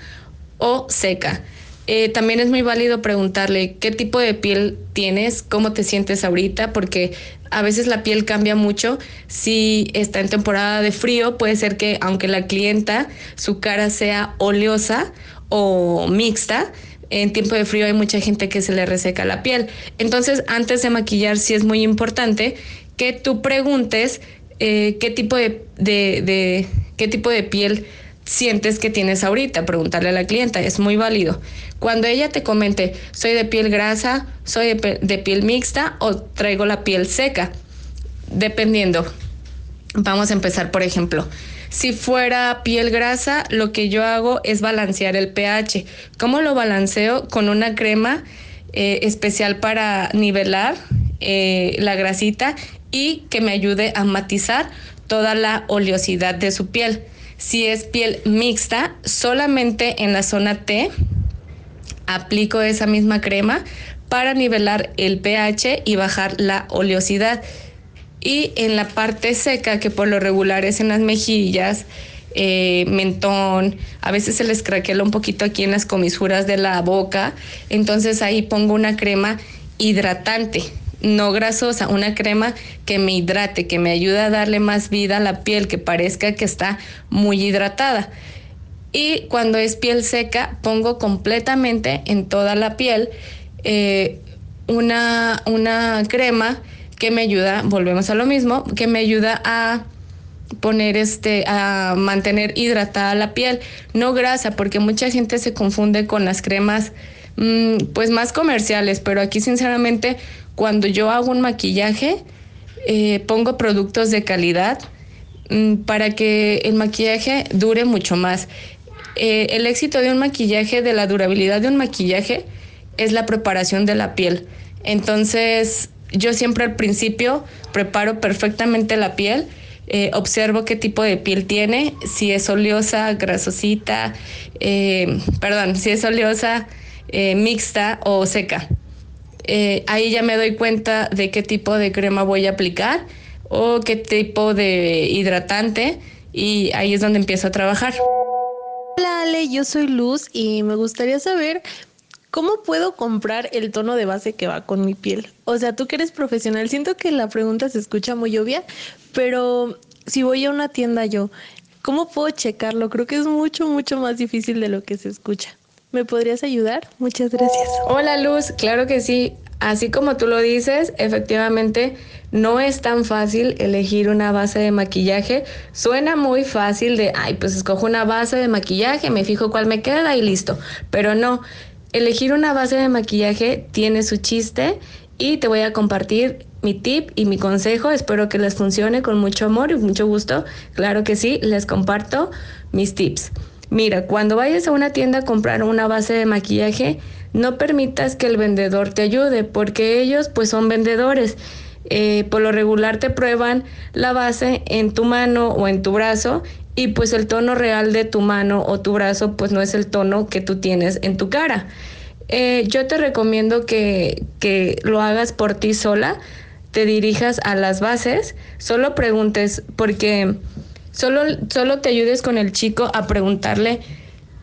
o 0.56 0.86
seca. 0.88 1.42
Eh, 1.86 2.08
también 2.08 2.40
es 2.40 2.48
muy 2.48 2.62
válido 2.62 3.02
preguntarle 3.02 3.76
qué 3.76 3.90
tipo 3.90 4.18
de 4.18 4.32
piel 4.32 4.78
tienes, 4.94 5.42
cómo 5.42 5.74
te 5.74 5.84
sientes 5.84 6.24
ahorita, 6.24 6.72
porque 6.72 7.12
a 7.50 7.60
veces 7.60 7.86
la 7.88 8.02
piel 8.02 8.24
cambia 8.24 8.56
mucho. 8.56 8.98
Si 9.26 9.90
está 9.92 10.20
en 10.20 10.30
temporada 10.30 10.80
de 10.80 10.92
frío, 10.92 11.36
puede 11.36 11.56
ser 11.56 11.76
que 11.76 11.98
aunque 12.00 12.26
la 12.26 12.46
clienta, 12.46 13.10
su 13.34 13.60
cara 13.60 13.90
sea 13.90 14.34
oleosa 14.38 15.12
o 15.50 16.08
mixta, 16.08 16.72
en 17.12 17.32
tiempo 17.32 17.54
de 17.54 17.66
frío 17.66 17.84
hay 17.84 17.92
mucha 17.92 18.20
gente 18.20 18.48
que 18.48 18.62
se 18.62 18.72
le 18.72 18.86
reseca 18.86 19.24
la 19.24 19.42
piel. 19.42 19.68
Entonces, 19.98 20.42
antes 20.48 20.82
de 20.82 20.90
maquillar, 20.90 21.38
sí 21.38 21.52
es 21.52 21.62
muy 21.62 21.82
importante 21.82 22.56
que 22.96 23.12
tú 23.12 23.42
preguntes 23.42 24.22
eh, 24.58 24.96
qué 24.98 25.10
tipo 25.10 25.36
de, 25.36 25.62
qué 26.96 27.08
tipo 27.08 27.28
de 27.28 27.42
piel 27.42 27.86
sientes 28.24 28.78
que 28.78 28.88
tienes 28.88 29.24
ahorita, 29.24 29.66
preguntarle 29.66 30.08
a 30.08 30.12
la 30.12 30.26
clienta, 30.26 30.60
es 30.60 30.78
muy 30.78 30.96
válido. 30.96 31.40
Cuando 31.78 32.06
ella 32.06 32.30
te 32.30 32.42
comente, 32.42 32.94
soy 33.10 33.32
de 33.32 33.44
piel 33.44 33.68
grasa, 33.68 34.26
soy 34.44 34.74
de 34.74 35.18
piel 35.18 35.42
mixta 35.42 35.96
o 35.98 36.16
traigo 36.16 36.64
la 36.64 36.82
piel 36.82 37.06
seca, 37.06 37.52
dependiendo. 38.28 39.04
Vamos 39.94 40.30
a 40.30 40.32
empezar, 40.32 40.70
por 40.70 40.82
ejemplo, 40.82 41.26
si 41.72 41.94
fuera 41.94 42.60
piel 42.62 42.90
grasa, 42.90 43.44
lo 43.48 43.72
que 43.72 43.88
yo 43.88 44.04
hago 44.04 44.42
es 44.44 44.60
balancear 44.60 45.16
el 45.16 45.32
pH. 45.32 45.86
¿Cómo 46.18 46.42
lo 46.42 46.54
balanceo? 46.54 47.28
Con 47.28 47.48
una 47.48 47.74
crema 47.74 48.24
eh, 48.74 49.00
especial 49.02 49.56
para 49.56 50.10
nivelar 50.12 50.76
eh, 51.20 51.74
la 51.78 51.94
grasita 51.94 52.56
y 52.90 53.24
que 53.30 53.40
me 53.40 53.52
ayude 53.52 53.94
a 53.96 54.04
matizar 54.04 54.70
toda 55.06 55.34
la 55.34 55.64
oleosidad 55.66 56.34
de 56.34 56.50
su 56.50 56.66
piel. 56.66 57.04
Si 57.38 57.66
es 57.66 57.84
piel 57.84 58.20
mixta, 58.26 58.94
solamente 59.02 60.04
en 60.04 60.12
la 60.12 60.22
zona 60.22 60.66
T 60.66 60.90
aplico 62.06 62.60
esa 62.60 62.86
misma 62.86 63.22
crema 63.22 63.64
para 64.10 64.34
nivelar 64.34 64.92
el 64.98 65.20
pH 65.20 65.84
y 65.86 65.96
bajar 65.96 66.38
la 66.38 66.66
oleosidad 66.68 67.42
y 68.22 68.52
en 68.56 68.76
la 68.76 68.88
parte 68.88 69.34
seca, 69.34 69.80
que 69.80 69.90
por 69.90 70.08
lo 70.08 70.20
regular 70.20 70.64
es 70.64 70.80
en 70.80 70.88
las 70.88 71.00
mejillas, 71.00 71.86
eh, 72.34 72.84
mentón, 72.88 73.76
a 74.00 74.10
veces 74.10 74.36
se 74.36 74.44
les 74.44 74.62
craquela 74.62 75.02
un 75.02 75.10
poquito 75.10 75.44
aquí 75.44 75.64
en 75.64 75.72
las 75.72 75.84
comisuras 75.84 76.46
de 76.46 76.56
la 76.56 76.80
boca, 76.80 77.34
entonces 77.68 78.22
ahí 78.22 78.42
pongo 78.42 78.74
una 78.74 78.96
crema 78.96 79.38
hidratante, 79.78 80.62
no 81.02 81.32
grasosa, 81.32 81.88
una 81.88 82.14
crema 82.14 82.54
que 82.86 82.98
me 82.98 83.12
hidrate, 83.12 83.66
que 83.66 83.80
me 83.80 83.90
ayude 83.90 84.20
a 84.20 84.30
darle 84.30 84.60
más 84.60 84.88
vida 84.88 85.16
a 85.16 85.20
la 85.20 85.42
piel, 85.42 85.66
que 85.66 85.78
parezca 85.78 86.32
que 86.32 86.44
está 86.44 86.78
muy 87.10 87.42
hidratada. 87.42 88.10
Y 88.92 89.22
cuando 89.28 89.58
es 89.58 89.74
piel 89.74 90.04
seca, 90.04 90.58
pongo 90.62 90.98
completamente 90.98 92.02
en 92.04 92.28
toda 92.28 92.54
la 92.54 92.76
piel 92.76 93.08
eh, 93.64 94.20
una, 94.68 95.42
una 95.46 96.02
crema 96.08 96.60
que 97.02 97.10
me 97.10 97.22
ayuda, 97.22 97.62
volvemos 97.64 98.10
a 98.10 98.14
lo 98.14 98.26
mismo, 98.26 98.62
que 98.62 98.86
me 98.86 99.00
ayuda 99.00 99.42
a 99.44 99.82
poner 100.60 100.96
este 100.96 101.42
a 101.48 101.94
mantener 101.96 102.56
hidratada 102.56 103.16
la 103.16 103.34
piel, 103.34 103.58
no 103.92 104.12
grasa, 104.12 104.52
porque 104.52 104.78
mucha 104.78 105.10
gente 105.10 105.38
se 105.38 105.52
confunde 105.52 106.06
con 106.06 106.24
las 106.24 106.42
cremas 106.42 106.92
mm, 107.34 107.86
pues 107.92 108.10
más 108.10 108.32
comerciales, 108.32 109.00
pero 109.00 109.20
aquí 109.20 109.40
sinceramente 109.40 110.16
cuando 110.54 110.86
yo 110.86 111.10
hago 111.10 111.32
un 111.32 111.40
maquillaje 111.40 112.22
eh, 112.86 113.18
pongo 113.26 113.58
productos 113.58 114.12
de 114.12 114.22
calidad 114.22 114.78
mm, 115.50 115.78
para 115.78 116.10
que 116.10 116.58
el 116.66 116.74
maquillaje 116.74 117.46
dure 117.52 117.84
mucho 117.84 118.14
más. 118.14 118.46
Eh, 119.16 119.48
el 119.50 119.66
éxito 119.66 119.98
de 119.98 120.12
un 120.12 120.18
maquillaje, 120.18 120.82
de 120.82 120.92
la 120.92 121.08
durabilidad 121.08 121.60
de 121.60 121.66
un 121.66 121.74
maquillaje, 121.74 122.44
es 122.96 123.10
la 123.10 123.26
preparación 123.26 123.86
de 123.86 123.96
la 123.96 124.14
piel. 124.14 124.46
Entonces, 124.84 125.88
yo 126.12 126.32
siempre 126.32 126.64
al 126.64 126.76
principio 126.76 127.44
preparo 127.72 128.20
perfectamente 128.20 128.96
la 128.96 129.16
piel, 129.16 129.46
eh, 129.88 130.10
observo 130.14 130.64
qué 130.64 130.76
tipo 130.76 131.02
de 131.02 131.16
piel 131.16 131.46
tiene, 131.46 131.94
si 132.06 132.32
es 132.32 132.48
oleosa, 132.48 133.12
grasosita, 133.14 134.14
eh, 134.60 135.18
perdón, 135.40 135.76
si 135.76 135.90
es 135.90 136.04
oleosa, 136.04 136.68
eh, 137.08 137.34
mixta 137.34 138.00
o 138.04 138.24
seca. 138.26 138.68
ahí 139.86 140.10
ya 140.10 140.22
me 140.22 140.36
doy 140.36 140.54
cuenta 140.54 141.08
de 141.08 141.30
qué 141.30 141.42
tipo 141.42 141.74
de 141.74 141.90
crema 141.90 142.22
voy 142.22 142.46
a 142.46 142.50
aplicar 142.50 143.04
o 143.48 143.80
qué 143.80 143.96
tipo 143.96 144.54
de 144.54 145.08
hidratante 145.10 145.98
y 146.32 146.70
ahí 146.74 146.94
es 146.94 147.00
donde 147.00 147.18
empiezo 147.18 147.48
a 147.48 147.50
trabajar. 147.50 147.92
Hola 148.96 149.22
Ale, 149.22 149.48
yo 149.48 149.64
soy 149.64 149.88
Luz 149.88 150.28
y 150.32 150.62
me 150.62 150.76
gustaría 150.76 151.18
saber 151.18 151.62
cómo 152.32 152.62
puedo 152.64 152.96
comprar 152.96 153.50
el 153.52 153.70
tono 153.70 153.94
de 153.94 154.06
base 154.06 154.32
que 154.32 154.48
va 154.48 154.62
con 154.62 154.84
mi 154.84 154.94
piel. 154.94 155.28
O 155.44 155.58
sea, 155.58 155.76
tú 155.76 155.86
que 155.86 155.96
eres 155.96 156.10
profesional, 156.10 156.68
siento 156.68 156.96
que 156.96 157.12
la 157.12 157.28
pregunta 157.28 157.68
se 157.68 157.78
escucha 157.78 158.16
muy 158.16 158.36
obvia, 158.38 158.64
pero 159.12 159.78
si 160.06 160.24
voy 160.24 160.46
a 160.46 160.50
una 160.50 160.70
tienda 160.70 161.04
yo, 161.06 161.30
¿cómo 161.82 162.08
puedo 162.08 162.30
checarlo? 162.30 162.88
Creo 162.88 163.06
que 163.06 163.16
es 163.16 163.26
mucho, 163.26 163.68
mucho 163.68 163.98
más 163.98 164.16
difícil 164.16 164.60
de 164.60 164.68
lo 164.68 164.82
que 164.82 164.96
se 164.96 165.10
escucha. 165.10 165.56
¿Me 165.92 166.06
podrías 166.06 166.42
ayudar? 166.42 166.88
Muchas 166.98 167.30
gracias. 167.30 167.68
Hola 167.86 168.16
Luz, 168.16 168.50
claro 168.56 168.86
que 168.86 169.02
sí. 169.02 169.34
Así 169.60 169.90
como 169.90 170.16
tú 170.16 170.26
lo 170.26 170.38
dices, 170.38 170.92
efectivamente 170.96 171.96
no 172.32 172.58
es 172.58 172.80
tan 172.80 173.04
fácil 173.04 173.54
elegir 173.60 174.08
una 174.08 174.32
base 174.32 174.58
de 174.58 174.72
maquillaje. 174.72 175.44
Suena 175.72 176.16
muy 176.16 176.42
fácil 176.44 176.96
de, 176.96 177.12
ay, 177.14 177.34
pues 177.34 177.54
escojo 177.54 177.86
una 177.86 178.04
base 178.04 178.36
de 178.36 178.48
maquillaje, 178.48 179.10
me 179.10 179.22
fijo 179.22 179.50
cuál 179.50 179.66
me 179.66 179.82
queda 179.82 180.16
y 180.16 180.22
listo. 180.22 180.58
Pero 180.90 181.14
no, 181.14 181.42
elegir 181.92 182.32
una 182.32 182.52
base 182.52 182.76
de 182.76 182.88
maquillaje 182.88 183.66
tiene 183.70 184.02
su 184.02 184.16
chiste 184.16 184.78
y 185.18 185.36
te 185.36 185.48
voy 185.48 185.60
a 185.60 185.72
compartir 185.72 186.46
mi 186.62 186.74
tip 186.74 187.10
y 187.14 187.26
mi 187.26 187.38
consejo. 187.38 187.90
Espero 187.90 188.28
que 188.28 188.38
les 188.38 188.54
funcione 188.54 189.02
con 189.02 189.18
mucho 189.18 189.46
amor 189.46 189.70
y 189.70 189.76
mucho 189.76 190.06
gusto. 190.06 190.44
Claro 190.74 191.04
que 191.04 191.16
sí, 191.16 191.38
les 191.42 191.66
comparto 191.66 192.30
mis 192.72 192.94
tips. 192.94 193.32
Mira, 193.70 194.06
cuando 194.06 194.36
vayas 194.36 194.66
a 194.68 194.72
una 194.72 194.90
tienda 194.90 195.20
a 195.20 195.24
comprar 195.24 195.62
una 195.62 195.86
base 195.88 196.12
de 196.12 196.26
maquillaje, 196.26 196.98
no 197.32 197.56
permitas 197.56 198.16
que 198.16 198.26
el 198.26 198.36
vendedor 198.36 198.92
te 198.92 199.02
ayude, 199.02 199.44
porque 199.44 200.00
ellos 200.02 200.28
pues 200.28 200.50
son 200.50 200.68
vendedores. 200.68 201.36
Eh, 201.90 202.24
por 202.30 202.42
lo 202.42 202.52
regular 202.52 202.98
te 202.98 203.10
prueban 203.10 203.64
la 203.92 204.12
base 204.12 204.62
en 204.66 204.92
tu 204.92 205.04
mano 205.04 205.48
o 205.48 205.66
en 205.66 205.82
tu 205.82 205.92
brazo 205.92 206.42
y 206.74 206.88
pues 206.88 207.12
el 207.12 207.26
tono 207.26 207.54
real 207.54 207.92
de 207.92 208.04
tu 208.04 208.20
mano 208.20 208.64
o 208.66 208.80
tu 208.80 208.92
brazo 208.92 209.36
pues 209.36 209.52
no 209.52 209.60
es 209.60 209.74
el 209.74 209.86
tono 209.86 210.26
que 210.26 210.40
tú 210.40 210.60
tienes 210.60 210.98
en 211.02 211.16
tu 211.16 211.28
cara. 211.30 211.68
Eh, 212.28 212.64
yo 212.68 212.86
te 212.86 212.96
recomiendo 212.98 213.66
que, 213.66 214.24
que 214.38 214.78
lo 214.82 215.00
hagas 215.00 215.32
por 215.32 215.54
ti 215.54 215.74
sola, 215.74 216.18
te 216.70 216.86
dirijas 216.86 217.40
a 217.44 217.54
las 217.54 217.80
bases, 217.80 218.34
solo 218.58 218.94
preguntes 218.94 219.62
porque 219.76 220.36
Solo, 220.92 221.22
solo 221.48 221.80
te 221.80 221.88
ayudes 221.88 222.20
con 222.20 222.36
el 222.36 222.52
chico 222.52 222.90
a 222.94 223.06
preguntarle 223.06 223.80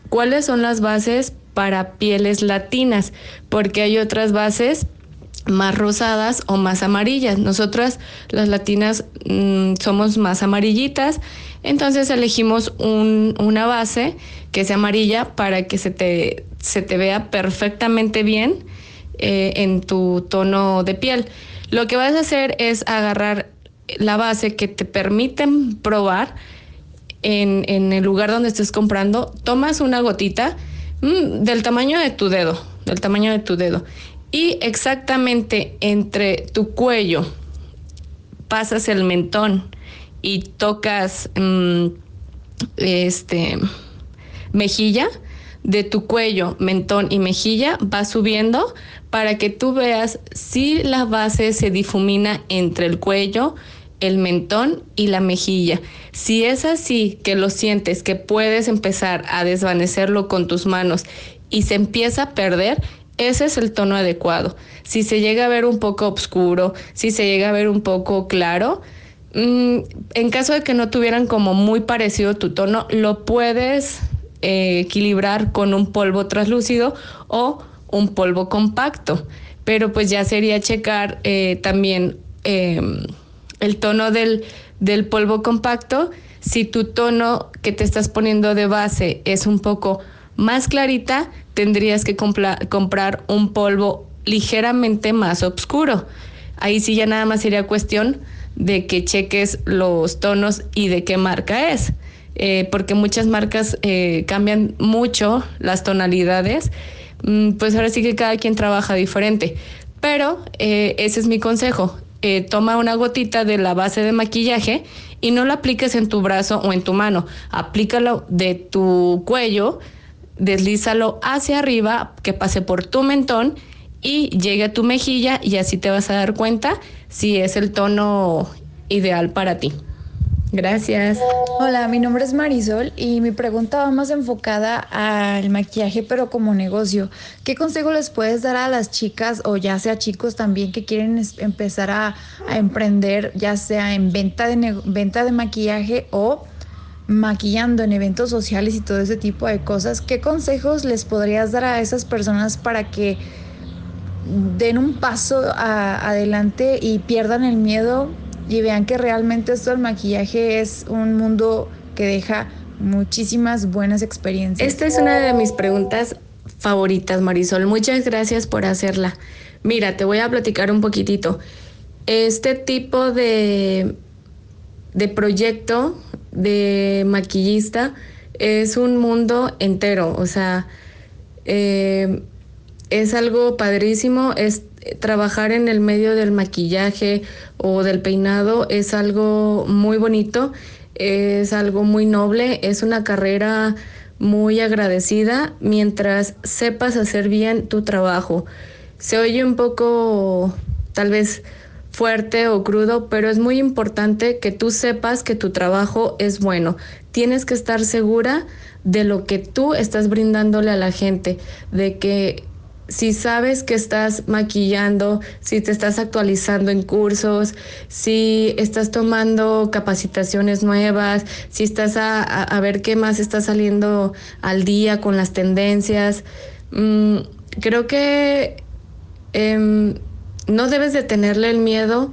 cuáles 0.08 0.44
son 0.44 0.62
las 0.62 0.80
bases 0.80 1.32
para 1.54 1.92
pieles 1.92 2.42
latinas, 2.42 3.12
porque 3.48 3.82
hay 3.82 3.98
otras 3.98 4.32
bases 4.32 4.86
más 5.46 5.76
rosadas 5.76 6.42
o 6.46 6.56
más 6.56 6.82
amarillas. 6.82 7.38
Nosotras, 7.38 8.00
las 8.30 8.48
latinas, 8.48 9.04
mm, 9.24 9.74
somos 9.80 10.18
más 10.18 10.42
amarillitas, 10.42 11.20
entonces 11.62 12.10
elegimos 12.10 12.72
una 12.78 13.66
base 13.66 14.16
que 14.52 14.64
sea 14.64 14.76
amarilla 14.76 15.36
para 15.36 15.66
que 15.66 15.78
se 15.78 15.90
te, 15.90 16.44
se 16.60 16.82
te 16.82 16.96
vea 16.96 17.30
perfectamente 17.30 18.22
bien 18.22 18.64
eh, 19.18 19.52
en 19.56 19.82
tu 19.82 20.26
tono 20.28 20.82
de 20.84 20.94
piel. 20.94 21.26
Lo 21.70 21.86
que 21.86 21.96
vas 21.96 22.14
a 22.14 22.20
hacer 22.20 22.56
es 22.58 22.84
agarrar 22.86 23.50
la 23.98 24.16
base 24.16 24.56
que 24.56 24.68
te 24.68 24.84
permiten 24.84 25.76
probar 25.76 26.34
en, 27.22 27.92
el 27.92 28.02
lugar 28.02 28.30
donde 28.30 28.48
estés 28.48 28.72
comprando, 28.72 29.32
tomas 29.44 29.80
una 29.80 30.00
gotita 30.00 30.56
mm, 31.02 31.42
del 31.42 31.62
tamaño 31.62 31.98
de 31.98 32.10
tu 32.10 32.28
dedo, 32.28 32.58
del 32.86 33.00
tamaño 33.00 33.30
de 33.30 33.40
tu 33.40 33.56
dedo, 33.56 33.84
y 34.30 34.58
exactamente 34.62 35.76
entre 35.80 36.46
tu 36.52 36.70
cuello 36.70 37.26
pasas 38.48 38.88
el 38.88 39.04
mentón 39.04 39.64
y 40.22 40.40
tocas 40.40 41.30
mm, 41.34 41.86
este 42.76 43.58
mejilla, 44.52 45.08
de 45.62 45.84
tu 45.84 46.06
cuello, 46.06 46.56
mentón 46.58 47.08
y 47.10 47.18
mejilla 47.18 47.78
va 47.82 48.04
subiendo 48.04 48.74
para 49.10 49.38
que 49.38 49.50
tú 49.50 49.74
veas 49.74 50.18
si 50.32 50.82
la 50.82 51.04
base 51.04 51.52
se 51.52 51.70
difumina 51.70 52.42
entre 52.48 52.86
el 52.86 52.98
cuello, 52.98 53.54
el 54.00 54.18
mentón 54.18 54.82
y 54.96 55.08
la 55.08 55.20
mejilla. 55.20 55.80
Si 56.12 56.44
es 56.44 56.64
así 56.64 57.18
que 57.22 57.34
lo 57.34 57.50
sientes, 57.50 58.02
que 58.02 58.16
puedes 58.16 58.68
empezar 58.68 59.24
a 59.28 59.44
desvanecerlo 59.44 60.28
con 60.28 60.46
tus 60.46 60.64
manos 60.64 61.04
y 61.50 61.62
se 61.62 61.74
empieza 61.74 62.22
a 62.22 62.34
perder, 62.34 62.82
ese 63.18 63.44
es 63.44 63.58
el 63.58 63.72
tono 63.72 63.96
adecuado. 63.96 64.56
Si 64.82 65.02
se 65.02 65.20
llega 65.20 65.44
a 65.44 65.48
ver 65.48 65.66
un 65.66 65.78
poco 65.78 66.08
oscuro, 66.08 66.72
si 66.94 67.10
se 67.10 67.26
llega 67.26 67.50
a 67.50 67.52
ver 67.52 67.68
un 67.68 67.82
poco 67.82 68.28
claro, 68.28 68.80
mm, 69.34 69.78
en 70.14 70.30
caso 70.30 70.52
de 70.52 70.62
que 70.62 70.74
no 70.74 70.90
tuvieran 70.90 71.26
como 71.26 71.54
muy 71.54 71.80
parecido 71.80 72.34
tu 72.34 72.54
tono, 72.54 72.86
lo 72.90 73.24
puedes 73.24 74.00
eh, 74.42 74.80
equilibrar 74.80 75.52
con 75.52 75.74
un 75.74 75.92
polvo 75.92 76.26
translúcido 76.26 76.94
o 77.28 77.62
un 77.88 78.08
polvo 78.08 78.48
compacto. 78.48 79.26
Pero 79.64 79.92
pues 79.92 80.08
ya 80.08 80.24
sería 80.24 80.60
checar 80.60 81.20
eh, 81.24 81.60
también 81.62 82.16
em, 82.44 83.04
el 83.60 83.76
tono 83.76 84.10
del, 84.10 84.44
polvo 85.10 85.42
compacto. 85.42 86.10
Si 86.40 86.64
tu 86.64 86.84
tono 86.84 87.50
que 87.60 87.72
te 87.72 87.84
estás 87.84 88.08
poniendo 88.08 88.54
de 88.54 88.66
base 88.66 89.20
es 89.26 89.46
un 89.46 89.58
poco 89.58 90.00
más 90.36 90.68
clarita, 90.68 91.30
tendrías 91.52 92.04
que 92.04 92.16
comprar 92.16 93.22
un 93.28 93.52
polvo 93.52 94.06
ligeramente 94.24 95.12
más 95.12 95.42
oscuro. 95.42 96.06
Ahí 96.56 96.80
sí 96.80 96.94
ya 96.94 97.04
nada 97.04 97.26
más 97.26 97.42
sería 97.42 97.66
cuestión 97.66 98.20
de 98.56 98.86
que 98.86 99.04
cheques 99.04 99.60
los 99.64 100.20
tonos 100.20 100.62
y 100.74 100.88
de 100.88 101.04
qué 101.04 101.16
marca 101.16 101.70
es. 101.70 101.92
Eh, 102.42 102.68
porque 102.70 102.94
muchas 102.94 103.26
marcas 103.26 103.76
eh, 103.82 104.24
cambian 104.26 104.74
mucho 104.78 105.44
las 105.58 105.82
tonalidades, 105.82 106.70
mm, 107.22 107.52
pues 107.52 107.74
ahora 107.74 107.90
sí 107.90 108.02
que 108.02 108.14
cada 108.14 108.36
quien 108.36 108.54
trabaja 108.54 108.94
diferente. 108.94 109.56
Pero 110.00 110.42
eh, 110.58 110.94
ese 110.98 111.20
es 111.20 111.26
mi 111.26 111.38
consejo. 111.38 111.98
Toma 112.50 112.76
una 112.76 112.94
gotita 112.96 113.46
de 113.46 113.56
la 113.56 113.72
base 113.72 114.02
de 114.02 114.12
maquillaje 114.12 114.84
y 115.22 115.30
no 115.30 115.46
la 115.46 115.54
apliques 115.54 115.94
en 115.94 116.08
tu 116.08 116.20
brazo 116.20 116.60
o 116.60 116.74
en 116.74 116.82
tu 116.82 116.92
mano. 116.92 117.26
Aplícalo 117.50 118.26
de 118.28 118.54
tu 118.54 119.22
cuello, 119.26 119.78
deslízalo 120.38 121.18
hacia 121.22 121.60
arriba, 121.60 122.14
que 122.22 122.34
pase 122.34 122.60
por 122.60 122.84
tu 122.84 123.02
mentón 123.02 123.54
y 124.02 124.28
llegue 124.38 124.64
a 124.64 124.72
tu 124.72 124.84
mejilla 124.84 125.40
y 125.42 125.56
así 125.56 125.78
te 125.78 125.88
vas 125.88 126.10
a 126.10 126.14
dar 126.14 126.34
cuenta 126.34 126.78
si 127.10 127.36
es 127.36 127.56
el 127.56 127.72
tono 127.72 128.48
ideal 128.88 129.32
para 129.32 129.58
ti. 129.58 129.74
Gracias. 130.52 131.18
Hola, 131.60 131.86
mi 131.86 132.00
nombre 132.00 132.24
es 132.24 132.32
Marisol 132.32 132.92
y 132.96 133.20
mi 133.20 133.30
pregunta 133.30 133.78
va 133.78 133.90
más 133.92 134.10
enfocada 134.10 134.78
al 134.78 135.48
maquillaje, 135.50 136.02
pero 136.02 136.28
como 136.28 136.54
negocio. 136.54 137.08
¿Qué 137.44 137.54
consejo 137.54 137.92
les 137.92 138.10
puedes 138.10 138.42
dar 138.42 138.56
a 138.56 138.68
las 138.68 138.90
chicas 138.90 139.42
o 139.44 139.56
ya 139.56 139.78
sea 139.78 139.98
chicos 139.98 140.34
también 140.34 140.72
que 140.72 140.84
quieren 140.84 141.22
empezar 141.38 141.90
a, 141.90 142.16
emprender, 142.48 143.32
ya 143.36 143.56
sea 143.56 143.94
en 143.94 144.10
venta 144.10 144.48
de, 144.48 144.80
venta 144.84 145.24
de 145.24 145.30
maquillaje 145.30 146.08
o 146.10 146.44
maquillando 147.06 147.84
en 147.84 147.92
eventos 147.92 148.30
sociales 148.30 148.74
y 148.74 148.80
todo 148.80 148.98
ese 148.98 149.16
tipo 149.16 149.46
de 149.46 149.62
cosas? 149.62 150.00
¿Qué 150.00 150.20
consejos 150.20 150.84
les 150.84 151.04
podrías 151.04 151.52
dar 151.52 151.64
a 151.64 151.80
esas 151.80 152.04
personas 152.04 152.56
para 152.56 152.90
que 152.90 153.18
den 154.24 154.78
un 154.78 154.94
paso 154.94 155.42
adelante 155.56 156.78
y 156.80 156.98
pierdan 157.00 157.44
el 157.44 157.56
miedo 157.56 158.10
y 158.48 158.60
vean 158.60 158.84
que 158.84 158.98
realmente 158.98 159.52
esto 159.52 159.70
del 159.70 159.78
maquillaje 159.78 160.60
es 160.60 160.84
un 160.88 161.14
mundo 161.14 161.70
que 161.94 162.04
deja 162.04 162.48
muchísimas 162.78 163.70
buenas 163.70 164.02
experiencias. 164.02 164.66
Esta 164.66 164.86
es 164.86 164.98
una 164.98 165.18
de 165.20 165.32
mis 165.34 165.52
preguntas 165.52 166.16
favoritas, 166.58 167.20
Marisol. 167.20 167.66
Muchas 167.66 168.04
gracias 168.04 168.46
por 168.46 168.64
hacerla. 168.64 169.16
Mira, 169.62 169.96
te 169.96 170.04
voy 170.04 170.18
a 170.18 170.28
platicar 170.28 170.70
un 170.72 170.80
poquitito. 170.80 171.38
Este 172.06 172.54
tipo 172.54 173.12
de, 173.12 173.96
de 174.94 175.08
proyecto 175.08 175.96
de 176.32 177.04
maquillista 177.06 177.94
es 178.38 178.76
un 178.76 178.96
mundo 178.96 179.54
entero, 179.58 180.14
o 180.16 180.26
sea, 180.26 180.66
eh, 181.44 182.22
es 182.90 183.14
algo 183.14 183.56
padrísimo, 183.56 184.32
es 184.36 184.62
trabajar 184.98 185.52
en 185.52 185.68
el 185.68 185.80
medio 185.80 186.14
del 186.14 186.32
maquillaje 186.32 187.22
o 187.56 187.82
del 187.82 188.00
peinado 188.00 188.66
es 188.68 188.94
algo 188.94 189.66
muy 189.68 189.96
bonito, 189.98 190.52
es 190.94 191.52
algo 191.52 191.84
muy 191.84 192.06
noble, 192.06 192.60
es 192.62 192.82
una 192.82 193.04
carrera 193.04 193.74
muy 194.18 194.60
agradecida 194.60 195.54
mientras 195.60 196.34
sepas 196.42 196.96
hacer 196.96 197.28
bien 197.28 197.68
tu 197.68 197.82
trabajo. 197.82 198.44
Se 198.98 199.18
oye 199.18 199.44
un 199.44 199.56
poco 199.56 200.52
tal 200.92 201.10
vez 201.10 201.42
fuerte 201.90 202.48
o 202.48 202.62
crudo, 202.62 203.08
pero 203.08 203.30
es 203.30 203.38
muy 203.38 203.58
importante 203.58 204.38
que 204.38 204.52
tú 204.52 204.70
sepas 204.70 205.22
que 205.22 205.34
tu 205.34 205.50
trabajo 205.50 206.16
es 206.18 206.40
bueno. 206.40 206.76
Tienes 207.12 207.44
que 207.44 207.54
estar 207.54 207.84
segura 207.84 208.46
de 208.84 209.04
lo 209.04 209.24
que 209.24 209.38
tú 209.38 209.74
estás 209.74 210.08
brindándole 210.08 210.70
a 210.70 210.76
la 210.76 210.92
gente, 210.92 211.38
de 211.72 211.98
que 211.98 212.44
si 212.90 213.12
sabes 213.12 213.62
que 213.62 213.74
estás 213.74 214.26
maquillando, 214.26 215.20
si 215.38 215.60
te 215.60 215.70
estás 215.70 215.98
actualizando 216.00 216.72
en 216.72 216.82
cursos, 216.82 217.54
si 217.86 218.52
estás 218.58 218.90
tomando 218.90 219.70
capacitaciones 219.70 220.64
nuevas, 220.64 221.24
si 221.50 221.62
estás 221.62 221.96
a, 221.96 222.60
ver 222.60 222.82
qué 222.82 222.96
más 222.96 223.20
está 223.20 223.40
saliendo 223.40 224.12
al 224.42 224.64
día 224.64 225.00
con 225.00 225.16
las 225.16 225.32
tendencias. 225.32 226.24
Mm, 226.72 227.18
creo 227.60 227.86
que 227.86 228.56
em, 229.32 229.94
no 230.48 230.68
debes 230.68 230.92
de 230.92 231.04
tenerle 231.04 231.50
el 231.50 231.58
miedo 231.58 232.12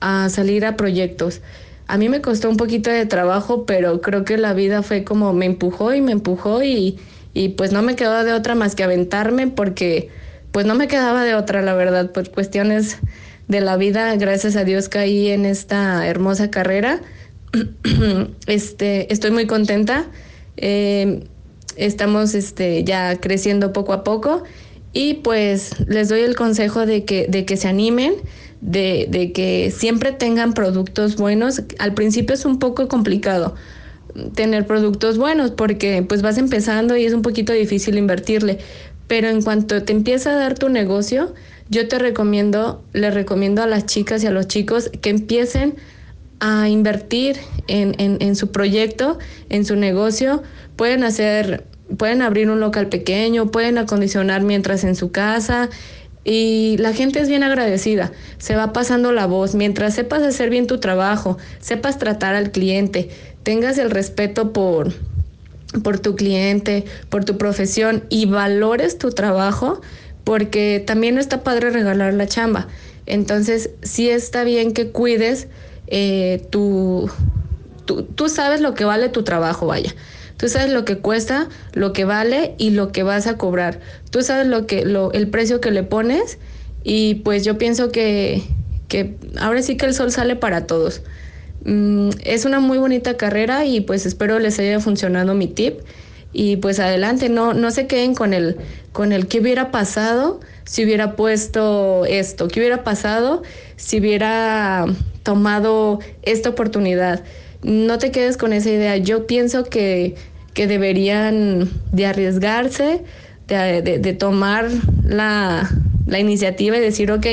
a 0.00 0.28
salir 0.28 0.66
a 0.66 0.76
proyectos. 0.76 1.40
A 1.86 1.98
mí 1.98 2.08
me 2.08 2.20
costó 2.20 2.50
un 2.50 2.56
poquito 2.56 2.90
de 2.90 3.06
trabajo, 3.06 3.64
pero 3.64 4.00
creo 4.00 4.24
que 4.24 4.38
la 4.38 4.54
vida 4.54 4.82
fue 4.82 5.04
como 5.04 5.32
me 5.32 5.46
empujó 5.46 5.94
y 5.94 6.00
me 6.00 6.10
empujó 6.10 6.64
y, 6.64 6.98
y 7.36 7.50
pues 7.50 7.70
no 7.70 7.82
me 7.82 7.96
quedó 7.96 8.24
de 8.24 8.32
otra 8.32 8.54
más 8.54 8.74
que 8.74 8.82
aventarme 8.82 9.46
porque 9.46 10.08
pues 10.52 10.64
no 10.64 10.74
me 10.74 10.88
quedaba 10.88 11.22
de 11.22 11.34
otra, 11.34 11.60
la 11.60 11.74
verdad, 11.74 12.10
por 12.10 12.30
cuestiones 12.30 12.96
de 13.46 13.60
la 13.60 13.76
vida, 13.76 14.16
gracias 14.16 14.56
a 14.56 14.64
Dios 14.64 14.88
caí 14.88 15.28
en 15.28 15.44
esta 15.44 16.06
hermosa 16.06 16.50
carrera. 16.50 17.02
este, 18.46 19.12
estoy 19.12 19.32
muy 19.32 19.46
contenta. 19.46 20.06
Eh, 20.56 21.24
estamos 21.76 22.32
este, 22.32 22.84
ya 22.84 23.20
creciendo 23.20 23.74
poco 23.74 23.92
a 23.92 24.02
poco 24.02 24.44
y 24.94 25.14
pues 25.14 25.72
les 25.86 26.08
doy 26.08 26.20
el 26.20 26.36
consejo 26.36 26.86
de 26.86 27.04
que, 27.04 27.26
de 27.28 27.44
que 27.44 27.58
se 27.58 27.68
animen, 27.68 28.14
de, 28.62 29.08
de 29.10 29.32
que 29.32 29.70
siempre 29.76 30.12
tengan 30.12 30.54
productos 30.54 31.16
buenos. 31.16 31.60
Al 31.78 31.92
principio 31.92 32.32
es 32.32 32.46
un 32.46 32.58
poco 32.58 32.88
complicado 32.88 33.56
tener 34.34 34.66
productos 34.66 35.18
buenos 35.18 35.50
porque 35.50 36.04
pues 36.06 36.22
vas 36.22 36.38
empezando 36.38 36.96
y 36.96 37.04
es 37.04 37.12
un 37.12 37.22
poquito 37.22 37.52
difícil 37.52 37.98
invertirle. 37.98 38.58
Pero 39.06 39.28
en 39.28 39.42
cuanto 39.42 39.82
te 39.82 39.92
empieza 39.92 40.32
a 40.32 40.36
dar 40.36 40.58
tu 40.58 40.68
negocio, 40.68 41.34
yo 41.68 41.88
te 41.88 41.98
recomiendo, 41.98 42.82
le 42.92 43.10
recomiendo 43.10 43.62
a 43.62 43.66
las 43.66 43.86
chicas 43.86 44.22
y 44.24 44.26
a 44.26 44.30
los 44.30 44.48
chicos 44.48 44.90
que 45.00 45.10
empiecen 45.10 45.74
a 46.40 46.68
invertir 46.68 47.36
en, 47.68 47.94
en, 47.98 48.18
en 48.20 48.36
su 48.36 48.50
proyecto, 48.50 49.18
en 49.48 49.64
su 49.64 49.76
negocio. 49.76 50.42
Pueden 50.76 51.04
hacer 51.04 51.64
pueden 51.98 52.22
abrir 52.22 52.50
un 52.50 52.60
local 52.60 52.88
pequeño, 52.88 53.50
pueden 53.50 53.78
acondicionar 53.78 54.42
mientras 54.42 54.84
en 54.84 54.96
su 54.96 55.12
casa 55.12 55.68
y 56.24 56.76
la 56.78 56.92
gente 56.92 57.20
es 57.20 57.28
bien 57.28 57.44
agradecida, 57.44 58.10
se 58.38 58.56
va 58.56 58.72
pasando 58.72 59.12
la 59.12 59.26
voz, 59.26 59.54
mientras 59.54 59.94
sepas 59.94 60.22
hacer 60.22 60.50
bien 60.50 60.66
tu 60.66 60.78
trabajo, 60.78 61.38
sepas 61.60 61.98
tratar 61.98 62.34
al 62.34 62.50
cliente, 62.50 63.10
tengas 63.46 63.78
el 63.78 63.92
respeto 63.92 64.52
por, 64.52 64.92
por 65.84 66.00
tu 66.00 66.16
cliente, 66.16 66.84
por 67.08 67.24
tu 67.24 67.38
profesión 67.38 68.02
y 68.08 68.26
valores 68.26 68.98
tu 68.98 69.12
trabajo, 69.12 69.80
porque 70.24 70.82
también 70.84 71.14
no 71.14 71.20
está 71.20 71.44
padre 71.44 71.70
regalar 71.70 72.12
la 72.14 72.26
chamba. 72.26 72.66
Entonces, 73.06 73.70
sí 73.82 74.10
está 74.10 74.42
bien 74.42 74.72
que 74.72 74.90
cuides 74.90 75.46
eh, 75.86 76.44
tu, 76.50 77.08
tú 77.84 78.28
sabes 78.28 78.60
lo 78.60 78.74
que 78.74 78.84
vale 78.84 79.10
tu 79.10 79.22
trabajo, 79.22 79.66
vaya. 79.66 79.94
Tú 80.38 80.48
sabes 80.48 80.72
lo 80.72 80.84
que 80.84 80.98
cuesta, 80.98 81.48
lo 81.72 81.92
que 81.92 82.04
vale 82.04 82.56
y 82.58 82.70
lo 82.70 82.90
que 82.90 83.04
vas 83.04 83.28
a 83.28 83.38
cobrar. 83.38 83.78
Tú 84.10 84.22
sabes 84.22 84.48
lo 84.48 84.66
que, 84.66 84.84
lo, 84.84 85.12
el 85.12 85.28
precio 85.28 85.60
que 85.60 85.70
le 85.70 85.84
pones 85.84 86.40
y 86.82 87.16
pues 87.22 87.44
yo 87.44 87.58
pienso 87.58 87.92
que, 87.92 88.42
que 88.88 89.14
ahora 89.38 89.62
sí 89.62 89.76
que 89.76 89.86
el 89.86 89.94
sol 89.94 90.10
sale 90.10 90.34
para 90.34 90.66
todos. 90.66 91.02
Mm, 91.66 92.10
es 92.24 92.46
una 92.46 92.60
muy 92.60 92.78
bonita 92.78 93.18
carrera 93.18 93.66
y 93.66 93.82
pues 93.82 94.06
espero 94.06 94.38
les 94.38 94.58
haya 94.58 94.80
funcionado 94.80 95.34
mi 95.34 95.46
tip 95.46 95.80
y 96.32 96.56
pues 96.56 96.80
adelante, 96.80 97.28
no, 97.28 97.52
no 97.52 97.70
se 97.70 97.86
queden 97.86 98.14
con 98.14 98.32
el, 98.32 98.56
con 98.92 99.12
el 99.12 99.26
que 99.26 99.40
hubiera 99.40 99.70
pasado 99.70 100.40
si 100.64 100.84
hubiera 100.84 101.16
puesto 101.16 102.06
esto, 102.06 102.48
qué 102.48 102.60
hubiera 102.60 102.84
pasado 102.84 103.42
si 103.76 104.00
hubiera 104.00 104.86
tomado 105.22 105.98
esta 106.22 106.50
oportunidad 106.50 107.22
no 107.66 107.98
te 107.98 108.10
quedes 108.12 108.36
con 108.36 108.52
esa 108.52 108.70
idea. 108.70 108.96
Yo 108.96 109.26
pienso 109.26 109.64
que, 109.64 110.14
deberían 110.54 111.68
de 111.92 112.06
arriesgarse, 112.06 113.02
de, 113.46 114.16
tomar 114.18 114.70
la, 115.04 115.70
iniciativa 116.18 116.76
y 116.76 116.80
decir, 116.80 117.10
ok, 117.10 117.26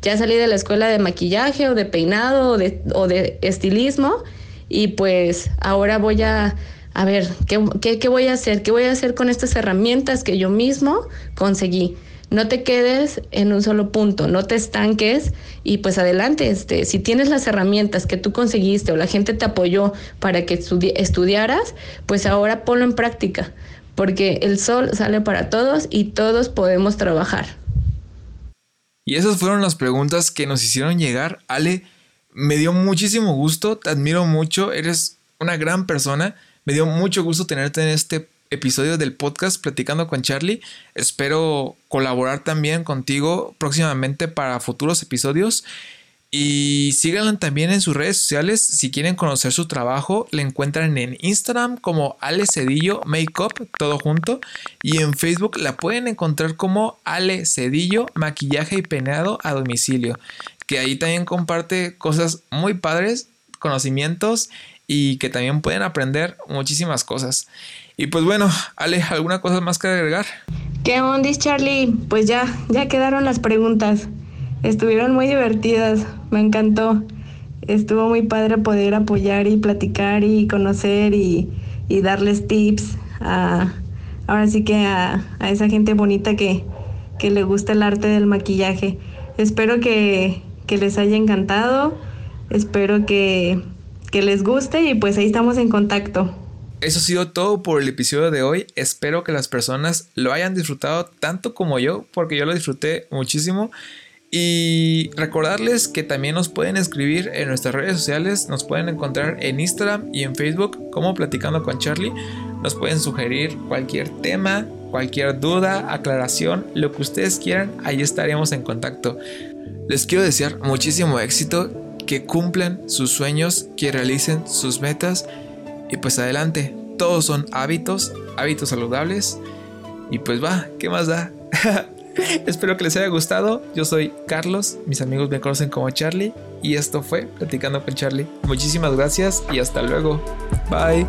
ya 0.00 0.16
salí 0.16 0.36
de 0.36 0.46
la 0.46 0.54
escuela 0.54 0.88
de 0.88 0.98
maquillaje 0.98 1.68
o 1.68 1.74
de 1.74 1.84
peinado 1.84 2.50
o 2.50 2.58
de, 2.58 2.80
o 2.94 3.08
de 3.08 3.38
estilismo 3.42 4.22
y 4.68 4.88
pues 4.88 5.50
ahora 5.60 5.98
voy 5.98 6.22
a, 6.22 6.56
a 6.94 7.04
ver, 7.04 7.28
¿qué, 7.80 7.98
¿qué 7.98 8.08
voy 8.08 8.28
a 8.28 8.34
hacer? 8.34 8.62
¿Qué 8.62 8.70
voy 8.70 8.84
a 8.84 8.92
hacer 8.92 9.14
con 9.14 9.28
estas 9.28 9.54
herramientas 9.56 10.24
que 10.24 10.38
yo 10.38 10.50
mismo 10.50 11.08
conseguí? 11.34 11.96
no 12.32 12.48
te 12.48 12.62
quedes 12.62 13.20
en 13.30 13.52
un 13.52 13.62
solo 13.62 13.92
punto, 13.92 14.26
no 14.26 14.44
te 14.44 14.54
estanques 14.54 15.32
y 15.64 15.78
pues 15.78 15.98
adelante, 15.98 16.48
este, 16.48 16.86
si 16.86 16.98
tienes 16.98 17.28
las 17.28 17.46
herramientas 17.46 18.06
que 18.06 18.16
tú 18.16 18.32
conseguiste 18.32 18.90
o 18.90 18.96
la 18.96 19.06
gente 19.06 19.34
te 19.34 19.44
apoyó 19.44 19.92
para 20.18 20.46
que 20.46 20.54
estudiaras, 20.54 21.74
pues 22.06 22.26
ahora 22.26 22.64
ponlo 22.64 22.84
en 22.84 22.94
práctica, 22.94 23.52
porque 23.94 24.40
el 24.42 24.58
sol 24.58 24.90
sale 24.94 25.20
para 25.20 25.50
todos 25.50 25.88
y 25.90 26.04
todos 26.04 26.48
podemos 26.48 26.96
trabajar. 26.96 27.61
Y 29.04 29.16
esas 29.16 29.38
fueron 29.38 29.60
las 29.62 29.74
preguntas 29.74 30.30
que 30.30 30.46
nos 30.46 30.62
hicieron 30.62 30.98
llegar. 30.98 31.40
Ale, 31.48 31.84
me 32.32 32.56
dio 32.56 32.72
muchísimo 32.72 33.34
gusto, 33.34 33.76
te 33.76 33.90
admiro 33.90 34.24
mucho, 34.24 34.72
eres 34.72 35.18
una 35.38 35.56
gran 35.56 35.86
persona. 35.86 36.36
Me 36.64 36.72
dio 36.72 36.86
mucho 36.86 37.24
gusto 37.24 37.46
tenerte 37.46 37.82
en 37.82 37.88
este 37.88 38.28
episodio 38.50 38.98
del 38.98 39.14
podcast 39.14 39.60
Platicando 39.60 40.06
con 40.06 40.22
Charlie. 40.22 40.60
Espero 40.94 41.76
colaborar 41.88 42.44
también 42.44 42.84
contigo 42.84 43.56
próximamente 43.58 44.28
para 44.28 44.60
futuros 44.60 45.02
episodios. 45.02 45.64
Y 46.34 46.92
síganla 46.92 47.38
también 47.38 47.70
en 47.70 47.82
sus 47.82 47.94
redes 47.94 48.16
sociales. 48.16 48.64
Si 48.64 48.90
quieren 48.90 49.16
conocer 49.16 49.52
su 49.52 49.68
trabajo, 49.68 50.26
le 50.30 50.40
encuentran 50.40 50.96
en 50.96 51.18
Instagram 51.20 51.76
como 51.76 52.16
Ale 52.20 52.44
Cedillo 52.50 53.02
Makeup, 53.04 53.52
todo 53.78 53.98
junto. 53.98 54.40
Y 54.82 55.02
en 55.02 55.12
Facebook 55.12 55.58
la 55.58 55.76
pueden 55.76 56.08
encontrar 56.08 56.56
como 56.56 56.98
Ale 57.04 57.44
Cedillo 57.44 58.06
Maquillaje 58.14 58.78
y 58.78 58.82
Peinado 58.82 59.38
a 59.42 59.52
domicilio. 59.52 60.18
Que 60.66 60.78
ahí 60.78 60.96
también 60.96 61.26
comparte 61.26 61.98
cosas 61.98 62.44
muy 62.50 62.72
padres, 62.72 63.28
conocimientos 63.58 64.48
y 64.86 65.18
que 65.18 65.28
también 65.28 65.60
pueden 65.60 65.82
aprender 65.82 66.38
muchísimas 66.48 67.04
cosas. 67.04 67.46
Y 67.98 68.06
pues 68.06 68.24
bueno, 68.24 68.50
Ale, 68.76 69.02
¿alguna 69.02 69.42
cosa 69.42 69.60
más 69.60 69.78
que 69.78 69.88
agregar? 69.88 70.24
¿Qué 70.82 71.02
onda, 71.02 71.30
Charlie? 71.34 71.92
Pues 72.08 72.26
ya, 72.26 72.46
ya 72.70 72.88
quedaron 72.88 73.26
las 73.26 73.38
preguntas. 73.38 74.08
Estuvieron 74.62 75.12
muy 75.12 75.26
divertidas, 75.26 76.06
me 76.30 76.40
encantó. 76.40 77.02
Estuvo 77.66 78.08
muy 78.08 78.22
padre 78.22 78.58
poder 78.58 78.94
apoyar 78.94 79.46
y 79.46 79.56
platicar 79.56 80.22
y 80.22 80.46
conocer 80.46 81.14
y, 81.14 81.48
darles 82.02 82.48
tips 82.48 82.96
a, 83.20 83.74
ahora 84.26 84.46
sí 84.46 84.64
que 84.64 84.86
a, 84.86 85.22
esa 85.40 85.68
gente 85.68 85.94
bonita 85.94 86.36
que, 86.36 86.64
que, 87.18 87.30
le 87.30 87.42
gusta 87.42 87.72
el 87.72 87.82
arte 87.82 88.06
del 88.06 88.26
maquillaje. 88.26 88.98
Espero 89.36 89.80
que, 89.80 90.42
que 90.66 90.78
les 90.78 90.96
haya 90.96 91.16
encantado, 91.16 91.98
espero 92.50 93.04
que, 93.04 93.60
que 94.10 94.22
les 94.22 94.42
guste 94.42 94.82
y 94.82 94.94
pues 94.94 95.18
ahí 95.18 95.26
estamos 95.26 95.58
en 95.58 95.68
contacto. 95.68 96.34
Eso 96.82 96.98
ha 96.98 97.02
sido 97.02 97.28
todo 97.28 97.62
por 97.62 97.80
el 97.80 97.88
episodio 97.88 98.30
de 98.30 98.42
hoy. 98.42 98.66
Espero 98.74 99.22
que 99.22 99.30
las 99.30 99.46
personas 99.46 100.08
lo 100.14 100.32
hayan 100.32 100.54
disfrutado 100.54 101.04
tanto 101.04 101.54
como 101.54 101.78
yo, 101.78 102.06
porque 102.12 102.36
yo 102.36 102.44
lo 102.44 102.54
disfruté 102.54 103.06
muchísimo. 103.10 103.70
Y 104.34 105.10
recordarles 105.14 105.88
que 105.88 106.02
también 106.02 106.34
nos 106.34 106.48
pueden 106.48 106.78
escribir 106.78 107.30
en 107.34 107.48
nuestras 107.48 107.74
redes 107.74 107.98
sociales, 107.98 108.48
nos 108.48 108.64
pueden 108.64 108.88
encontrar 108.88 109.36
en 109.40 109.60
Instagram 109.60 110.08
y 110.10 110.22
en 110.22 110.34
Facebook 110.34 110.90
como 110.90 111.12
Platicando 111.12 111.62
con 111.62 111.78
Charlie. 111.78 112.14
Nos 112.62 112.74
pueden 112.74 112.98
sugerir 112.98 113.54
cualquier 113.68 114.08
tema, 114.22 114.66
cualquier 114.90 115.38
duda, 115.38 115.92
aclaración, 115.92 116.66
lo 116.74 116.92
que 116.92 117.02
ustedes 117.02 117.38
quieran, 117.38 117.72
ahí 117.84 118.00
estaremos 118.00 118.52
en 118.52 118.62
contacto. 118.62 119.18
Les 119.86 120.06
quiero 120.06 120.24
desear 120.24 120.58
muchísimo 120.60 121.20
éxito, 121.20 121.70
que 122.06 122.24
cumplan 122.24 122.88
sus 122.88 123.10
sueños, 123.10 123.68
que 123.76 123.92
realicen 123.92 124.48
sus 124.48 124.80
metas 124.80 125.26
y 125.90 125.98
pues 125.98 126.18
adelante, 126.18 126.74
todos 126.96 127.26
son 127.26 127.44
hábitos, 127.52 128.12
hábitos 128.38 128.70
saludables. 128.70 129.38
Y 130.10 130.20
pues 130.20 130.42
va, 130.42 130.68
¿qué 130.78 130.88
más 130.88 131.06
da? 131.06 131.32
Espero 132.46 132.76
que 132.76 132.84
les 132.84 132.96
haya 132.96 133.08
gustado. 133.08 133.62
Yo 133.74 133.84
soy 133.84 134.12
Carlos, 134.26 134.78
mis 134.86 135.00
amigos 135.00 135.30
me 135.30 135.40
conocen 135.40 135.68
como 135.70 135.90
Charlie 135.90 136.32
y 136.62 136.76
esto 136.76 137.02
fue 137.02 137.26
Platicando 137.26 137.84
con 137.84 137.94
Charlie. 137.94 138.26
Muchísimas 138.44 138.96
gracias 138.96 139.42
y 139.52 139.58
hasta 139.58 139.82
luego. 139.82 140.22
Bye. 140.70 141.06